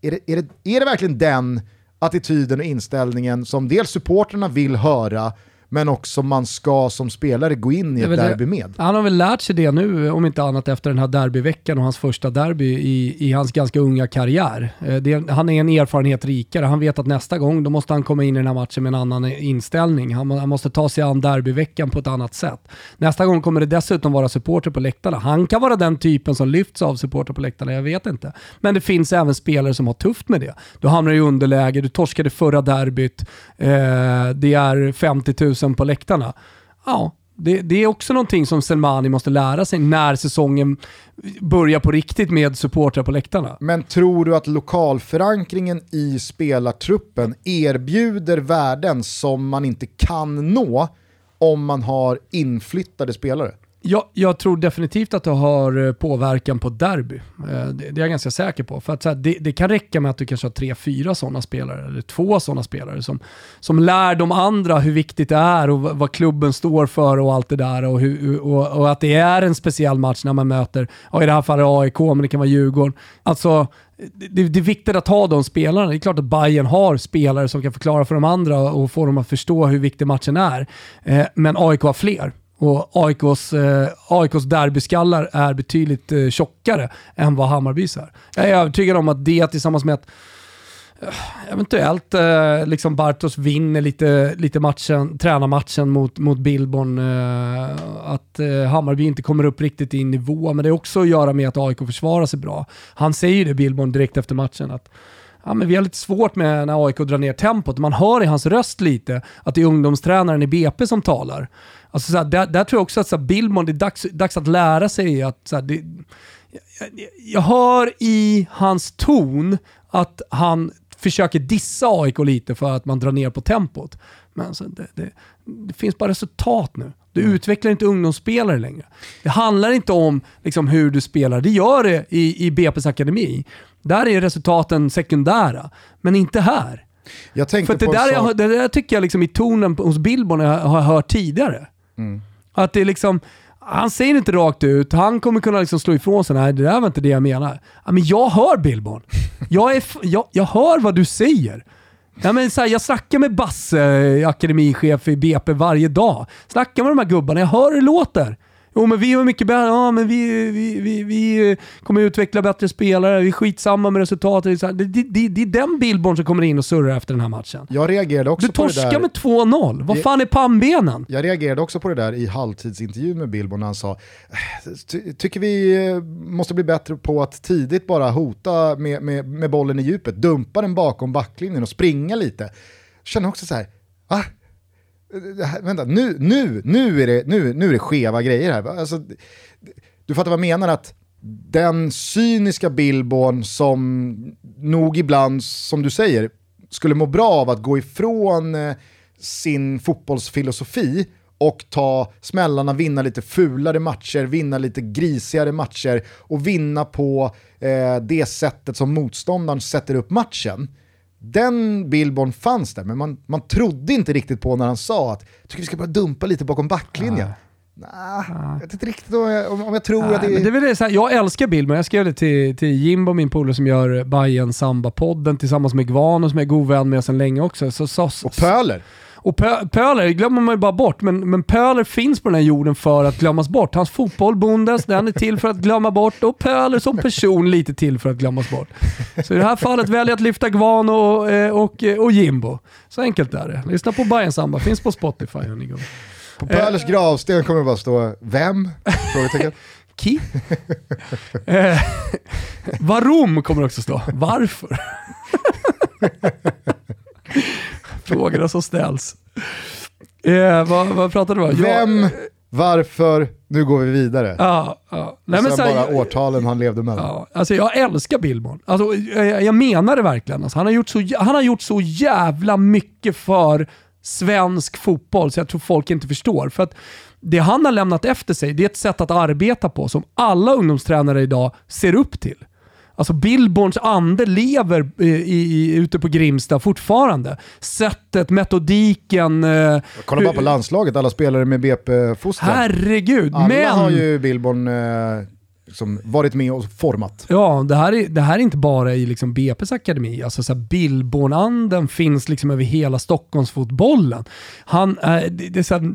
[0.00, 1.60] är, det, är, det, är det verkligen den
[1.98, 5.32] attityden och inställningen som dels supporterna vill höra
[5.72, 8.74] men också man ska som spelare gå in i ett derby med.
[8.76, 11.84] Han har väl lärt sig det nu, om inte annat efter den här derbyveckan och
[11.84, 14.72] hans första derby i, i hans ganska unga karriär.
[14.86, 16.66] Eh, det, han är en erfarenhet rikare.
[16.66, 18.90] Han vet att nästa gång då måste han komma in i den här matchen med
[18.90, 20.14] en annan inställning.
[20.14, 22.68] Han, han måste ta sig an derbyveckan på ett annat sätt.
[22.96, 25.18] Nästa gång kommer det dessutom vara supporter på läktarna.
[25.18, 28.32] Han kan vara den typen som lyfts av supporter på läktarna, jag vet inte.
[28.60, 30.54] Men det finns även spelare som har tufft med det.
[30.80, 33.20] Du hamnar i underläge, du torskade förra derbyt,
[33.56, 33.68] eh,
[34.34, 36.32] det är 50 000 000 på läktarna.
[36.86, 40.76] Ja, det, det, är också någonting som Selmani måste lära sig när säsongen
[41.40, 43.56] börjar på riktigt med supportrar på läktarna.
[43.60, 50.88] Men tror du att lokalförankringen i spelartruppen erbjuder värden som man inte kan nå
[51.38, 53.52] om man har inflyttade spelare?
[53.82, 57.16] Jag, jag, tror definitivt att det har eh, påverkan på derby.
[57.38, 58.80] Eh, det, det är jag ganska säker på.
[58.80, 61.14] För att, så här, det, det, kan räcka med att du kanske har tre, fyra
[61.14, 63.20] sådana spelare, eller två sådana spelare som,
[63.60, 67.48] som lär de andra hur viktigt det är och vad klubben står för och allt
[67.48, 67.84] det där.
[67.84, 71.26] Och, hur, och, och att det är en speciell match när man möter, ja, i
[71.26, 72.92] det här fallet AIK, men det kan vara Djurgården.
[73.22, 73.66] Alltså,
[74.14, 75.86] det, det, är viktigt att ha de spelarna.
[75.86, 79.06] Det är klart att Bayern har spelare som kan förklara för de andra och få
[79.06, 80.66] dem att förstå hur viktig matchen är.
[81.02, 82.32] Eh, men AIK har fler.
[82.62, 88.12] Och AIKs, eh, AIKs derbyskallar är betydligt eh, tjockare än vad Hammarbys är.
[88.36, 90.06] Jag är övertygad om att det tillsammans med att
[91.00, 96.98] eh, eventuellt eh, liksom Bartos vinner lite, lite matchen, tränarmatchen mot, mot Billborn.
[96.98, 101.08] Eh, att eh, Hammarby inte kommer upp riktigt i nivå, men det är också att
[101.08, 102.66] göra med att AIK försvarar sig bra.
[102.94, 104.70] Han säger ju det, Billborn, direkt efter matchen.
[104.70, 104.88] att
[105.44, 107.78] ja, men vi har lite svårt med när AIK drar ner tempot.
[107.78, 111.48] Man hör i hans röst lite att det är ungdomstränaren i BP som talar.
[111.90, 114.46] Alltså, såhär, där, där, tror jag också att såhär, Billmon, det är dags, dags att
[114.46, 115.84] lära sig att såhär, det,
[116.50, 116.88] jag,
[117.24, 119.58] jag hör i hans ton
[119.88, 123.98] att han försöker dissa AIK lite för att man drar ner på tempot.
[124.34, 125.10] Men alltså, det, det,
[125.44, 126.92] det finns bara resultat nu.
[127.12, 127.34] Du mm.
[127.34, 128.86] utvecklar inte ungdomsspelare längre.
[129.22, 131.40] Det handlar inte om liksom, hur du spelar.
[131.40, 133.44] Det gör det i, i BP's akademi.
[133.82, 136.84] Där är resultaten sekundära, men inte här.
[137.66, 140.80] För det där, jag, det där tycker jag liksom i tonen hos Billborn jag har
[140.80, 141.66] hört tidigare.
[142.00, 142.20] Mm.
[142.52, 143.20] Att det är liksom,
[143.58, 146.80] han säger inte rakt ut, han kommer kunna liksom slå ifrån sig, nej det där
[146.80, 147.60] var inte det jag menar.
[147.86, 149.02] Men jag hör Billborn.
[149.52, 151.64] Jag, är, jag, jag hör vad du säger.
[152.22, 156.26] Ja, men så här, jag snackar med Basse, akademichef i BP, varje dag.
[156.48, 158.36] Snackar med de här gubbarna, jag hör hur det låter.
[158.74, 162.68] Jo men vi var mycket bättre, ja men vi, vi, vi, vi kommer utveckla bättre
[162.68, 164.60] spelare, vi är skitsamma med resultatet.
[164.60, 167.28] Det, det, det, det är den Billborn som kommer in och surrar efter den här
[167.28, 167.66] matchen.
[167.70, 168.90] Jag reagerade också du på det där.
[168.90, 171.06] Du torskar med 2-0, vad fan är pannbenen?
[171.08, 173.98] Jag reagerade också på det där i halvtidsintervjun med Billborn när han sa
[174.86, 179.50] Ty tycker vi eh, måste bli bättre på att tidigt bara hota med, med, med
[179.50, 182.42] bollen i djupet, dumpa den bakom backlinjen och springa lite.
[182.44, 182.52] Jag
[183.04, 183.66] känner också så här,
[184.08, 184.24] va?
[185.62, 188.78] Vänta, nu, nu, nu, är det, nu, nu är det skeva grejer här.
[188.78, 189.02] Alltså,
[190.06, 190.68] du fattar vad jag menar?
[190.68, 190.94] Att
[191.50, 194.16] den cyniska Billborn som
[194.56, 196.30] nog ibland, som du säger,
[196.70, 198.74] skulle må bra av att gå ifrån eh,
[199.18, 201.06] sin fotbollsfilosofi
[201.38, 207.96] och ta smällarna, vinna lite fulare matcher, vinna lite grisigare matcher och vinna på eh,
[208.02, 210.68] det sättet som motståndaren sätter upp matchen.
[211.22, 215.26] Den Billborn fanns där, men man, man trodde inte riktigt på när han sa att
[215.48, 217.28] tycker vi ska bara dumpa lite bakom backlinjen.
[217.28, 217.34] Ah.
[217.80, 220.60] Nah, jag vet inte riktigt om jag, om jag tror Nej, att det är...
[220.60, 223.54] det är så här, jag älskar Billborn, jag skrev det till, till Jimbo, min polare
[223.54, 227.40] som gör Bayern Samba-podden tillsammans med Gvano som jag är god vän med sedan länge
[227.40, 227.70] också.
[227.70, 228.82] Så, så, och Pöler.
[229.22, 229.36] Och
[229.72, 233.04] Pöler glömmer man ju bara bort, men, men Pöler finns på den här jorden för
[233.04, 233.74] att glömmas bort.
[233.74, 237.74] Hans fotboll, Bundes, den är till för att glömma bort och Pöler som person lite
[237.74, 238.68] till för att glömmas bort.
[239.24, 242.58] Så i det här fallet väljer jag att lyfta Gvan och, och, och, och Jimbo.
[242.88, 243.62] Så enkelt är det.
[243.70, 245.38] Lyssna på Bayern Samba, finns på Spotify.
[246.38, 248.68] På Pölers gravsten kommer det bara stå “Vem?”
[249.12, 249.52] Frågetecken.
[249.96, 250.20] Ki?
[251.46, 251.78] eh,
[252.80, 254.02] varom kommer också stå.
[254.14, 254.80] Varför?
[258.14, 259.16] Frågorna som ställs.
[260.24, 261.62] Eh, vad, vad pratade du om?
[261.62, 262.08] Vem,
[262.50, 264.36] varför, nu går vi vidare.
[264.38, 265.18] Ja, ja.
[265.24, 267.04] Nej, men sen, bara årtalen han levde mellan.
[267.04, 268.60] Ja, alltså jag älskar Billborn.
[268.64, 270.42] Alltså, jag, jag menar det verkligen.
[270.42, 273.68] Alltså, han, har gjort så, han har gjort så jävla mycket för
[274.02, 276.48] svensk fotboll så jag tror folk inte förstår.
[276.48, 276.74] För att
[277.20, 280.52] det han har lämnat efter sig, det är ett sätt att arbeta på som alla
[280.54, 282.44] ungdomstränare idag ser upp till.
[283.00, 287.36] Alltså Billborns ande lever i, i, ute på Grimsta fortfarande.
[287.60, 289.44] Sättet, metodiken.
[289.44, 292.50] Eh, Kolla bara på landslaget, alla spelare med BP-fostran.
[292.50, 293.34] Herregud.
[293.34, 293.70] Alla men...
[293.70, 295.26] har ju Billborn eh,
[295.70, 297.26] liksom varit med och format.
[297.28, 300.22] Ja, det här är, det här är inte bara i liksom BP's akademi.
[300.22, 304.24] Alltså så Billborn-anden finns liksom över hela Stockholmsfotbollen.
[304.64, 305.94] Han, äh, det, är så här,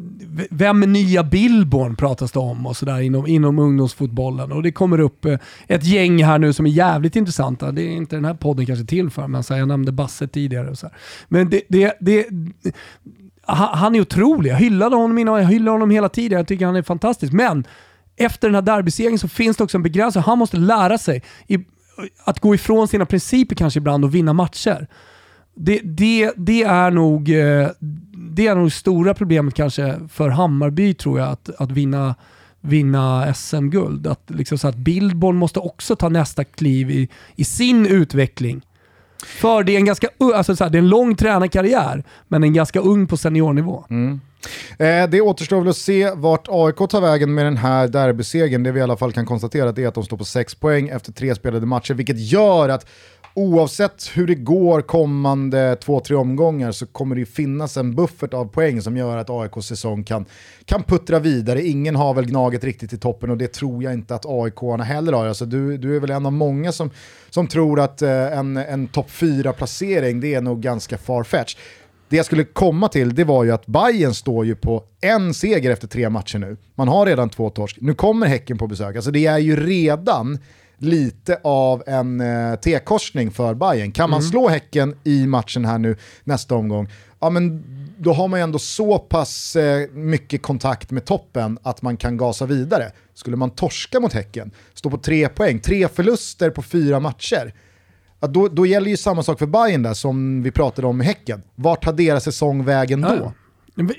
[0.49, 4.51] vem är nya Billborn pratas det om och sådär inom, inom ungdomsfotbollen.
[4.51, 5.37] Och det kommer upp eh,
[5.67, 7.71] ett gäng här nu som är jävligt intressanta.
[7.71, 10.27] Det är inte den här podden kanske till för, men så här, jag nämnde Basse
[10.27, 10.69] tidigare.
[10.69, 10.95] Och så här.
[11.27, 12.25] Men det, det, det
[13.47, 14.51] han är otrolig.
[14.51, 16.37] Jag hyllade honom innan, jag hyllar honom hela tiden.
[16.37, 17.33] Jag tycker han är fantastisk.
[17.33, 17.63] Men
[18.17, 20.23] efter den här derbysegern så finns det också en begränsning.
[20.23, 21.57] Han måste lära sig i,
[22.23, 24.87] att gå ifrån sina principer kanske ibland och vinna matcher.
[25.55, 27.69] Det, det, det, är nog eh,
[28.29, 32.15] det är nog stora problemet kanske för Hammarby tror jag, att, att vinna,
[32.61, 34.07] vinna SM-guld.
[34.07, 38.61] Att, liksom så att Billborn måste också ta nästa kliv i, i sin utveckling.
[39.25, 42.53] För det är en ganska alltså så här, det är en lång tränarkarriär, men en
[42.53, 43.85] ganska ung på seniornivå.
[43.89, 44.21] Mm.
[44.79, 48.63] Eh, det återstår väl att se vart AIK tar vägen med den här derbysegern.
[48.63, 51.11] Det vi i alla fall kan konstatera är att de står på 6 poäng efter
[51.11, 52.85] tre spelade matcher, vilket gör att
[53.35, 58.45] oavsett hur det går kommande två, tre omgångar så kommer det finnas en buffert av
[58.45, 60.25] poäng som gör att AIKs säsong kan,
[60.65, 61.61] kan puttra vidare.
[61.61, 65.13] Ingen har väl Gnaget riktigt i toppen och det tror jag inte att aik heller
[65.13, 65.25] har.
[65.25, 66.89] Alltså du, du är väl en av många som,
[67.29, 71.55] som tror att eh, en, en topp 4-placering det är nog ganska farfetch.
[72.09, 75.71] Det jag skulle komma till det var ju att Bayern står ju på en seger
[75.71, 76.57] efter tre matcher nu.
[76.75, 77.77] Man har redan två torsk.
[77.81, 78.95] Nu kommer Häcken på besök.
[78.95, 80.39] Alltså det är ju redan
[80.77, 83.91] lite av en eh, T-korsning för Bayern.
[83.91, 84.29] Kan man mm.
[84.29, 87.63] slå Häcken i matchen här nu nästa omgång, ja men
[87.97, 92.17] då har man ju ändå så pass eh, mycket kontakt med toppen att man kan
[92.17, 92.91] gasa vidare.
[93.13, 97.53] Skulle man torska mot Häcken, stå på tre poäng, tre förluster på fyra matcher,
[98.25, 101.07] ja, då, då gäller ju samma sak för Bayern där som vi pratade om med
[101.07, 101.41] Häcken.
[101.55, 103.09] Vart tar deras säsong vägen då?
[103.21, 103.31] Ja.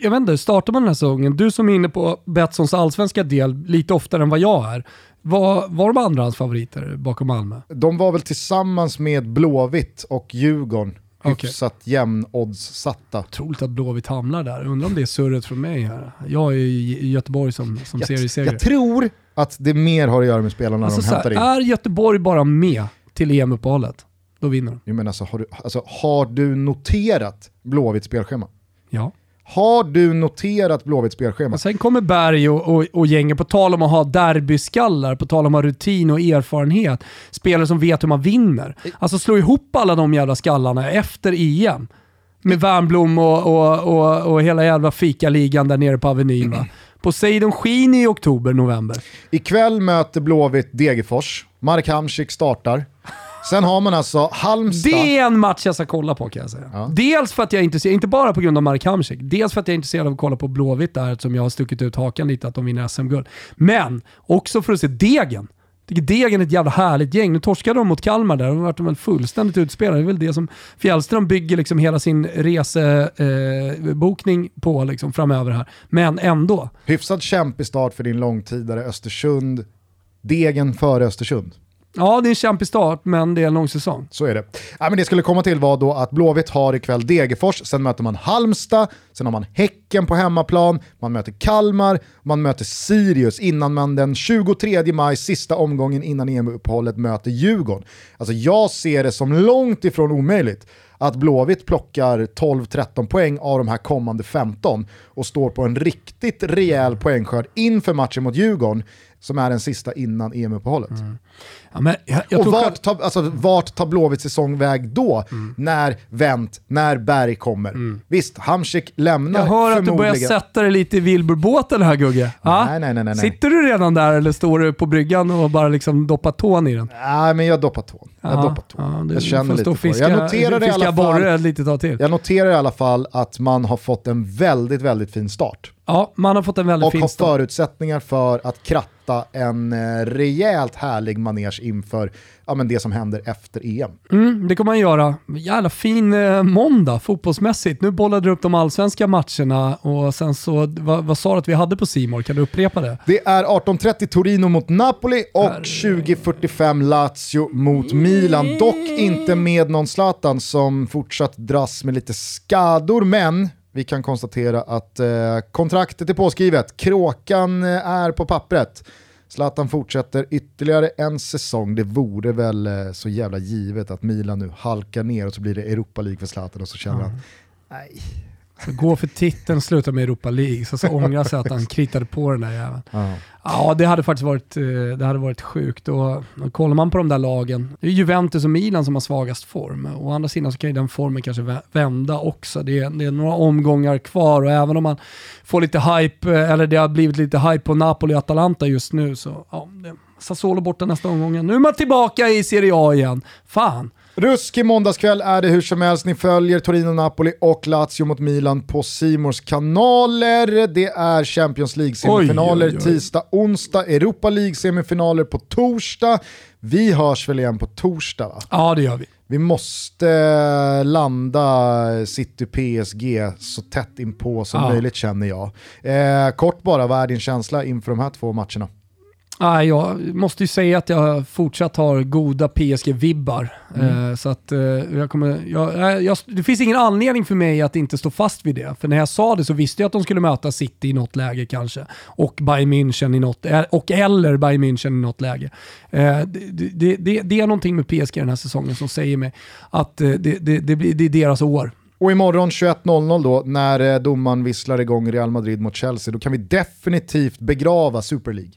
[0.01, 3.23] Jag vet inte, startar man den här säsongen, du som är inne på Betssons allsvenska
[3.23, 4.85] del lite oftare än vad jag är,
[5.23, 7.61] vad var de andra hans favoriter bakom Malmö?
[7.69, 11.93] De var väl tillsammans med Blåvitt och Djurgården hyfsat okay.
[11.93, 13.19] jämnoddssatta.
[13.19, 14.67] Otroligt att Blåvitt hamnar där.
[14.67, 16.13] Undrar om det är surret från mig här.
[16.29, 18.55] Jag är i Göteborg som, som jag, seriesegrare.
[18.55, 21.39] Jag tror att det mer har att göra med spelarna alltså, de hämtar in.
[21.39, 22.85] Är Göteborg bara med
[23.15, 24.06] till EM-uppehållet,
[24.41, 24.93] då vinner de.
[24.93, 28.49] Men alltså, har, du, alltså, har du noterat Blåvitts spelschema?
[28.91, 29.13] Ja.
[29.49, 31.55] Har du noterat Blåvitts spelschema?
[31.55, 35.27] Och sen kommer Berg och, och, och gänget, på tal om att ha derbyskallar, på
[35.27, 38.77] tal om att ha rutin och erfarenhet, spelare som vet hur man vinner.
[38.99, 41.89] Alltså slå ihop alla de jävla skallarna efter EM.
[42.43, 46.51] Med Wernbloom och, och, och, och hela jävla fikaligan där nere på Avenyn.
[46.51, 46.67] Va?
[47.01, 48.97] Poseidon skiner i oktober, november.
[49.31, 51.47] Ikväll möter Blåvitt Degerfors.
[51.59, 52.85] Mark Hamsik startar.
[53.51, 54.93] Sen har man alltså Halmstad.
[54.93, 56.71] Det är en match jag ska kolla på kan jag säga.
[56.73, 56.91] Ja.
[56.93, 59.61] Dels för att jag är intresserad, inte bara på grund av Mark Hamsik, dels för
[59.61, 61.97] att jag är intresserad av att kolla på Blåvitt där, som jag har stuckit ut
[61.97, 63.29] hakan lite att de vinner SM-guld.
[63.55, 65.49] Men också för att se Degen.
[65.89, 67.33] tycker Degen är ett jävla härligt gäng.
[67.33, 69.99] Nu torskade de mot Kalmar där, de vart väl fullständigt utspelade.
[69.99, 70.49] Det är väl det som
[70.79, 73.65] Fjällström bygger liksom hela sin resebokning
[74.45, 75.69] eh, på liksom framöver här.
[75.89, 76.71] Men ändå.
[76.85, 79.65] Hyfsad kämpig start för din långtidare Östersund.
[80.23, 81.55] Degen före Östersund.
[81.97, 84.09] Ja, det är en kämpig start, men det är en lång säsong.
[84.11, 84.45] Så är det.
[84.79, 88.03] Ja, men det skulle komma till var då att Blåvitt har ikväll Degerfors, sen möter
[88.03, 93.75] man Halmstad, sen har man Häcken på hemmaplan, man möter Kalmar, man möter Sirius innan
[93.75, 97.85] man den 23 maj, sista omgången innan EM-uppehållet, möter Djurgården.
[98.17, 100.67] Alltså jag ser det som långt ifrån omöjligt
[100.99, 106.43] att Blåvitt plockar 12-13 poäng av de här kommande 15 och står på en riktigt
[106.43, 108.85] rejäl poängskörd inför matchen mot Djurgården
[109.27, 110.91] som är den sista innan EM-uppehållet.
[110.91, 111.19] Mm.
[111.73, 115.25] Ja, jag, jag och vart, tar, alltså, vart tar Blåvitts säsong väg då?
[115.31, 115.55] Mm.
[115.59, 117.71] När Wendt, när Berg kommer?
[117.71, 118.01] Mm.
[118.09, 122.31] Visst, Hamsik lämnar Jag hör att du börjar sätta dig lite i Wilburbåten här Gugge.
[122.43, 125.69] Nej, nej, nej, nej, Sitter du redan där eller står du på bryggan och bara
[125.69, 126.91] liksom doppar tån i den?
[127.03, 128.09] Nej, men jag doppar tån.
[128.21, 129.09] Jag, ja, doppar tån.
[129.09, 131.97] Ja, jag känner lite fiska, Jag noterar i alla fall, lite tag till.
[132.01, 135.73] Jag noterar i alla fall att man har fått en väldigt, väldigt fin start.
[135.87, 137.03] Ja, man har fått en väldigt och fin.
[137.03, 142.13] Och har förutsättningar för att kratta en eh, rejält härlig manege inför
[142.47, 143.91] ja, men det som händer efter EM.
[144.13, 145.15] Mm, det kommer man göra.
[145.37, 147.83] Jävla fin eh, måndag fotbollsmässigt.
[147.83, 151.49] Nu bollade du upp de allsvenska matcherna och sen så, vad, vad sa du att
[151.49, 152.23] vi hade på Simor?
[152.23, 152.99] Kan du upprepa det?
[153.07, 158.59] Det är 18.30 Torino mot Napoli och 20.45 Lazio mot Milan.
[158.59, 164.63] Dock inte med någon Zlatan som fortsatt dras med lite skador, men vi kan konstatera
[164.63, 168.85] att eh, kontraktet är påskrivet, kråkan eh, är på pappret.
[169.29, 171.75] Zlatan fortsätter ytterligare en säsong.
[171.75, 175.55] Det vore väl eh, så jävla givet att Milan nu halkar ner och så blir
[175.55, 177.11] det Europa League för Zlatan och så känner mm.
[177.11, 177.21] han,
[177.69, 178.03] nej,
[178.65, 182.31] gå för titeln, sluta med Europa League, så, så ångrar sig att han kritade på
[182.31, 182.83] den där jäveln.
[182.91, 183.13] Ja.
[183.45, 185.89] ja, det hade faktiskt varit, eh, det hade varit sjukt.
[185.89, 189.01] Och, och kollar man på de där lagen, det är Juventus och Milan som har
[189.01, 189.89] svagast form.
[189.97, 192.63] Å andra sidan så kan ju den formen kanske vända också.
[192.63, 194.97] Det är, det är några omgångar kvar och även om man
[195.45, 198.93] får lite hype, eh, eller det har blivit lite hype på Napoli och Atalanta just
[198.93, 201.47] nu, så ja, det, Sassuolo borta nästa omgång.
[201.47, 203.23] Nu är man tillbaka i Serie A igen.
[203.47, 203.91] Fan.
[204.19, 206.05] Ruskig måndagskväll är det hur som helst.
[206.07, 210.67] Ni följer Torino, Napoli och Lazio mot Milan på Simors kanaler.
[210.67, 216.19] Det är Champions League-semifinaler tisdag, onsdag, Europa League-semifinaler på torsdag.
[216.61, 218.41] Vi hörs väl igen på torsdag va?
[218.51, 219.07] Ja det gör vi.
[219.27, 224.69] Vi måste eh, landa City PSG så tätt inpå som ja.
[224.69, 225.51] möjligt känner jag.
[225.83, 228.69] Eh, kort bara, vad är din känsla inför de här två matcherna?
[229.39, 233.49] Ah, jag måste ju säga att jag fortsatt har goda PSG-vibbar.
[233.75, 234.17] Mm.
[234.17, 234.53] Så att
[234.95, 238.55] jag kommer, jag, jag, det finns ingen anledning för mig att inte stå fast vid
[238.55, 238.75] det.
[238.81, 241.17] För när jag sa det så visste jag att de skulle möta City i något
[241.17, 241.87] läge kanske.
[242.05, 245.51] Och Bayern München i något, eh, och eller Bayern München i något läge.
[245.95, 249.33] Uh, det, det, det, det, är någonting med PSG den här säsongen som säger mig
[249.71, 251.71] att det, det, det, är deras år.
[251.99, 256.39] Och imorgon 21.00 då, när domaren visslar igång Real Madrid mot Chelsea, då kan vi
[256.39, 258.53] definitivt begrava Super League.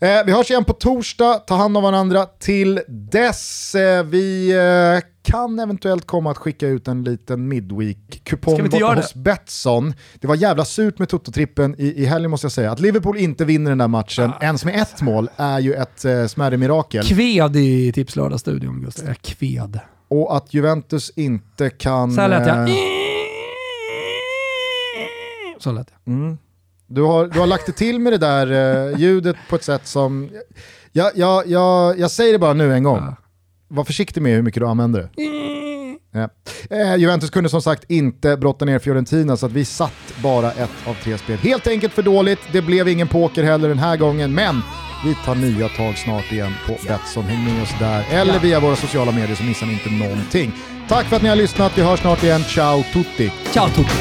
[0.00, 3.74] Eh, vi hörs igen på torsdag, ta hand om varandra till dess.
[3.74, 9.94] Eh, vi eh, kan eventuellt komma att skicka ut en liten midweek-kupong hos Betsson.
[10.14, 12.72] Det var jävla surt med Toto-trippen i, i helgen måste jag säga.
[12.72, 14.44] Att Liverpool inte vinner den där matchen, ah.
[14.44, 17.04] ens med ett mål, är ju ett eh, smärre mirakel.
[17.04, 19.14] Kved i Tipslördag-studion, Gustav.
[19.14, 19.80] Kved.
[20.08, 22.12] Och att Juventus inte kan...
[22.12, 22.68] Så lät jag.
[22.68, 22.74] Eh,
[25.58, 26.14] Så lät jag.
[26.14, 26.38] Mm.
[26.90, 28.52] Du har, du har lagt det till med det där
[28.90, 30.30] eh, ljudet på ett sätt som...
[30.92, 32.96] Jag, jag, jag, jag säger det bara nu en gång.
[32.96, 33.16] Ja.
[33.68, 35.08] Var försiktig med hur mycket du använder det.
[36.12, 36.28] Ja.
[36.76, 40.70] Eh, Juventus kunde som sagt inte brotta ner Fiorentina så att vi satt bara ett
[40.86, 41.38] av tre spel.
[41.38, 44.60] Helt enkelt för dåligt, det blev ingen poker heller den här gången, men
[45.04, 47.24] vi tar nya tag snart igen på Betsson.
[47.24, 48.40] Häng med oss där, eller ja.
[48.40, 50.52] via våra sociala medier så missar ni inte någonting.
[50.88, 52.40] Tack för att ni har lyssnat, vi hörs snart igen.
[52.42, 53.32] Ciao tutti!
[53.52, 53.92] Ciao tutti!